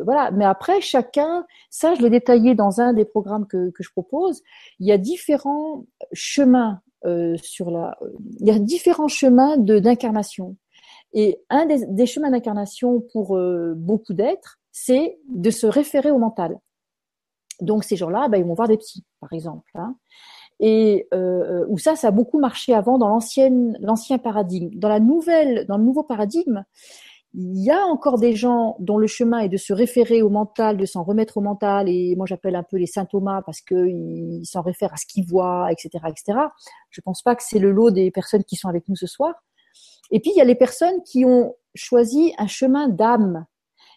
[0.03, 3.91] voilà, mais après chacun, ça je l'ai détaillé dans un des programmes que, que je
[3.91, 4.41] propose.
[4.79, 7.97] Il y a différents chemins euh, sur la.
[8.39, 10.55] Il y a différents chemins de d'incarnation.
[11.13, 16.17] Et un des, des chemins d'incarnation pour euh, beaucoup d'êtres, c'est de se référer au
[16.17, 16.57] mental.
[17.61, 19.69] Donc ces gens-là, bah, ils vont voir des psys, par exemple.
[19.75, 19.95] Hein.
[20.59, 24.69] Et euh, où ça, ça a beaucoup marché avant dans l'ancienne, l'ancien paradigme.
[24.75, 26.63] Dans la nouvelle, dans le nouveau paradigme,
[27.35, 30.77] il y a encore des gens dont le chemin est de se référer au mental,
[30.77, 34.45] de s'en remettre au mental, et moi j'appelle un peu les saint Thomas parce qu'ils
[34.45, 36.39] s'en réfèrent à ce qu'ils voient, etc., etc.
[36.91, 39.33] Je pense pas que c'est le lot des personnes qui sont avec nous ce soir.
[40.11, 43.45] Et puis il y a les personnes qui ont choisi un chemin d'âme.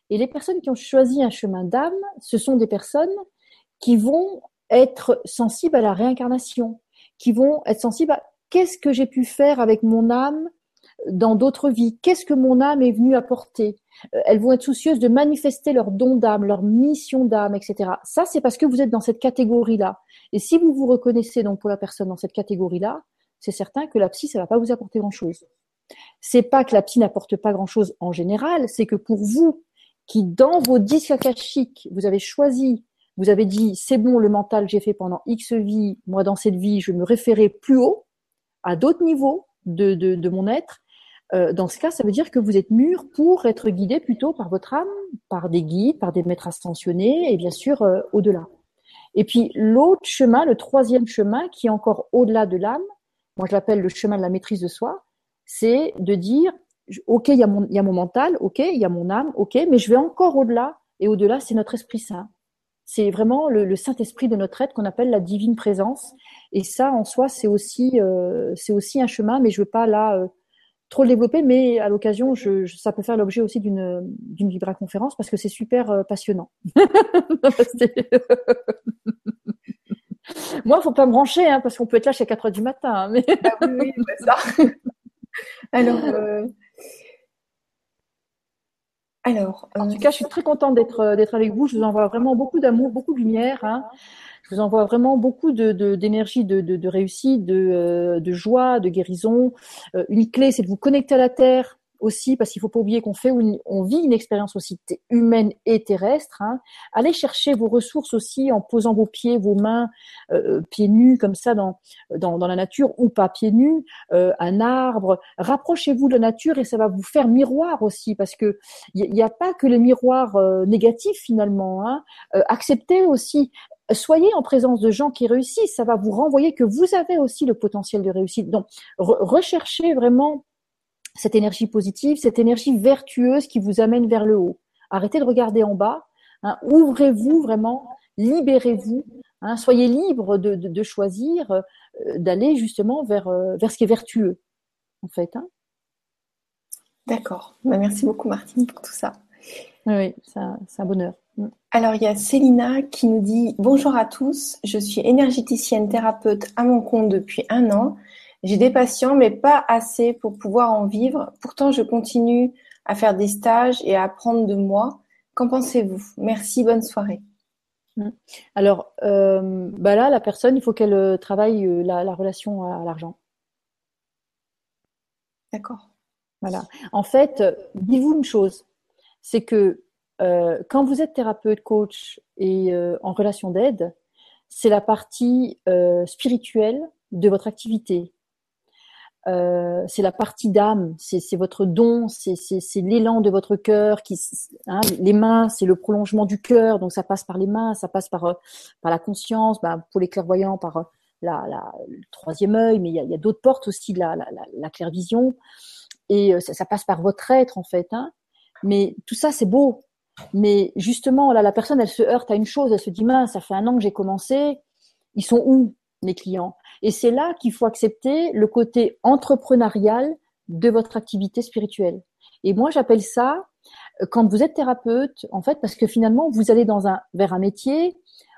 [0.08, 3.14] Et les personnes qui ont choisi un chemin d'âme, ce sont des personnes
[3.80, 4.40] qui vont
[4.70, 6.80] être sensibles à la réincarnation,
[7.18, 10.48] qui vont être sensibles à qu'est-ce que j'ai pu faire avec mon âme
[11.10, 11.98] dans d'autres vies.
[12.02, 13.76] Qu'est-ce que mon âme est venue apporter?
[14.14, 17.90] Euh, Elles vont être soucieuses de manifester leur don d'âme, leur mission d'âme, etc.
[18.04, 20.00] Ça, c'est parce que vous êtes dans cette catégorie-là.
[20.32, 23.02] Et si vous vous reconnaissez donc pour la personne dans cette catégorie-là,
[23.40, 25.44] c'est certain que la psy, ça va pas vous apporter grand-chose.
[26.20, 29.62] C'est pas que la psy n'apporte pas grand-chose en général, c'est que pour vous,
[30.06, 32.84] qui dans vos disques akashiques, vous avez choisi,
[33.16, 36.56] vous avez dit, c'est bon, le mental, j'ai fait pendant X vie, moi dans cette
[36.56, 38.06] vie, je me référer plus haut,
[38.62, 40.80] à d'autres niveaux de, de mon être,
[41.34, 44.32] euh, dans ce cas, ça veut dire que vous êtes mûr pour être guidé plutôt
[44.32, 44.86] par votre âme,
[45.28, 48.46] par des guides, par des maîtres ascensionnés et bien sûr euh, au-delà.
[49.14, 52.82] Et puis l'autre chemin, le troisième chemin qui est encore au-delà de l'âme,
[53.36, 55.04] moi je l'appelle le chemin de la maîtrise de soi,
[55.44, 56.52] c'est de dire
[57.08, 59.32] ok il y, a mon, y a mon mental, ok il y a mon âme,
[59.34, 62.28] ok, mais je vais encore au-delà et au-delà c'est notre esprit saint.
[62.84, 66.14] C'est vraiment le, Saint-Esprit de notre être qu'on appelle la divine présence.
[66.52, 69.88] Et ça, en soi, c'est aussi, euh, c'est aussi un chemin, mais je veux pas
[69.88, 70.28] là
[70.88, 75.16] trop le développer, mais à l'occasion, je, ça peut faire l'objet aussi d'une d'une vibra-conférence
[75.16, 76.50] parce que c'est super euh, passionnant.
[80.64, 82.62] Moi, faut pas me brancher, hein, parce qu'on peut être là jusqu'à 4 heures du
[82.62, 82.92] matin.
[82.92, 83.24] Hein, mais...
[83.44, 84.36] ah oui, oui, ça.
[85.72, 86.46] Alors, euh...
[89.26, 91.66] alors, en tout cas, je suis très contente d'être d'être avec vous.
[91.66, 93.58] Je vous envoie vraiment beaucoup d'amour, beaucoup de lumière.
[93.64, 93.84] Hein.
[94.48, 98.78] Je vous envoie vraiment beaucoup de, d'énergie, de, de, de, réussite, de, euh, de joie,
[98.78, 99.52] de guérison.
[99.96, 102.80] Euh, une clé, c'est de vous connecter à la terre aussi, parce qu'il faut pas
[102.80, 104.78] oublier qu'on fait, on vit une expérience aussi
[105.10, 106.42] humaine et terrestre.
[106.42, 106.60] Hein.
[106.92, 109.88] Allez chercher vos ressources aussi en posant vos pieds, vos mains,
[110.32, 111.78] euh, pieds nus comme ça dans,
[112.10, 115.20] dans, dans la nature ou pas pieds nus, un arbre.
[115.38, 118.58] Rapprochez-vous de la nature et ça va vous faire miroir aussi, parce que
[118.94, 120.36] il n'y a, pas que les miroirs
[120.66, 121.86] négatifs finalement.
[121.86, 122.04] Hein.
[122.48, 123.50] acceptez aussi
[123.94, 127.46] soyez en présence de gens qui réussissent, ça va vous renvoyer que vous avez aussi
[127.46, 128.50] le potentiel de réussite.
[128.50, 128.66] Donc,
[128.98, 130.44] recherchez vraiment
[131.16, 134.58] cette énergie positive, cette énergie vertueuse qui vous amène vers le haut.
[134.90, 136.06] Arrêtez de regarder en bas,
[136.42, 139.04] hein, ouvrez-vous vraiment, libérez-vous,
[139.42, 141.62] hein, soyez libre de, de, choisir euh,
[142.16, 144.40] d'aller justement vers, euh, vers ce qui est vertueux,
[145.02, 145.34] en fait.
[145.36, 145.48] Hein.
[147.06, 147.56] D'accord.
[147.64, 149.12] Bah, merci beaucoup Martine pour tout ça.
[149.86, 151.14] Oui, c'est un bonheur.
[151.36, 151.46] Mm.
[151.70, 156.46] Alors, il y a Célina qui nous dit Bonjour à tous, je suis énergéticienne thérapeute
[156.56, 157.96] à mon compte depuis un an.
[158.46, 161.32] J'ai des patients, mais pas assez pour pouvoir en vivre.
[161.40, 162.54] Pourtant, je continue
[162.84, 165.00] à faire des stages et à apprendre de moi.
[165.34, 166.00] Qu'en pensez-vous?
[166.16, 167.20] Merci, bonne soirée.
[167.96, 168.10] Mm.
[168.54, 172.84] Alors, euh, bah là, la personne, il faut qu'elle euh, travaille euh, la, relation à,
[172.84, 173.16] l'argent.
[175.52, 175.90] D'accord.
[176.40, 176.62] Voilà.
[176.92, 177.42] En fait,
[177.74, 178.64] dites-vous une chose,
[179.22, 179.82] c'est que
[180.22, 183.92] euh, quand vous êtes thérapeute, coach et euh, en relation d'aide,
[184.48, 185.58] c'est la partie
[186.06, 188.12] spirituelle de votre activité.
[189.28, 192.36] Euh, c'est la partie d'âme, c'est votre don, c'est
[192.76, 194.02] l'élan de votre cœur.
[194.02, 194.20] Qui,
[194.66, 197.88] hein, les mains, c'est le prolongement du cœur, donc ça passe par les mains, ça
[197.88, 198.34] passe par, euh,
[198.84, 200.90] la conscience, bah, pour les clairvoyants, par
[201.22, 204.70] la, la, le troisième œil, mais il y a, d'autres portes aussi la, la, la
[204.70, 205.34] clairvision.
[206.08, 207.88] Et ça, ça, passe par votre être en fait.
[207.90, 208.12] Hein.
[208.62, 209.82] Mais tout ça, c'est beau.
[210.32, 213.32] Mais justement, là, la personne, elle se heurte à une chose, elle se dit, mince,
[213.32, 214.60] ça fait un an que j'ai commencé,
[215.14, 215.74] ils sont où?
[216.14, 220.14] Clients Et c'est là qu'il faut accepter le côté entrepreneurial
[220.48, 222.02] de votre activité spirituelle.
[222.44, 223.44] Et moi, j'appelle ça,
[224.02, 227.32] euh, quand vous êtes thérapeute, en fait, parce que finalement, vous allez dans un, vers
[227.32, 227.96] un métier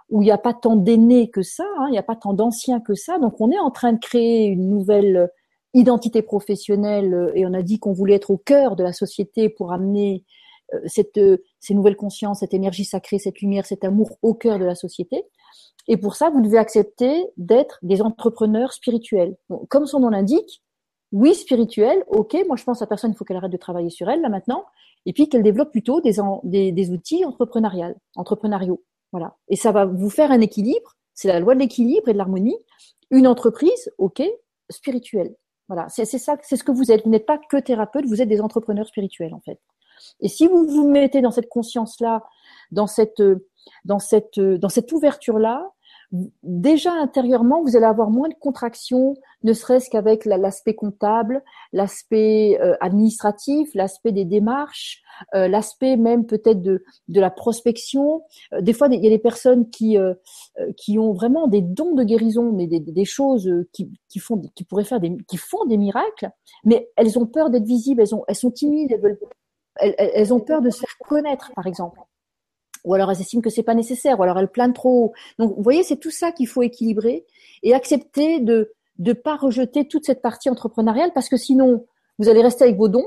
[0.08, 2.32] où il n'y a pas tant d'aînés que ça, hein, il n'y a pas tant
[2.32, 5.30] d'anciens que ça, donc on est en train de créer une nouvelle
[5.74, 9.48] identité professionnelle euh, et on a dit qu'on voulait être au cœur de la société
[9.48, 10.24] pour amener
[10.74, 14.58] euh, cette, euh, ces nouvelles consciences, cette énergie sacrée, cette lumière, cet amour au cœur
[14.58, 15.24] de la société.
[15.88, 19.36] Et pour ça, vous devez accepter d'être des entrepreneurs spirituels.
[19.68, 20.62] comme son nom l'indique,
[21.12, 24.10] oui, spirituel, ok, moi je pense à personne, il faut qu'elle arrête de travailler sur
[24.10, 24.66] elle là maintenant,
[25.06, 28.82] et puis qu'elle développe plutôt des, des, des outils entrepreneuriaux.
[29.10, 29.36] Voilà.
[29.48, 32.58] Et ça va vous faire un équilibre, c'est la loi de l'équilibre et de l'harmonie.
[33.10, 34.22] Une entreprise, ok,
[34.68, 35.34] spirituelle.
[35.68, 37.04] Voilà, c'est ça, c'est ce que vous êtes.
[37.04, 39.58] Vous n'êtes pas que thérapeute, vous êtes des entrepreneurs spirituels en fait.
[40.20, 42.22] Et si vous vous mettez dans cette conscience-là,
[42.70, 43.22] dans cette,
[43.84, 45.70] dans cette, dans cette ouverture-là,
[46.42, 52.76] déjà intérieurement, vous allez avoir moins de contractions, ne serait-ce qu'avec l'aspect comptable, l'aspect euh,
[52.80, 55.02] administratif, l'aspect des démarches,
[55.34, 58.22] euh, l'aspect même peut-être de, de la prospection.
[58.52, 59.96] Euh, des fois, il y a des personnes qui
[60.76, 64.64] qui ont vraiment des dons de guérison, mais des, des choses qui, qui font, qui
[64.64, 66.30] pourraient faire des, qui font des miracles,
[66.64, 69.18] mais elles ont peur d'être visibles, elles ont, elles sont timides, elles veulent
[69.80, 72.00] elles, ont peur de se faire connaître, par exemple.
[72.84, 75.12] Ou alors elles estiment que c'est pas nécessaire, ou alors elles planent trop.
[75.38, 77.26] Donc, vous voyez, c'est tout ça qu'il faut équilibrer
[77.62, 81.86] et accepter de ne pas rejeter toute cette partie entrepreneuriale parce que sinon,
[82.18, 83.06] vous allez rester avec vos dons.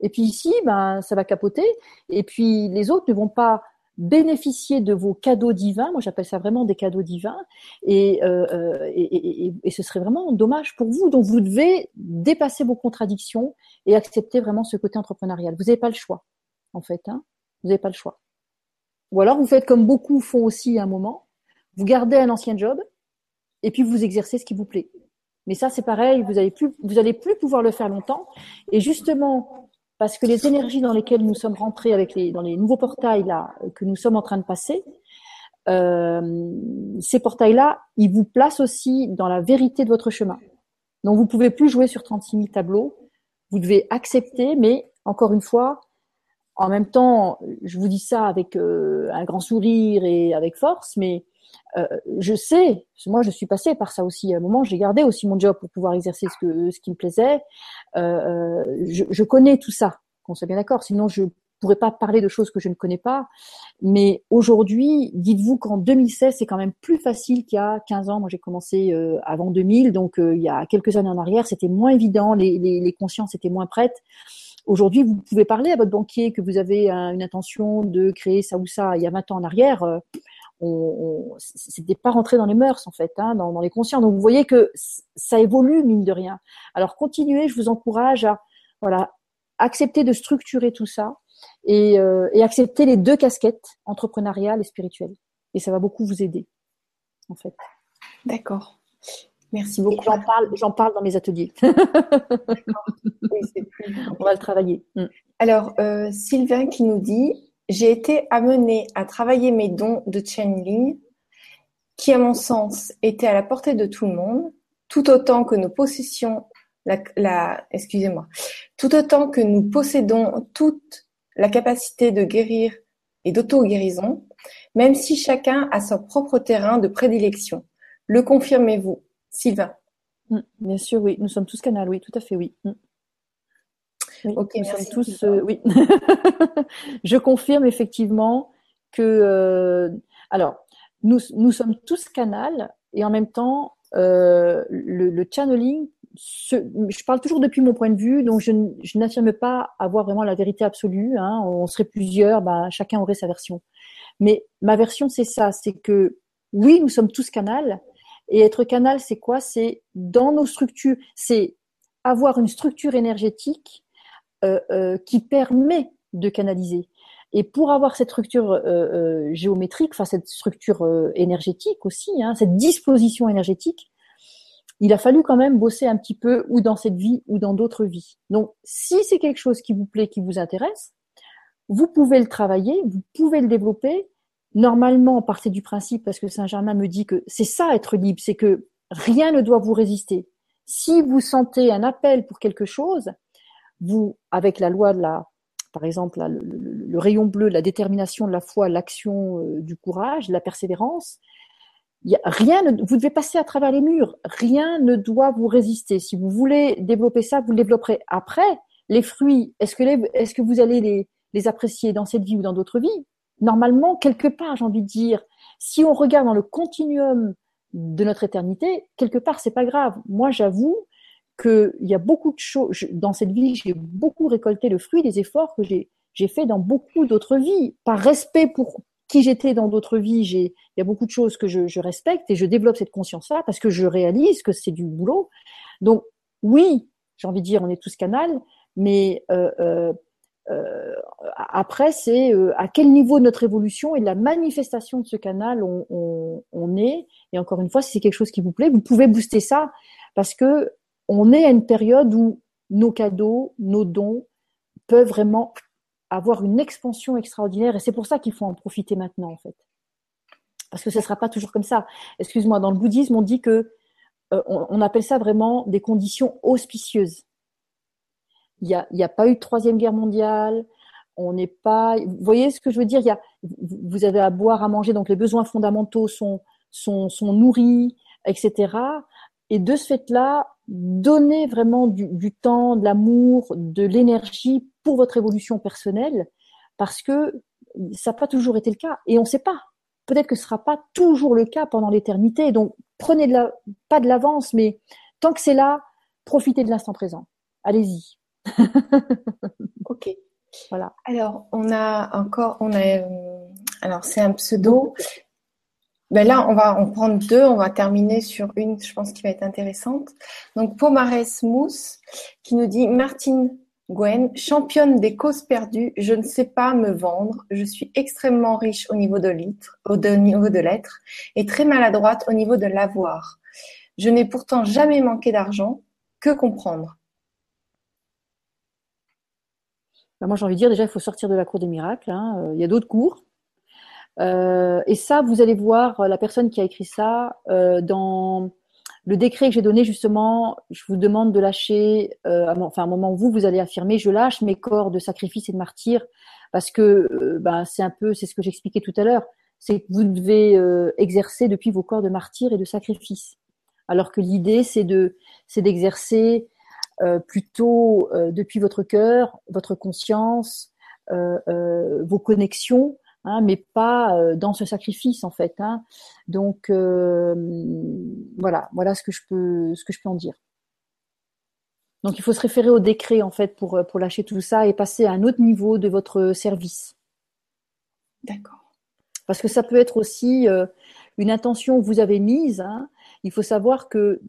[0.00, 1.64] Et puis ici, ben, ça va capoter.
[2.08, 3.62] Et puis les autres ne vont pas
[3.98, 5.92] bénéficier de vos cadeaux divins.
[5.92, 7.36] Moi, j'appelle ça vraiment des cadeaux divins.
[7.82, 11.10] Et, euh, euh, et, et, et, ce serait vraiment dommage pour vous.
[11.10, 13.54] Donc, vous devez dépasser vos contradictions
[13.84, 15.54] et accepter vraiment ce côté entrepreneurial.
[15.58, 16.24] Vous n'avez pas le choix,
[16.72, 17.02] en fait.
[17.08, 17.22] Hein
[17.62, 18.18] vous n'avez pas le choix.
[19.12, 21.26] Ou alors, vous faites comme beaucoup font aussi à un moment.
[21.76, 22.80] Vous gardez un ancien job
[23.62, 24.90] et puis vous exercez ce qui vous plaît.
[25.46, 26.22] Mais ça, c'est pareil.
[26.22, 26.50] Vous allez
[27.12, 28.26] plus, pouvoir le faire longtemps.
[28.72, 29.68] Et justement,
[29.98, 33.24] parce que les énergies dans lesquelles nous sommes rentrés avec les dans les nouveaux portails
[33.24, 34.84] là que nous sommes en train de passer,
[35.68, 36.52] euh,
[37.00, 40.38] ces portails là, ils vous placent aussi dans la vérité de votre chemin.
[41.04, 42.96] Donc vous pouvez plus jouer sur 36 000 tableaux.
[43.50, 45.80] Vous devez accepter, mais encore une fois,
[46.60, 50.94] en même temps, je vous dis ça avec euh, un grand sourire et avec force,
[50.98, 51.24] mais
[51.78, 51.86] euh,
[52.18, 54.34] je sais, moi je suis passée par ça aussi.
[54.34, 56.90] À un moment, j'ai gardé aussi mon job pour pouvoir exercer ce, que, ce qui
[56.90, 57.40] me plaisait.
[57.96, 60.82] Euh, euh, je, je, connais tout ça, qu'on soit bien d'accord.
[60.82, 61.22] Sinon, je
[61.60, 63.28] pourrais pas parler de choses que je ne connais pas.
[63.82, 68.20] Mais aujourd'hui, dites-vous qu'en 2016, c'est quand même plus facile qu'il y a 15 ans.
[68.20, 71.46] Moi, j'ai commencé euh, avant 2000, donc euh, il y a quelques années en arrière,
[71.46, 74.02] c'était moins évident, les, les, les consciences étaient moins prêtes.
[74.66, 78.58] Aujourd'hui, vous pouvez parler à votre banquier que vous avez une intention de créer ça
[78.58, 78.96] ou ça.
[78.96, 79.82] Il y a 20 ans en arrière,
[80.60, 84.00] on, c'était pas rentré dans les mœurs en fait, hein, dans, les conscients.
[84.00, 84.70] Donc vous voyez que
[85.16, 86.38] ça évolue mine de rien.
[86.74, 88.40] Alors continuez, je vous encourage à
[88.80, 89.12] voilà
[89.58, 91.16] accepter de structurer tout ça
[91.64, 95.14] et, euh, et accepter les deux casquettes entrepreneuriale et spirituelle.
[95.54, 96.46] Et ça va beaucoup vous aider
[97.28, 97.54] en fait.
[98.24, 98.79] D'accord.
[99.52, 100.04] Merci beaucoup.
[100.04, 101.52] J'en parle, j'en parle dans mes ateliers.
[101.62, 103.40] oui,
[104.18, 104.84] On va le travailler.
[104.94, 105.04] Mm.
[105.38, 110.98] Alors, euh, Sylvain qui nous dit j'ai été amenée à travailler mes dons de channeling
[111.96, 114.52] qui, à mon sens, étaient à la portée de tout le monde,
[114.88, 116.46] tout autant que nous possessions
[116.84, 118.26] la, la excusez-moi,
[118.76, 121.06] tout autant que nous possédons toute
[121.36, 122.74] la capacité de guérir
[123.24, 124.26] et d'auto-guérison,
[124.74, 127.64] même si chacun a son propre terrain de prédilection.
[128.06, 129.72] Le confirmez-vous, Sylvain
[130.30, 131.16] mm, Bien sûr, oui.
[131.18, 132.54] Nous sommes tous canal, oui, tout à fait, oui.
[132.64, 132.72] Mm.
[134.24, 135.22] Oui, ok, nous sommes tous.
[135.22, 135.60] Euh, oui,
[137.04, 138.50] je confirme effectivement
[138.92, 139.02] que.
[139.02, 139.88] Euh,
[140.30, 140.56] alors,
[141.02, 145.88] nous, nous sommes tous canal et en même temps, euh, le, le, channeling.
[146.14, 148.52] je parle toujours depuis mon point de vue, donc je,
[148.82, 151.16] je n'affirme pas avoir vraiment la vérité absolue.
[151.16, 153.62] Hein, on serait plusieurs, bah, chacun aurait sa version.
[154.18, 156.18] Mais ma version, c'est ça, c'est que
[156.52, 157.80] oui, nous sommes tous canal.
[158.30, 159.40] Et être canal, c'est quoi?
[159.40, 161.56] C'est dans nos structures, c'est
[162.04, 163.84] avoir une structure énergétique
[164.44, 166.88] euh, euh, qui permet de canaliser.
[167.32, 170.84] Et pour avoir cette structure euh, géométrique, enfin cette structure
[171.14, 173.90] énergétique aussi, hein, cette disposition énergétique,
[174.80, 177.52] il a fallu quand même bosser un petit peu ou dans cette vie ou dans
[177.52, 178.16] d'autres vies.
[178.30, 180.94] Donc, si c'est quelque chose qui vous plaît, qui vous intéresse,
[181.68, 184.08] vous pouvez le travailler, vous pouvez le développer.
[184.54, 188.34] Normalement, partez du principe, parce que Saint-Germain me dit que c'est ça être libre, c'est
[188.34, 190.28] que rien ne doit vous résister.
[190.66, 193.10] Si vous sentez un appel pour quelque chose,
[193.80, 195.26] vous, avec la loi de la,
[195.72, 200.40] par exemple, le, rayon bleu, la détermination de la foi, l'action euh, du courage, la
[200.40, 201.18] persévérance,
[202.04, 204.16] y a rien, vous devez passer à travers les murs.
[204.24, 205.98] Rien ne doit vous résister.
[205.98, 208.00] Si vous voulez développer ça, vous le développerez.
[208.08, 208.58] Après,
[208.88, 213.06] les fruits, est-ce que, vous allez les apprécier dans cette vie ou dans d'autres vies?
[213.40, 215.22] Normalement, quelque part, j'ai envie de dire,
[215.58, 217.34] si on regarde dans le continuum
[217.72, 219.96] de notre éternité, quelque part, c'est pas grave.
[220.08, 220.86] Moi, j'avoue
[221.40, 223.54] qu'il y a beaucoup de choses dans cette vie.
[223.54, 227.76] J'ai beaucoup récolté le fruit des efforts que j'ai j'ai fait dans beaucoup d'autres vies.
[227.84, 231.36] Par respect pour qui j'étais dans d'autres vies, j'ai il y a beaucoup de choses
[231.36, 234.70] que je, je respecte et je développe cette conscience-là parce que je réalise que c'est
[234.72, 235.30] du boulot.
[235.80, 236.02] Donc
[236.42, 238.40] oui, j'ai envie de dire, on est tous canal,
[238.76, 239.92] mais euh, euh,
[241.36, 245.16] après, c'est euh, à quel niveau de notre évolution et de la manifestation de ce
[245.16, 247.06] canal on, est.
[247.32, 249.72] Et encore une fois, si c'est quelque chose qui vous plaît, vous pouvez booster ça
[250.14, 250.72] parce que
[251.08, 252.40] on est à une période où
[252.70, 254.26] nos cadeaux, nos dons
[254.86, 255.52] peuvent vraiment
[256.08, 257.76] avoir une expansion extraordinaire.
[257.76, 259.54] Et c'est pour ça qu'il faut en profiter maintenant, en fait.
[260.70, 261.86] Parce que ce ne sera pas toujours comme ça.
[262.18, 263.72] Excuse-moi, dans le bouddhisme, on dit que
[264.32, 267.24] euh, appelle ça vraiment des conditions auspicieuses.
[268.60, 270.64] Il n'y a, a pas eu de troisième guerre mondiale.
[271.16, 271.96] On n'est pas.
[271.96, 273.00] Vous voyez ce que je veux dire?
[273.00, 277.08] Il y a, vous avez à boire, à manger, donc les besoins fondamentaux sont sont,
[277.08, 277.96] sont nourris,
[278.26, 278.76] etc.
[279.50, 285.16] Et de ce fait-là, donner vraiment du, du temps, de l'amour, de l'énergie pour votre
[285.16, 286.28] évolution personnelle,
[286.76, 287.42] parce que
[287.92, 288.98] ça n'a pas toujours été le cas.
[289.06, 289.60] Et on ne sait pas.
[290.06, 292.52] Peut-être que ce ne sera pas toujours le cas pendant l'éternité.
[292.52, 293.52] Donc, prenez de la,
[293.88, 294.80] pas de l'avance, mais
[295.20, 295.82] tant que c'est là,
[296.24, 297.26] profitez de l'instant présent.
[297.64, 298.19] Allez-y.
[299.84, 300.10] ok.
[300.70, 300.94] Voilà.
[301.04, 303.48] Alors, on a encore, on a, euh,
[303.82, 304.94] alors c'est un pseudo.
[306.10, 307.44] Ben là, on va en prendre deux.
[307.44, 310.08] On va terminer sur une, je pense, qui va être intéressante.
[310.56, 311.98] Donc, Pomarès Mousse,
[312.42, 313.56] qui nous dit Martine
[313.90, 317.44] Gwen, championne des causes perdues, je ne sais pas me vendre.
[317.50, 321.00] Je suis extrêmement riche au niveau de l'être, au niveau de l'être,
[321.36, 323.38] et très maladroite au niveau de l'avoir.
[323.98, 325.82] Je n'ai pourtant jamais manqué d'argent.
[326.20, 326.99] Que comprendre?
[330.20, 332.10] Ben, moi, j'ai envie de dire, déjà, il faut sortir de la cour des miracles.
[332.10, 332.36] Hein.
[332.38, 333.24] Euh, il y a d'autres cours.
[334.18, 338.50] Euh, et ça, vous allez voir la personne qui a écrit ça euh, dans
[339.06, 340.56] le décret que j'ai donné justement.
[340.70, 344.10] Je vous demande de lâcher, euh, enfin, un moment où vous vous allez affirmer, je
[344.10, 346.04] lâche mes corps de sacrifice et de martyr,
[346.52, 349.22] parce que euh, ben, c'est un peu, c'est ce que j'expliquais tout à l'heure,
[349.58, 353.38] c'est que vous devez euh, exercer depuis vos corps de martyr et de sacrifice,
[353.88, 355.16] alors que l'idée c'est de,
[355.46, 356.50] c'est d'exercer euh,
[357.26, 360.72] plutôt euh, depuis votre cœur, votre conscience,
[361.10, 365.54] euh, vos connexions, hein, mais pas dans ce sacrifice en fait.
[365.58, 365.82] Hein.
[366.28, 366.70] Donc
[368.38, 370.34] voilà, voilà ce que je peux, ce que je peux en dire.
[372.02, 374.72] Donc il faut se référer au décret en fait pour pour lâcher tout ça et
[374.72, 376.96] passer à un autre niveau de votre service.
[378.24, 378.72] D'accord.
[379.26, 380.48] Parce que ça peut être aussi
[381.18, 382.60] une intention que vous avez mise.
[382.60, 382.88] Hein.
[383.22, 384.20] Il faut savoir que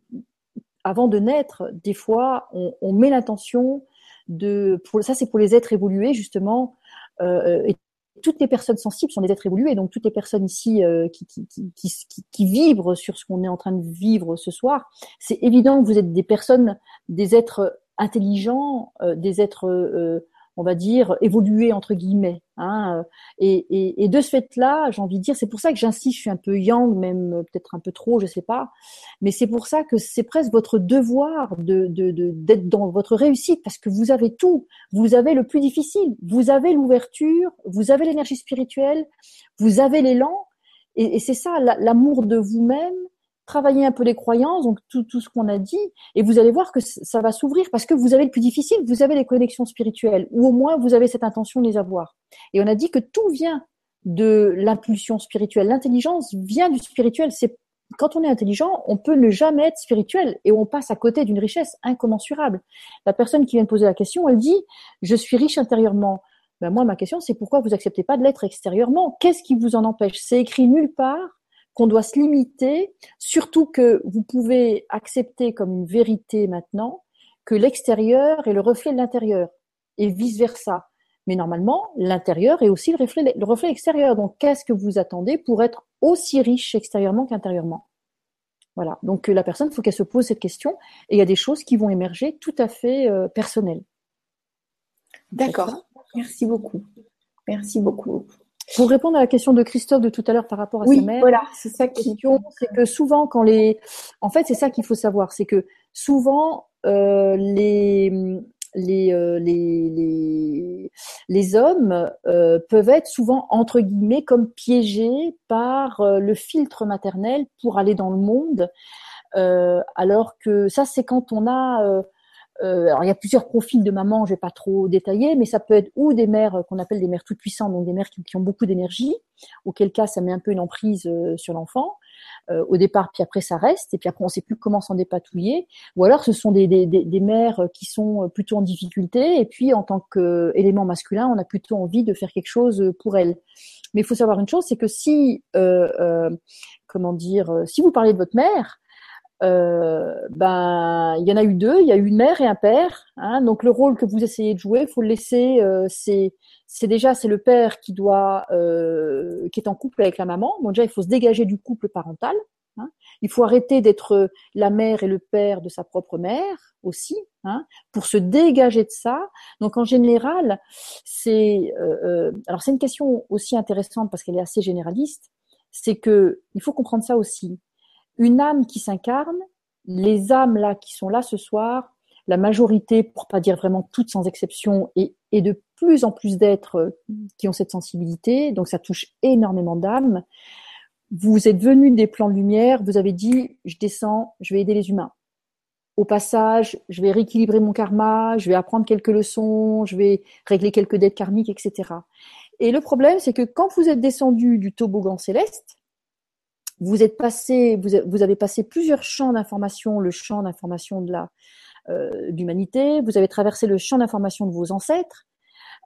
[0.83, 3.83] avant de naître, des fois, on, on met l'intention
[4.27, 6.77] de, pour, ça c'est pour les êtres évolués justement,
[7.21, 7.75] euh, et
[8.21, 11.25] toutes les personnes sensibles sont des êtres évolués, donc toutes les personnes ici euh, qui,
[11.25, 11.93] qui, qui,
[12.31, 14.89] qui, vibrent sur ce qu'on est en train de vivre ce soir,
[15.19, 16.77] c'est évident que vous êtes des personnes,
[17.09, 20.27] des êtres intelligents, euh, des êtres euh,
[20.57, 22.41] on va dire, évoluer entre guillemets.
[22.63, 23.03] Hein.
[23.39, 26.21] Et, et, de ce fait-là, j'ai envie de dire, c'est pour ça que j'insiste, je
[26.21, 28.69] suis un peu yang, même peut-être un peu trop, je sais pas,
[29.19, 33.79] mais c'est pour ça que c'est presque votre devoir de d'être dans votre réussite, parce
[33.79, 38.35] que vous avez tout, vous avez le plus difficile, vous avez l'ouverture, vous avez l'énergie
[38.35, 39.07] spirituelle,
[39.57, 40.45] vous avez l'élan,
[40.95, 42.93] et c'est ça, l'amour de vous-même,
[43.51, 46.71] travailler un peu les croyances, donc tout, ce qu'on a dit, et vous allez voir
[46.71, 49.65] que ça va s'ouvrir parce que vous avez le plus difficile, vous avez les connexions
[49.65, 52.15] spirituelles, ou au moins vous avez cette intention de les avoir.
[52.53, 53.61] Et on a dit que tout vient
[54.05, 55.67] de l'impulsion spirituelle.
[55.67, 57.33] L'intelligence vient du spirituel.
[57.33, 57.57] C'est
[57.97, 61.25] quand on est intelligent, on peut ne jamais être spirituel et on passe à côté
[61.25, 62.61] d'une richesse incommensurable.
[63.05, 64.55] La personne qui vient de poser la question, elle dit
[65.01, 66.21] je suis riche intérieurement.
[66.61, 69.17] Ben moi, ma question, c'est pourquoi vous acceptez pas de l'être extérieurement?
[69.19, 70.19] Qu'est-ce qui vous en empêche?
[70.21, 71.40] C'est écrit nulle part
[71.73, 77.03] qu'on doit se limiter, surtout que vous pouvez accepter comme une vérité maintenant
[77.45, 79.49] que l'extérieur est le reflet de l'intérieur
[79.98, 80.88] et vice versa.
[81.27, 84.15] Mais normalement, l'intérieur est aussi le reflet, le reflet extérieur.
[84.15, 87.88] Donc, qu'est-ce que vous attendez pour être aussi riche extérieurement qu'intérieurement?
[88.76, 88.98] Voilà.
[89.03, 90.77] Donc, la personne, il faut qu'elle se pose cette question.
[91.10, 93.84] Et il y a des choses qui vont émerger tout à fait euh, personnelles.
[95.31, 95.85] D'accord.
[96.15, 96.84] Merci beaucoup.
[97.48, 98.26] Merci beaucoup.
[98.76, 100.98] Pour répondre à la question de Christophe de tout à l'heure par rapport à oui,
[100.98, 102.15] sa mère, voilà, c'est ça qui.
[102.60, 103.80] C'est que souvent, quand les,
[104.22, 108.41] en fait, c'est ça qu'il faut savoir, c'est que souvent euh, les
[108.73, 110.91] les, euh, les, les,
[111.27, 117.45] les, hommes euh, peuvent être souvent, entre guillemets, comme piégés par euh, le filtre maternel
[117.61, 118.69] pour aller dans le monde.
[119.35, 122.02] Euh, alors que ça, c'est quand on a
[122.63, 125.45] euh, alors il y a plusieurs profils de maman, je vais pas trop détailler, mais
[125.45, 127.93] ça peut être ou des mères euh, qu'on appelle des mères toutes puissantes, donc des
[127.93, 129.15] mères qui, ont beaucoup d'énergie,
[129.65, 131.95] auquel cas ça met un peu une emprise euh, sur l'enfant
[132.67, 135.67] au départ, puis après ça reste, et puis après on sait plus comment s'en dépatouiller.
[135.95, 139.73] Ou alors ce sont des, des, des, mères qui sont plutôt en difficulté, et puis
[139.73, 143.38] en tant qu'élément masculin, on a plutôt envie de faire quelque chose pour elles.
[143.93, 145.43] Mais il faut savoir une chose, c'est que si,
[146.88, 148.80] comment dire, si vous parlez de votre mère, euh,
[149.41, 152.55] ben il y en a eu deux, il y a eu une mère et un
[152.55, 153.05] père.
[153.18, 155.61] Hein, donc le rôle que vous essayez de jouer, faut le laisser.
[155.61, 156.34] Euh, c'est
[156.68, 160.53] c'est déjà c'est le père qui doit euh, qui est en couple avec la maman.
[160.61, 162.35] Donc déjà il faut se dégager du couple parental.
[162.77, 162.89] Hein.
[163.22, 167.65] Il faut arrêter d'être la mère et le père de sa propre mère aussi, hein,
[167.91, 169.30] pour se dégager de ça.
[169.59, 170.59] Donc en général,
[171.05, 175.31] c'est euh, euh, alors c'est une question aussi intéressante parce qu'elle est assez généraliste.
[175.72, 177.59] C'est que il faut comprendre ça aussi
[178.17, 179.38] une âme qui s'incarne,
[179.85, 181.95] les âmes là qui sont là ce soir,
[182.27, 186.75] la majorité, pour pas dire vraiment toutes sans exception, et, de plus en plus d'êtres
[186.75, 186.99] euh,
[187.38, 190.23] qui ont cette sensibilité, donc ça touche énormément d'âmes.
[191.11, 194.73] Vous êtes venus des plans de lumière, vous avez dit, je descends, je vais aider
[194.73, 195.11] les humains.
[195.97, 200.71] Au passage, je vais rééquilibrer mon karma, je vais apprendre quelques leçons, je vais régler
[200.71, 201.89] quelques dettes karmiques, etc.
[202.59, 205.77] Et le problème, c'est que quand vous êtes descendu du toboggan céleste,
[206.81, 211.29] vous êtes passé, vous, avez passé plusieurs champs d'information, le champ d'information de la
[211.89, 215.27] euh, d'humanité, vous avez traversé le champ d'information de vos ancêtres,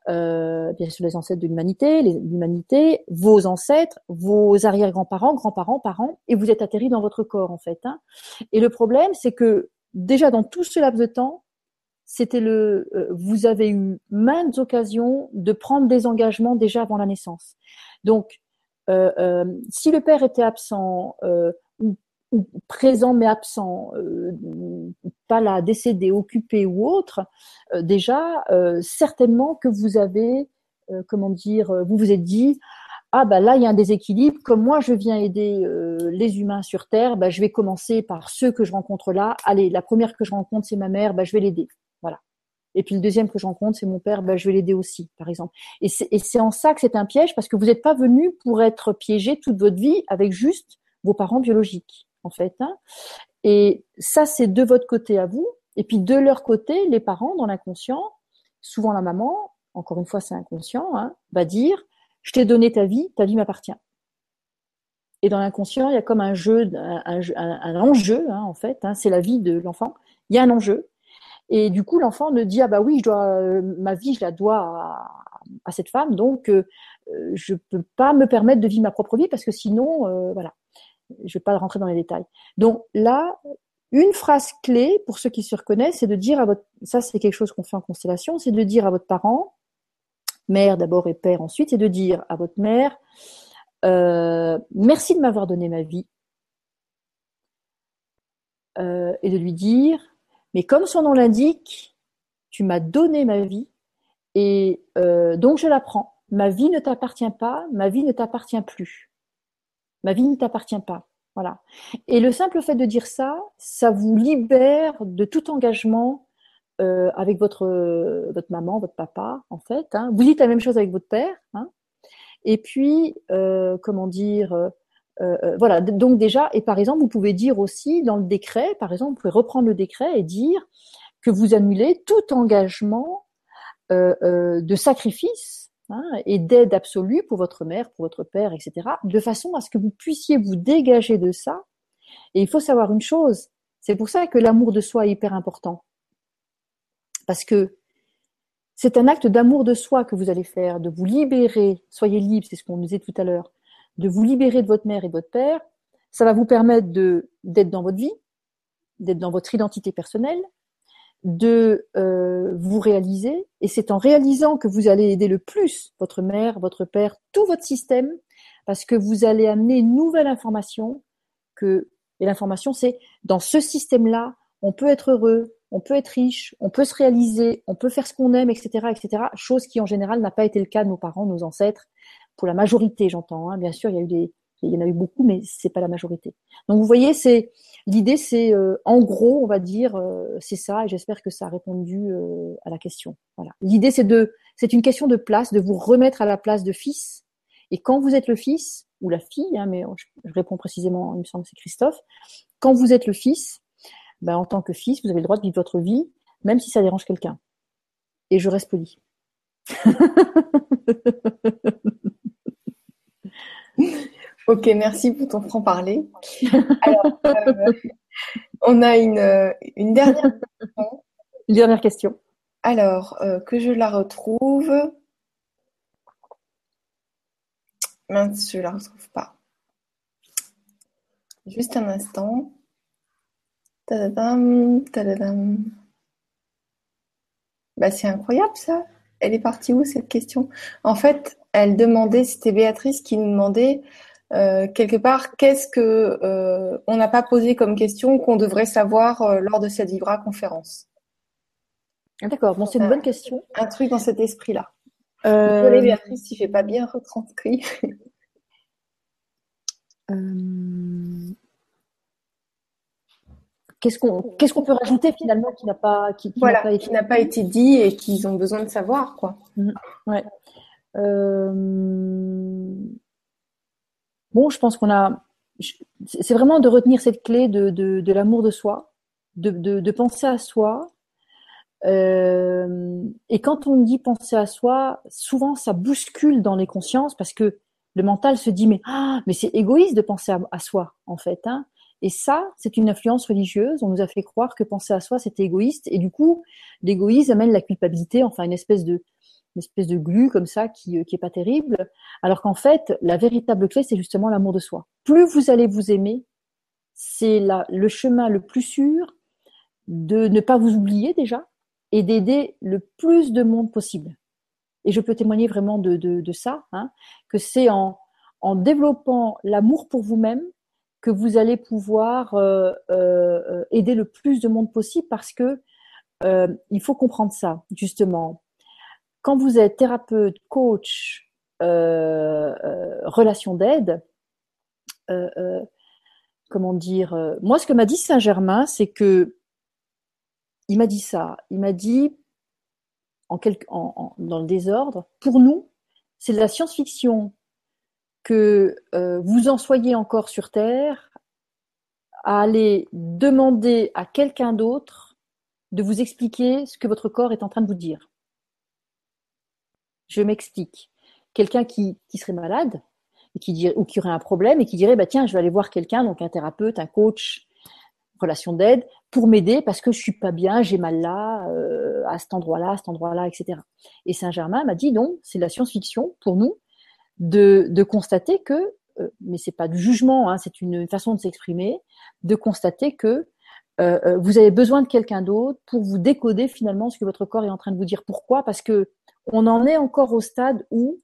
[0.08, 6.36] euh, bien sûr les ancêtres de l'humanité, l'humanité, vos ancêtres, vos arrière-grands-parents, grands-parents, parents, et
[6.36, 7.80] vous êtes atterri dans votre corps en fait.
[7.84, 8.00] Hein.
[8.54, 11.44] Et le problème, c'est que déjà dans tout ce laps de temps,
[12.06, 17.06] c'était le, euh, vous avez eu maintes occasions de prendre des engagements déjà avant la
[17.06, 17.56] naissance.
[18.04, 18.40] Donc
[18.88, 21.98] si le père était absent euh, ou,
[22.68, 23.92] présent mais absent,
[25.28, 27.22] pas là, décédé, occupé ou autre,
[27.82, 28.44] déjà
[28.82, 30.50] certainement que vous avez,
[31.08, 32.60] comment dire, vous vous êtes dit
[33.14, 34.40] ah bah là il y a un déséquilibre.
[34.44, 35.66] Comme moi je viens aider
[36.12, 39.38] les humains sur Terre, bah, je vais commencer par ceux que je rencontre là.
[39.46, 41.70] Allez, la première que je rencontre c'est ma mère, bah, je vais l'aider.
[42.76, 45.10] Et puis le deuxième que je rencontre, c'est mon père, ben, je vais l'aider aussi,
[45.18, 45.56] par exemple.
[45.82, 48.62] Et c'est en ça que c'est un piège, parce que vous n'êtes pas venu pour
[48.62, 52.56] être piégé toute votre vie avec juste vos parents biologiques, en fait.
[52.60, 52.78] Hein.
[53.44, 55.48] Et ça, c'est de votre côté à vous.
[55.78, 58.02] Et puis de leur côté, les parents, dans l'inconscient,
[58.62, 61.82] souvent la maman, encore une fois, c'est inconscient, hein, va dire,
[62.22, 63.74] je t'ai donné ta vie, ta vie m'appartient.
[65.22, 69.10] Et dans l'inconscient, il y a comme un jeu, un, enjeu, hein, en fait, c'est
[69.10, 69.96] la vie de l'enfant.
[70.30, 70.88] Il y a un enjeu,
[71.50, 74.22] et du coup, l'enfant ne dit ah bah oui, je dois euh, ma vie, je
[74.22, 74.58] la dois
[75.66, 76.66] à, cette femme, donc euh,
[77.34, 80.54] je peux pas me permettre de vivre ma propre vie parce que sinon, euh, voilà,
[81.24, 82.26] je vais pas rentrer dans les détails.
[82.58, 83.40] Donc là,
[83.92, 87.20] une phrase clé pour ceux qui se reconnaissent, c'est de dire à votre, ça c'est
[87.20, 89.54] quelque chose qu'on fait en constellation, c'est de dire à votre parent,
[90.48, 92.98] mère d'abord et père ensuite, c'est de dire à votre mère,
[93.86, 96.08] euh, merci de m'avoir donné ma vie,
[98.78, 100.00] euh, et de lui dire,
[100.56, 101.96] mais comme son nom l'indique,
[102.50, 103.68] tu m'as donné ma vie
[104.34, 106.16] et euh, donc je la prends.
[106.32, 109.12] Ma vie ne t'appartient pas, ma vie ne t'appartient plus.
[110.04, 111.08] Ma vie ne t'appartient pas.
[111.36, 111.60] Voilà.
[112.08, 116.26] Et le simple fait de dire ça, ça vous libère de tout engagement
[116.80, 119.94] euh, avec votre maman, votre papa, en fait.
[119.94, 120.10] Hein.
[120.14, 121.36] Vous dites la même chose avec votre père.
[121.54, 121.70] Hein.
[122.46, 124.72] Et puis, euh, comment dire,
[125.22, 128.76] euh, euh, voilà, donc déjà, et par exemple, vous pouvez dire aussi dans le décret,
[128.80, 130.68] par exemple, vous pouvez reprendre le décret et dire
[131.22, 133.26] que vous annulez tout engagement
[133.92, 139.20] euh, de sacrifice hein, et d'aide absolue pour votre mère, pour votre père, etc., de
[139.20, 141.64] façon à ce que vous puissiez vous dégager de ça.
[142.34, 145.34] Et il faut savoir une chose, c'est pour ça que l'amour de soi est hyper
[145.34, 145.84] important.
[147.26, 147.78] Parce que
[148.76, 152.46] c'est un acte d'amour de soi que vous allez faire, de vous libérer, soyez libre,
[152.50, 153.52] c'est ce qu'on disait tout à l'heure,
[153.98, 155.62] de vous libérer de votre mère et de votre père.
[156.12, 158.14] Ça va vous permettre de d'être dans votre vie,
[159.00, 160.42] d'être dans votre identité personnelle,
[161.24, 161.88] de
[162.58, 166.86] vous réaliser, et c'est en réalisant que vous allez aider le plus votre mère, votre
[166.86, 168.12] père, tout votre système,
[168.66, 171.04] parce que vous allez amener une nouvelle information
[171.56, 171.90] que
[172.20, 176.70] et l'information c'est dans ce système-là, on peut être heureux, on peut être riche, on
[176.70, 179.24] peut se réaliser, on peut faire ce qu'on aime, etc., etc.
[179.36, 181.88] Chose qui en général n'a pas été le cas de nos parents, nos ancêtres,
[182.38, 183.50] pour la majorité, j'entends.
[183.50, 183.58] Hein.
[183.58, 184.32] Bien sûr, il y a eu des,
[184.62, 186.34] il y en a eu beaucoup, mais c'est pas la majorité.
[186.68, 187.52] Donc vous voyez, c'est
[187.88, 191.48] l'idée, c'est euh, en gros, on va dire, euh, c'est ça, et j'espère que ça
[191.48, 193.18] a répondu euh, à la question.
[193.38, 193.52] Voilà.
[193.62, 196.72] L'idée, c'est de, c'est une question de place, de vous remettre à la place de
[196.72, 197.24] fils.
[197.72, 201.20] Et quand vous êtes le fils ou la fille, hein, mais je, réponds précisément, il
[201.20, 202.00] me semble, c'est Christophe.
[202.60, 203.62] Quand vous êtes le fils,
[204.22, 206.10] ben, en tant que fils, vous avez le droit de vivre votre vie,
[206.44, 207.40] même si ça dérange quelqu'un.
[208.30, 209.00] Et je reste poli.
[214.48, 216.08] ok, merci pour ton franc-parler.
[216.82, 217.74] Alors, euh,
[218.62, 221.04] on a une, une dernière question.
[221.48, 222.20] Une dernière question.
[222.64, 224.72] Alors, euh, que je la retrouve.
[228.10, 229.36] Mince, je la retrouve pas.
[231.46, 232.52] Juste un instant.
[233.86, 235.64] Tadadam, tadadam.
[237.78, 238.86] Bah, c'est incroyable ça.
[239.20, 240.50] Elle est partie où cette question?
[240.84, 243.82] En fait, elle demandait, c'était Béatrice qui nous demandait
[244.34, 249.22] euh, quelque part qu'est-ce que euh, on n'a pas posé comme question qu'on devrait savoir
[249.22, 250.88] euh, lors de cette Vibra conférence?
[252.22, 253.44] Ah, d'accord, bon, c'est une bonne question.
[253.56, 254.72] Un truc dans cet esprit-là.
[255.24, 257.64] Désolée Béatrice si je n'ai pas bien retranscrit.
[263.86, 266.90] Qu'est-ce qu'on qu'est-ce qu'on peut rajouter finalement qui n'a pas qui, n'a pas, été...
[267.08, 269.38] pas été dit et qu'ils ont besoin de savoir quoi.
[269.58, 269.74] Mmh.
[270.08, 270.26] Ouais.
[270.96, 271.54] Euh...
[274.34, 275.22] Bon, je pense qu'on a.
[276.08, 278.92] C'est vraiment de retenir cette clé de, de, de l'amour de soi,
[279.36, 280.90] de, de, de, penser à soi.
[281.86, 283.04] Euh...
[283.30, 287.60] Et quand on dit penser à soi, souvent ça bouscule dans les consciences parce que
[287.94, 291.18] le mental se dit mais ah mais c'est égoïste de penser à, à soi en
[291.18, 291.46] fait.
[291.46, 291.68] Hein
[292.02, 293.82] et ça, c'est une influence religieuse.
[293.82, 295.88] On nous a fait croire que penser à soi, c'était égoïste.
[295.92, 296.44] Et du coup,
[296.82, 299.04] l'égoïsme amène la culpabilité, enfin une espèce de,
[299.56, 301.90] une espèce de glu comme ça qui, euh, qui pas terrible.
[302.22, 304.88] Alors qu'en fait, la véritable clé, c'est justement l'amour de soi.
[305.04, 306.26] Plus vous allez vous aimer,
[306.94, 309.16] c'est le chemin le plus sûr
[309.88, 311.48] de ne pas vous oublier déjà
[311.92, 314.18] et d'aider le plus de monde possible.
[314.84, 316.92] Et je peux témoigner vraiment de, de, de ça, hein,
[317.30, 317.98] que c'est en,
[318.42, 320.42] en développant l'amour pour vous-même
[321.06, 325.62] que vous allez pouvoir euh, euh, aider le plus de monde possible parce que
[326.24, 328.42] euh, il faut comprendre ça justement.
[329.22, 334.04] Quand vous êtes thérapeute, coach, relation d'aide,
[336.50, 339.38] comment dire Moi, ce que m'a dit Saint Germain, c'est que
[340.70, 341.38] il m'a dit ça.
[341.52, 342.18] Il m'a dit
[343.30, 345.70] dans le désordre, pour nous,
[346.18, 347.32] c'est de la science-fiction
[348.26, 351.12] que euh, vous en soyez encore sur Terre,
[352.26, 355.16] à aller demander à quelqu'un d'autre
[355.72, 358.10] de vous expliquer ce que votre corps est en train de vous dire.
[360.08, 360.90] Je m'explique.
[361.36, 362.82] Quelqu'un qui, serait malade
[363.36, 365.40] et qui dirait, ou qui aurait un problème et qui dirait bah tiens je vais
[365.40, 367.48] aller voir quelqu'un donc un thérapeute, un coach,
[368.20, 372.18] relation d'aide pour m'aider parce que je suis pas bien, j'ai mal là, euh, à
[372.18, 373.60] cet endroit-là, à cet endroit-là, etc.
[374.08, 376.58] Et Saint Germain m'a dit non, c'est de la science-fiction pour nous
[377.20, 381.20] de, de constater que, euh, mais c'est pas du jugement, hein, c'est une façon de
[381.20, 381.80] s'exprimer,
[382.24, 383.28] de constater que
[383.82, 387.26] euh, euh, vous avez besoin de quelqu'un d'autre pour vous décoder finalement ce que votre
[387.26, 388.04] corps est en train de vous dire.
[388.06, 388.44] Pourquoi?
[388.44, 388.90] Parce que
[389.28, 391.02] on en est encore au stade où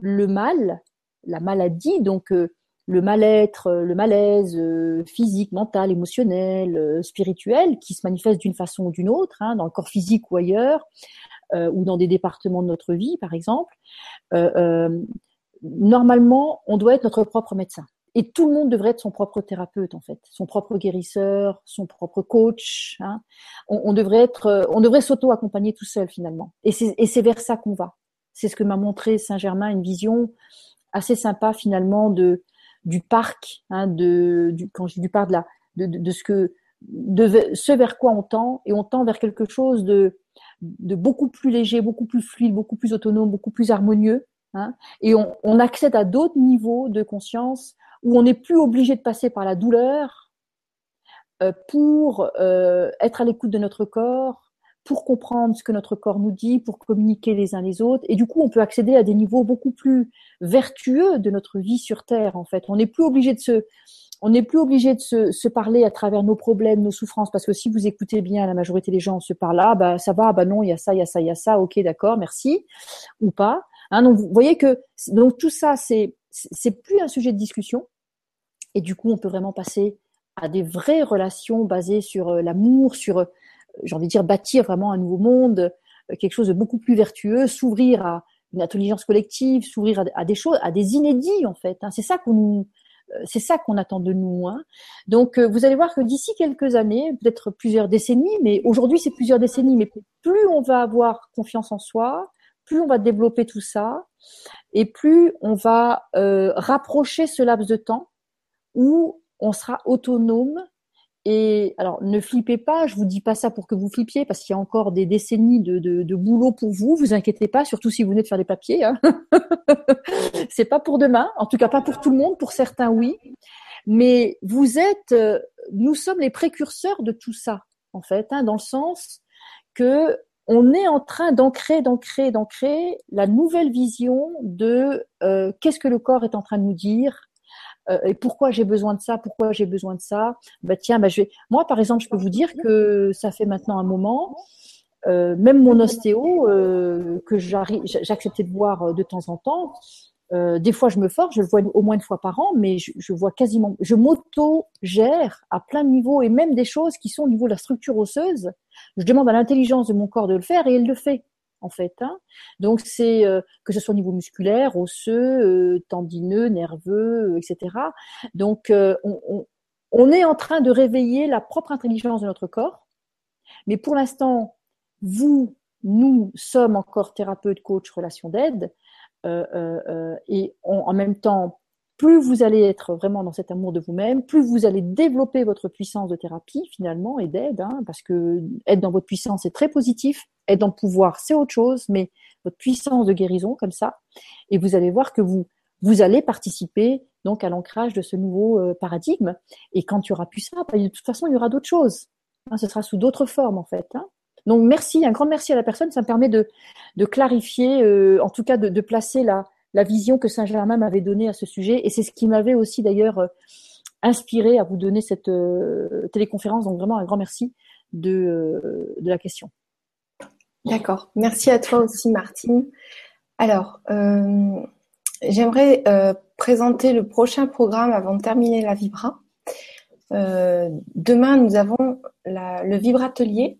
[0.00, 0.82] le mal,
[1.24, 4.60] la maladie, donc le mal-être, le malaise
[5.06, 9.70] physique, mental, émotionnel, spirituel, qui se manifeste d'une façon ou d'une autre, hein, dans le
[9.70, 10.84] corps physique ou ailleurs,
[11.54, 13.74] ou dans des départements de notre vie, par exemple,
[15.62, 17.86] normalement, on doit être notre propre médecin.
[18.14, 21.86] Et tout le monde devrait être son propre thérapeute en fait, son propre guérisseur, son
[21.86, 22.96] propre coach.
[23.00, 23.22] Hein.
[23.68, 26.52] On, devrait être, euh, on devrait s'auto-accompagner tout seul finalement.
[26.62, 27.96] Et c'est vers ça qu'on va.
[28.34, 30.30] C'est ce que m'a montré Saint Germain, une vision
[30.92, 32.42] assez sympa finalement de
[32.84, 36.24] du parc, hein, de du, quand je dis du parc de la, de, de, ce
[36.24, 36.52] que
[36.82, 40.18] de ce vers quoi on tend et on tend vers quelque chose de
[40.60, 45.14] de beaucoup plus léger, beaucoup plus fluide, beaucoup plus autonome, beaucoup plus harmonieux Hein, et
[45.14, 49.30] on, on, accède à d'autres niveaux de conscience où on n'est plus obligé de passer
[49.30, 50.30] par la douleur
[51.42, 54.52] euh, pour euh, être à l'écoute de notre corps,
[54.84, 58.04] pour comprendre ce que notre corps nous dit, pour communiquer les uns les autres.
[58.08, 60.10] Et du coup, on peut accéder à des niveaux beaucoup plus
[60.40, 62.36] vertueux de notre vie sur Terre.
[62.36, 63.64] En fait, on n'est plus obligé de se
[64.24, 67.44] on n'est plus obligé de se, se, parler à travers nos problèmes, nos souffrances, parce
[67.44, 70.32] que si vous écoutez bien, la majorité des gens se parlent là, bah ça va,
[70.32, 71.80] bah non, il y a ça, il y a ça, il y a ça, ok,
[71.80, 72.64] d'accord, merci,
[73.20, 73.64] ou pas.
[73.92, 77.86] Hein, donc vous voyez que donc tout ça, c'est c'est plus un sujet de discussion,
[78.74, 79.98] et du coup, on peut vraiment passer
[80.36, 83.24] à des vraies relations basées sur euh, l'amour, sur, euh,
[83.84, 85.72] j'ai envie de dire, bâtir vraiment un nouveau monde,
[86.10, 88.24] euh, quelque chose de beaucoup plus vertueux, s'ouvrir à
[88.54, 91.78] une intelligence collective, s'ouvrir à, des choses, à des inédits en fait.
[91.82, 91.90] Hein.
[91.90, 92.66] C'est ça qu'on
[93.24, 94.48] c'est ça qu'on attend de nous.
[94.48, 94.62] Hein.
[95.06, 99.38] Donc, vous allez voir que d'ici quelques années, peut-être plusieurs décennies, mais aujourd'hui c'est plusieurs
[99.38, 99.90] décennies, mais
[100.22, 102.30] plus on va avoir confiance en soi,
[102.64, 104.06] plus on va développer tout ça,
[104.72, 108.10] et plus on va euh, rapprocher ce laps de temps
[108.74, 110.64] où on sera autonome.
[111.24, 114.40] Et alors, ne flippez pas, je vous dis pas ça pour que vous flippiez, parce
[114.40, 116.96] qu'il y a encore des décennies de, boulot pour vous.
[116.96, 118.82] Vous inquiétez pas, surtout si vous venez de faire des papiers.
[118.82, 119.00] Hein.
[120.50, 122.38] c'est pas pour demain, en tout cas pas pour tout le monde.
[122.38, 123.16] Pour certains, oui.
[123.86, 125.38] Mais vous êtes, euh,
[125.72, 127.60] nous sommes les précurseurs de tout ça,
[127.92, 129.20] en fait, hein, dans le sens
[129.74, 135.88] que on est en train d'ancrer, d'ancrer, d'ancrer la nouvelle vision de euh, qu'est-ce que
[135.88, 137.28] le corps est en train de nous dire,
[137.90, 140.36] euh, et pourquoi j'ai besoin de ça, pourquoi j'ai besoin de ça.
[140.62, 141.30] Bah tiens, bah je vais.
[141.50, 144.36] Moi, par exemple, je peux vous dire que ça fait maintenant un moment.
[145.08, 146.46] Euh, même mon ostéo
[147.26, 149.74] que j'acceptais de voir de temps en temps.
[150.32, 152.78] Des fois, je me force, je le vois au moins une fois par an, mais
[152.78, 157.10] je, je vois quasiment, je m'auto-gère à plein de niveaux et même des choses qui
[157.10, 158.50] sont au niveau de la structure osseuse.
[158.96, 161.24] Je demande à l'intelligence de mon corps de le faire et elle le fait
[161.62, 161.94] en fait.
[162.00, 162.18] Hein.
[162.60, 167.76] Donc c'est euh, que ce soit au niveau musculaire, osseux, euh, tendineux, nerveux, euh, etc.
[168.34, 169.46] Donc on,
[169.92, 172.86] on, est en train de réveiller la propre intelligence de notre corps,
[173.66, 174.56] mais pour l'instant,
[175.00, 178.72] vous, nous sommes encore thérapeutes, coach, relation d'aide,
[179.24, 181.58] et en même temps
[182.02, 185.68] plus vous allez être vraiment dans cet amour de vous-même, plus vous allez développer votre
[185.68, 189.68] puissance de thérapie finalement et d'aide, hein, parce que être dans votre puissance est très
[189.68, 192.10] positif, être dans le pouvoir c'est autre chose, mais
[192.44, 193.98] votre puissance de guérison comme ça,
[194.50, 195.46] et vous allez voir que vous
[195.82, 199.36] vous allez participer donc à l'ancrage de ce nouveau euh, paradigme.
[199.72, 201.68] Et quand il y aura plus ça, bah, de toute façon il y aura d'autres
[201.68, 202.06] choses.
[202.50, 203.86] Hein, ce sera sous d'autres formes en fait.
[203.94, 204.06] Hein.
[204.46, 205.90] Donc merci, un grand merci à la personne.
[205.92, 206.48] Ça me permet de,
[207.04, 211.32] clarifier, euh, en tout cas de, placer la, la vision que Saint-Germain m'avait donnée à
[211.32, 211.80] ce sujet.
[211.84, 213.26] Et c'est ce qui m'avait aussi d'ailleurs euh,
[214.02, 216.64] inspiré à vous donner cette euh, téléconférence.
[216.64, 217.52] Donc vraiment un grand merci
[217.92, 219.50] de, la question.
[220.64, 221.10] D'accord.
[221.14, 222.66] Merci à toi aussi, Martine.
[223.38, 223.80] Alors,
[225.20, 225.82] j'aimerais
[226.36, 229.18] présenter le prochain programme avant de terminer la Vibra.
[230.10, 233.58] demain, nous avons le Vibratelier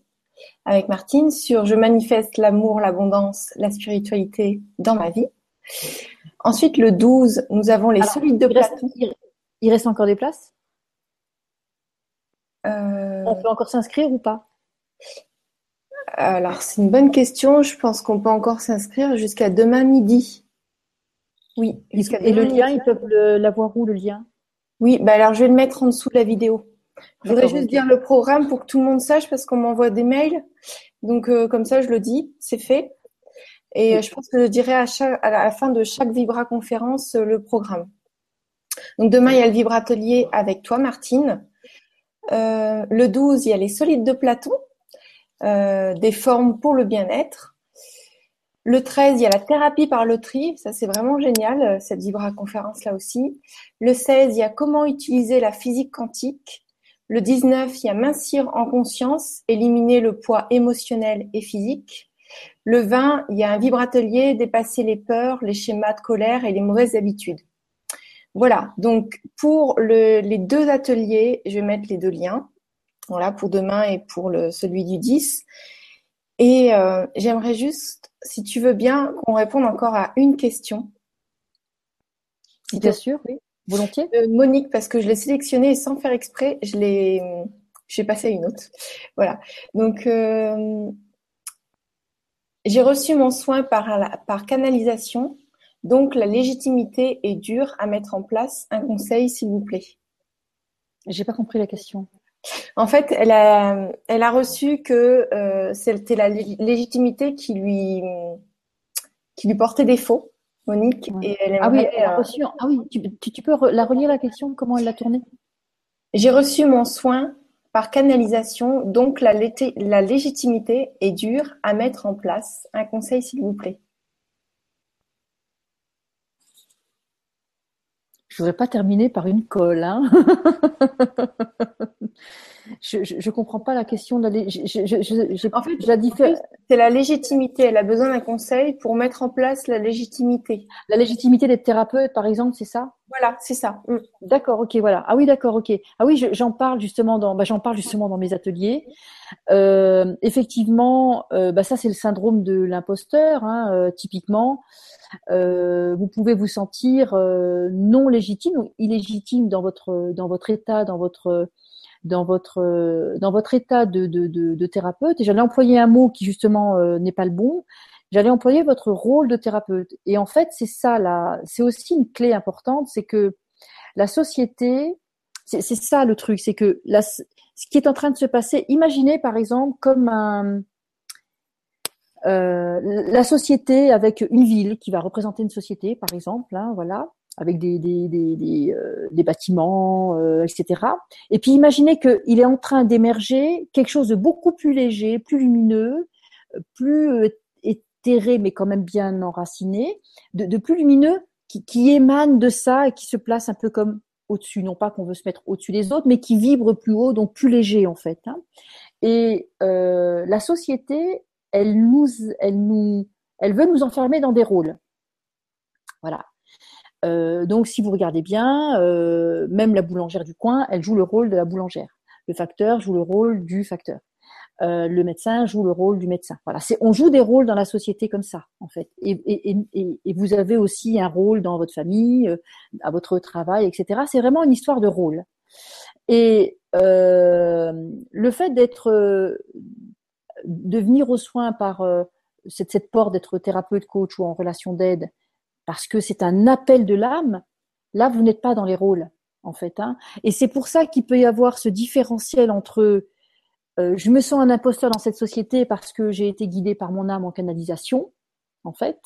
[0.65, 5.27] avec Martine sur Je manifeste l'amour, l'abondance, la spiritualité dans ma vie.
[6.43, 8.89] Ensuite, le 12, nous avons les solides de plateau.
[9.61, 10.53] il reste encore des places?
[12.65, 14.47] Euh, On peut encore s'inscrire ou pas?
[16.07, 17.61] Alors, c'est une bonne question.
[17.61, 20.45] Je pense qu'on peut encore s'inscrire jusqu'à demain midi.
[21.57, 21.83] Oui.
[21.91, 24.25] Et le lien, ils peuvent l'avoir où, le lien?
[24.79, 26.67] Oui, bah alors je vais le mettre en dessous de la vidéo.
[27.23, 29.89] Je voudrais juste dire le programme pour que tout le monde sache parce qu'on m'envoie
[29.89, 30.43] des mails.
[31.01, 32.93] Donc, euh, comme ça, je le dis, c'est fait.
[33.75, 34.85] Et je pense que je dirai à,
[35.21, 37.89] à la fin de chaque Vibra conférence euh, le programme.
[38.97, 41.45] Donc demain, il y a le Vibra Atelier avec toi, Martine.
[42.31, 44.53] Euh, le 12, il y a les solides de Platon,
[45.43, 47.55] euh, des formes pour le bien-être.
[48.63, 50.57] Le 13, il y a la thérapie par loterie.
[50.57, 53.41] Ça, c'est vraiment génial, cette Vibra conférence là aussi.
[53.81, 56.62] Le 16, il y a comment utiliser la physique quantique.
[57.09, 62.09] Le 19, il y a mincir en conscience, éliminer le poids émotionnel et physique.
[62.63, 66.51] Le 20, il y a un vibratelier, dépasser les peurs, les schémas de colère et
[66.51, 67.41] les mauvaises habitudes.
[68.33, 72.49] Voilà, donc pour les deux ateliers, je vais mettre les deux liens,
[73.07, 75.45] voilà, pour demain et pour le, celui du 10.
[76.39, 80.91] Et euh, j'aimerais juste, si tu veux bien, qu'on réponde encore à une question.
[82.71, 83.37] Si bien sûr, oui,
[83.67, 84.07] volontiers.
[84.15, 87.21] Euh, Monique, parce que je l'ai sélectionnée sans faire exprès, je l'ai,
[87.87, 88.63] j'ai passé à une autre.
[89.15, 89.39] Voilà.
[89.73, 90.91] Donc, euh,
[92.65, 95.37] j'ai reçu mon soin par, par canalisation,
[95.83, 98.67] donc la légitimité est dure à mettre en place.
[98.71, 99.85] Un conseil, s'il vous plaît.
[101.07, 102.07] J'ai pas compris la question.
[102.75, 108.01] En fait, elle a, elle a reçu que euh, c'était la légitimité qui lui,
[109.35, 110.32] qui lui portait défaut,
[110.65, 111.11] Monique.
[111.21, 112.43] Et elle ah oui, elle a reçu.
[112.43, 115.21] Ah oui, tu, tu, peux la relire la question Comment elle l'a tournée?
[116.13, 117.35] J'ai reçu mon soin
[117.73, 122.67] par canalisation, donc la, la légitimité est dure à mettre en place.
[122.73, 123.79] Un conseil, s'il vous plaît.
[128.29, 129.83] Je voudrais pas terminer par une colle.
[129.83, 130.09] Hein
[132.81, 134.47] je, je, comprends pas la question de la.
[134.47, 135.97] Je, en fait, la
[136.69, 137.63] c'est la légitimité.
[137.63, 140.67] Elle a besoin d'un conseil pour mettre en place la légitimité.
[140.89, 142.93] La légitimité d'être thérapeute, par exemple, c'est ça?
[143.09, 143.81] Voilà, c'est ça.
[143.87, 143.97] Mm.
[144.21, 145.03] D'accord, ok, voilà.
[145.07, 145.71] Ah oui, d'accord, ok.
[145.99, 148.85] Ah oui, j'en parle justement dans, bah, j'en parle justement dans mes ateliers.
[149.51, 154.61] Euh, effectivement, euh, bah, ça c'est le syndrome de l'imposteur, hein, euh, typiquement.
[155.29, 161.49] Vous pouvez vous sentir non légitime ou illégitime dans votre dans votre état, dans votre
[162.03, 165.19] dans votre dans votre état de, de, de, thérapeute.
[165.21, 167.65] Et j'allais employer un mot qui justement euh, n'est pas le bon.
[168.11, 169.93] J'allais employer votre rôle de thérapeute.
[170.05, 171.39] Et en fait, c'est ça là.
[171.45, 173.35] C'est aussi une clé importante, c'est que
[173.95, 174.97] la société,
[175.45, 178.65] c'est ça le truc, c'est que ce qui est en train de se passer.
[178.69, 180.61] Imaginez par exemple comme un
[182.25, 187.09] euh, la société avec une ville qui va représenter une société, par exemple, hein, voilà,
[187.37, 190.81] avec des, des, des, des, euh, des bâtiments, euh, etc.
[191.29, 195.39] Et puis imaginez qu'il est en train d'émerger quelque chose de beaucoup plus léger, plus
[195.39, 196.07] lumineux,
[196.75, 197.31] plus
[197.63, 200.01] éthéré, mais quand même bien enraciné,
[200.33, 203.69] de, de plus lumineux, qui, qui, émane de ça et qui se place un peu
[203.69, 203.99] comme
[204.29, 207.13] au-dessus, non pas qu'on veut se mettre au-dessus des autres, mais qui vibre plus haut,
[207.13, 208.19] donc plus léger en fait.
[208.25, 208.37] Hein.
[209.01, 211.23] Et euh, la société
[211.53, 212.07] elle nous,
[212.39, 213.07] elle nous,
[213.37, 214.77] elle veut nous enfermer dans des rôles.
[216.01, 216.25] Voilà.
[217.03, 221.03] Euh, donc, si vous regardez bien, euh, même la boulangère du coin, elle joue le
[221.03, 221.97] rôle de la boulangère.
[222.27, 223.99] Le facteur joue le rôle du facteur.
[224.61, 226.37] Euh, le médecin joue le rôle du médecin.
[226.45, 228.89] Voilà, c'est on joue des rôles dans la société comme ça, en fait.
[229.01, 232.37] Et, et, et, et vous avez aussi un rôle dans votre famille, euh,
[232.81, 234.01] à votre travail, etc.
[234.07, 235.23] C'est vraiment une histoire de rôle.
[236.07, 237.73] Et euh,
[238.11, 238.91] le fait d'être
[240.45, 241.83] de venir aux soins par
[242.47, 245.09] cette, cette porte d'être thérapeute, coach ou en relation d'aide,
[245.65, 247.43] parce que c'est un appel de l'âme,
[247.93, 249.09] là, vous n'êtes pas dans les rôles,
[249.43, 249.79] en fait.
[249.79, 249.97] Hein.
[250.23, 253.05] Et c'est pour ça qu'il peut y avoir ce différentiel entre
[253.79, 256.91] euh, je me sens un imposteur dans cette société parce que j'ai été guidé par
[256.91, 258.11] mon âme en canalisation,
[258.65, 258.99] en fait,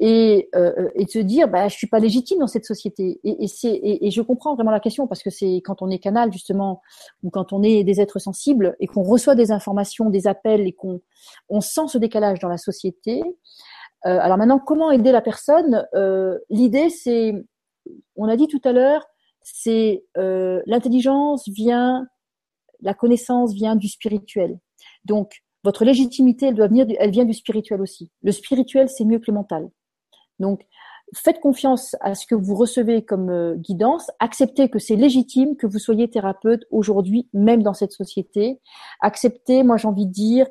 [0.00, 3.20] et, euh, et de se dire bah je suis pas légitime dans cette société.
[3.24, 5.90] Et, et c'est et, et, je comprends vraiment la question parce que c'est quand on
[5.90, 6.82] est canal justement
[7.22, 10.72] ou quand on est des êtres sensibles et qu'on reçoit des informations, des appels et
[10.72, 11.00] qu'on
[11.48, 13.22] on sent ce décalage dans la société.
[14.06, 17.34] Euh, alors maintenant, comment aider la personne euh, L'idée, c'est,
[18.16, 19.04] on a dit tout à l'heure,
[19.42, 22.06] c'est euh, l'intelligence vient,
[22.80, 24.58] la connaissance vient du spirituel.
[25.04, 28.10] Donc votre légitimité, elle doit venir, elle vient du spirituel aussi.
[28.22, 29.68] Le spirituel, c'est mieux que le mental.
[30.38, 30.66] Donc,
[31.14, 34.10] faites confiance à ce que vous recevez comme euh, guidance.
[34.18, 38.60] Acceptez que c'est légitime que vous soyez thérapeute aujourd'hui, même dans cette société.
[39.00, 40.46] Acceptez, moi j'ai envie de dire,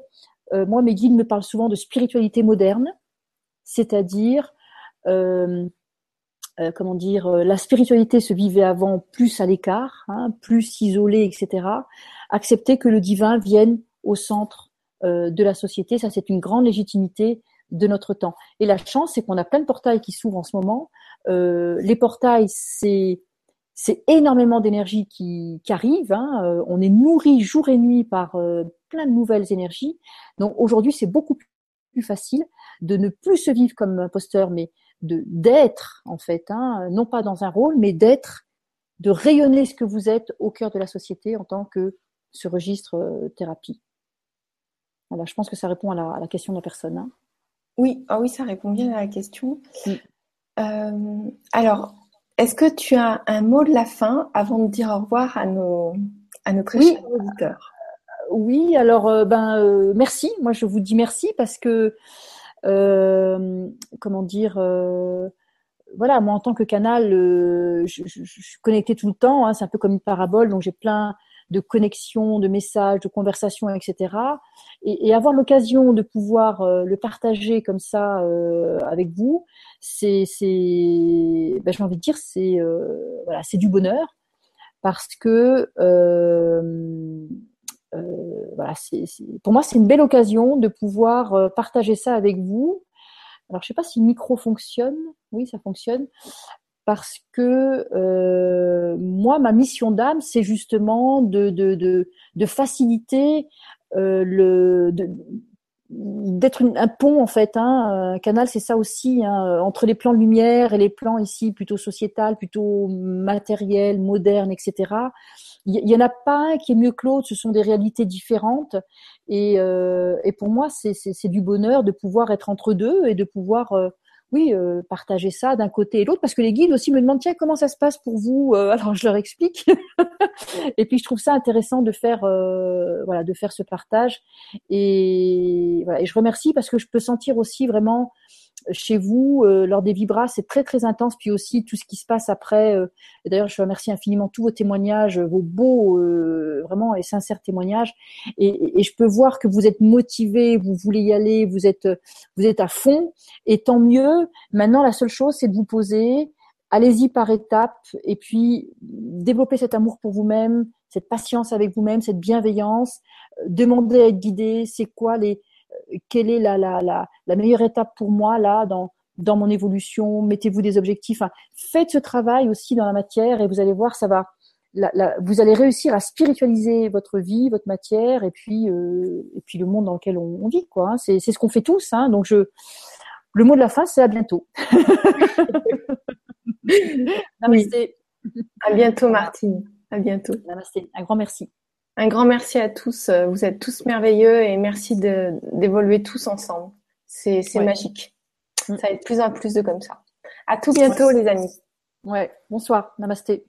[0.54, 2.92] euh, moi mes guides me parlent souvent de spiritualité moderne,
[3.64, 4.54] c'est-à-dire
[5.08, 5.68] euh,
[6.60, 11.68] euh comment dire, la spiritualité se vivait avant plus à l'écart, hein, plus isolée, etc.
[12.30, 14.72] Acceptez que le divin vienne au centre
[15.04, 15.98] euh, de la société.
[15.98, 17.42] Ça, c'est une grande légitimité
[17.72, 18.36] de notre temps.
[18.62, 20.92] Et la chance, c'est qu'on a plein de portails qui s'ouvrent en ce moment.
[21.28, 23.20] Euh, les portails, c'est
[24.08, 26.14] énormément d'énergie qui, arrive.
[26.14, 26.42] Hein.
[26.46, 28.38] Euh, on est nourri jour et nuit par
[28.88, 30.00] plein de nouvelles énergies.
[30.38, 31.38] Donc aujourd'hui, c'est beaucoup
[31.92, 32.46] plus facile
[32.82, 34.72] de ne plus se vivre comme imposteur, mais
[35.02, 38.46] de d'être en fait, hein, non pas dans un rôle, mais d'être,
[39.00, 41.98] de rayonner ce que vous êtes au cœur de la société en tant que
[42.32, 43.82] ce registre thérapie
[45.26, 46.98] je pense que ça répond à la, question de la personne.
[46.98, 47.10] Hein.
[47.78, 49.60] Oui, ah oui, ça répond bien à la question.
[49.86, 49.92] Mm.
[50.60, 51.94] Euh, alors,
[52.38, 55.46] est-ce que tu as un mot de la fin avant de dire au revoir à
[55.46, 55.94] nos,
[56.46, 57.72] à nos très chers auditeurs?
[58.32, 60.32] Euh, Oui, alors, euh, ben, merci.
[60.42, 61.96] Moi, je vous dis merci parce que,
[62.64, 64.56] comment dire,
[65.98, 67.12] voilà, moi, en tant que canal,
[67.86, 69.46] je, suis connectée tout le temps.
[69.46, 69.54] Hein.
[69.54, 71.16] c'est un peu comme une parabole, donc j'ai plein
[71.54, 74.16] de connexion, de messages, de conversations, etc.
[74.82, 79.46] Et, avoir l'occasion de pouvoir euh, le partager comme ça euh, avec vous,
[79.80, 84.16] c'est, c'est, ben, j'ai envie de dire, c'est euh, voilà, c'est du bonheur
[84.82, 85.70] parce que
[88.56, 89.06] voilà, c'est,
[89.44, 92.84] pour moi, c'est une belle occasion de pouvoir partager ça avec vous.
[93.50, 94.96] Alors, je sais pas si le micro fonctionne.
[95.32, 96.08] Oui, ça fonctionne
[96.86, 102.06] parce que euh, moi, ma mission d'âme, c'est justement de,
[102.46, 103.48] faciliter
[103.96, 104.94] euh, le,
[105.96, 107.56] d'être un pont en fait.
[107.56, 108.14] Hein.
[108.16, 111.78] Un canal, c'est ça aussi, hein, entre les plans lumière et les plans ici plutôt
[111.78, 114.94] sociétal, plutôt matériel, moderne, etc.
[115.66, 117.28] Il y, en a pas un qui est mieux que l'autre.
[117.28, 118.76] Ce sont des réalités différentes.
[119.28, 123.24] Et, euh, et pour moi, c'est du bonheur de pouvoir être entre deux et de
[123.24, 123.90] pouvoir euh,
[124.34, 127.20] oui, euh, partager ça d'un côté et l'autre, parce que les guides aussi me demandent
[127.20, 128.54] tiens comment ça se passe pour vous.
[128.56, 129.66] Euh, alors je leur explique.
[130.78, 134.22] et puis je trouve ça intéressant de faire, euh, voilà, de faire ce partage.
[134.72, 138.12] Et voilà, et je remercie parce que je peux sentir aussi vraiment
[138.72, 141.16] chez vous euh, lors des vibras, c'est très très intense.
[141.18, 142.76] Puis aussi tout ce qui se passe après.
[142.76, 142.88] Euh,
[143.26, 147.94] d'ailleurs, je remercie infiniment tous vos témoignages, vos beaux, euh, vraiment et sincères témoignages.
[148.38, 151.88] Et, et, je peux voir que vous êtes motivé, vous voulez y aller, vous êtes
[152.38, 153.14] vous êtes à fond.
[153.46, 154.30] Et tant mieux.
[154.52, 156.32] Maintenant, la seule chose, c'est de vous poser.
[156.72, 162.20] Allez-y par étapes et puis développer cet amour pour vous-même, cette patience avec vous-même, cette
[162.20, 163.00] bienveillance.
[163.46, 164.66] Demandez à être guidé.
[164.66, 165.40] C'est quoi les
[166.10, 170.22] quelle est la, la, la, la, meilleure étape pour moi là dans, dans mon évolution?
[170.22, 171.22] Mettez-vous des objectifs.
[171.54, 174.28] Faites ce travail aussi dans la matière et vous allez voir, ça va.
[174.76, 179.60] La, vous allez réussir à spiritualiser votre vie, votre matière et puis euh, et puis
[179.60, 180.90] le monde dans lequel on, on vit quoi.
[180.90, 180.98] Hein.
[180.98, 181.94] C'est c'est ce qu'on fait tous.
[181.94, 182.10] Hein.
[182.10, 182.46] Donc je
[183.34, 184.48] le mot de la fin c'est à bientôt.
[187.40, 187.98] Namasté.
[188.66, 189.64] À bientôt Martine.
[189.92, 190.34] À bientôt.
[190.48, 190.90] Namasté.
[190.96, 191.52] Un grand merci.
[191.96, 193.10] Un grand merci à tous.
[193.28, 196.72] Vous êtes tous merveilleux et merci d'évoluer tous ensemble.
[197.06, 198.16] C'est magique.
[198.68, 198.78] Mm.
[198.78, 200.02] Ça va être plus en plus de comme ça.
[200.48, 201.62] À tout bientôt, les amis.
[202.04, 202.32] Ouais.
[202.50, 202.94] Bonsoir.
[202.98, 203.46] Namasté.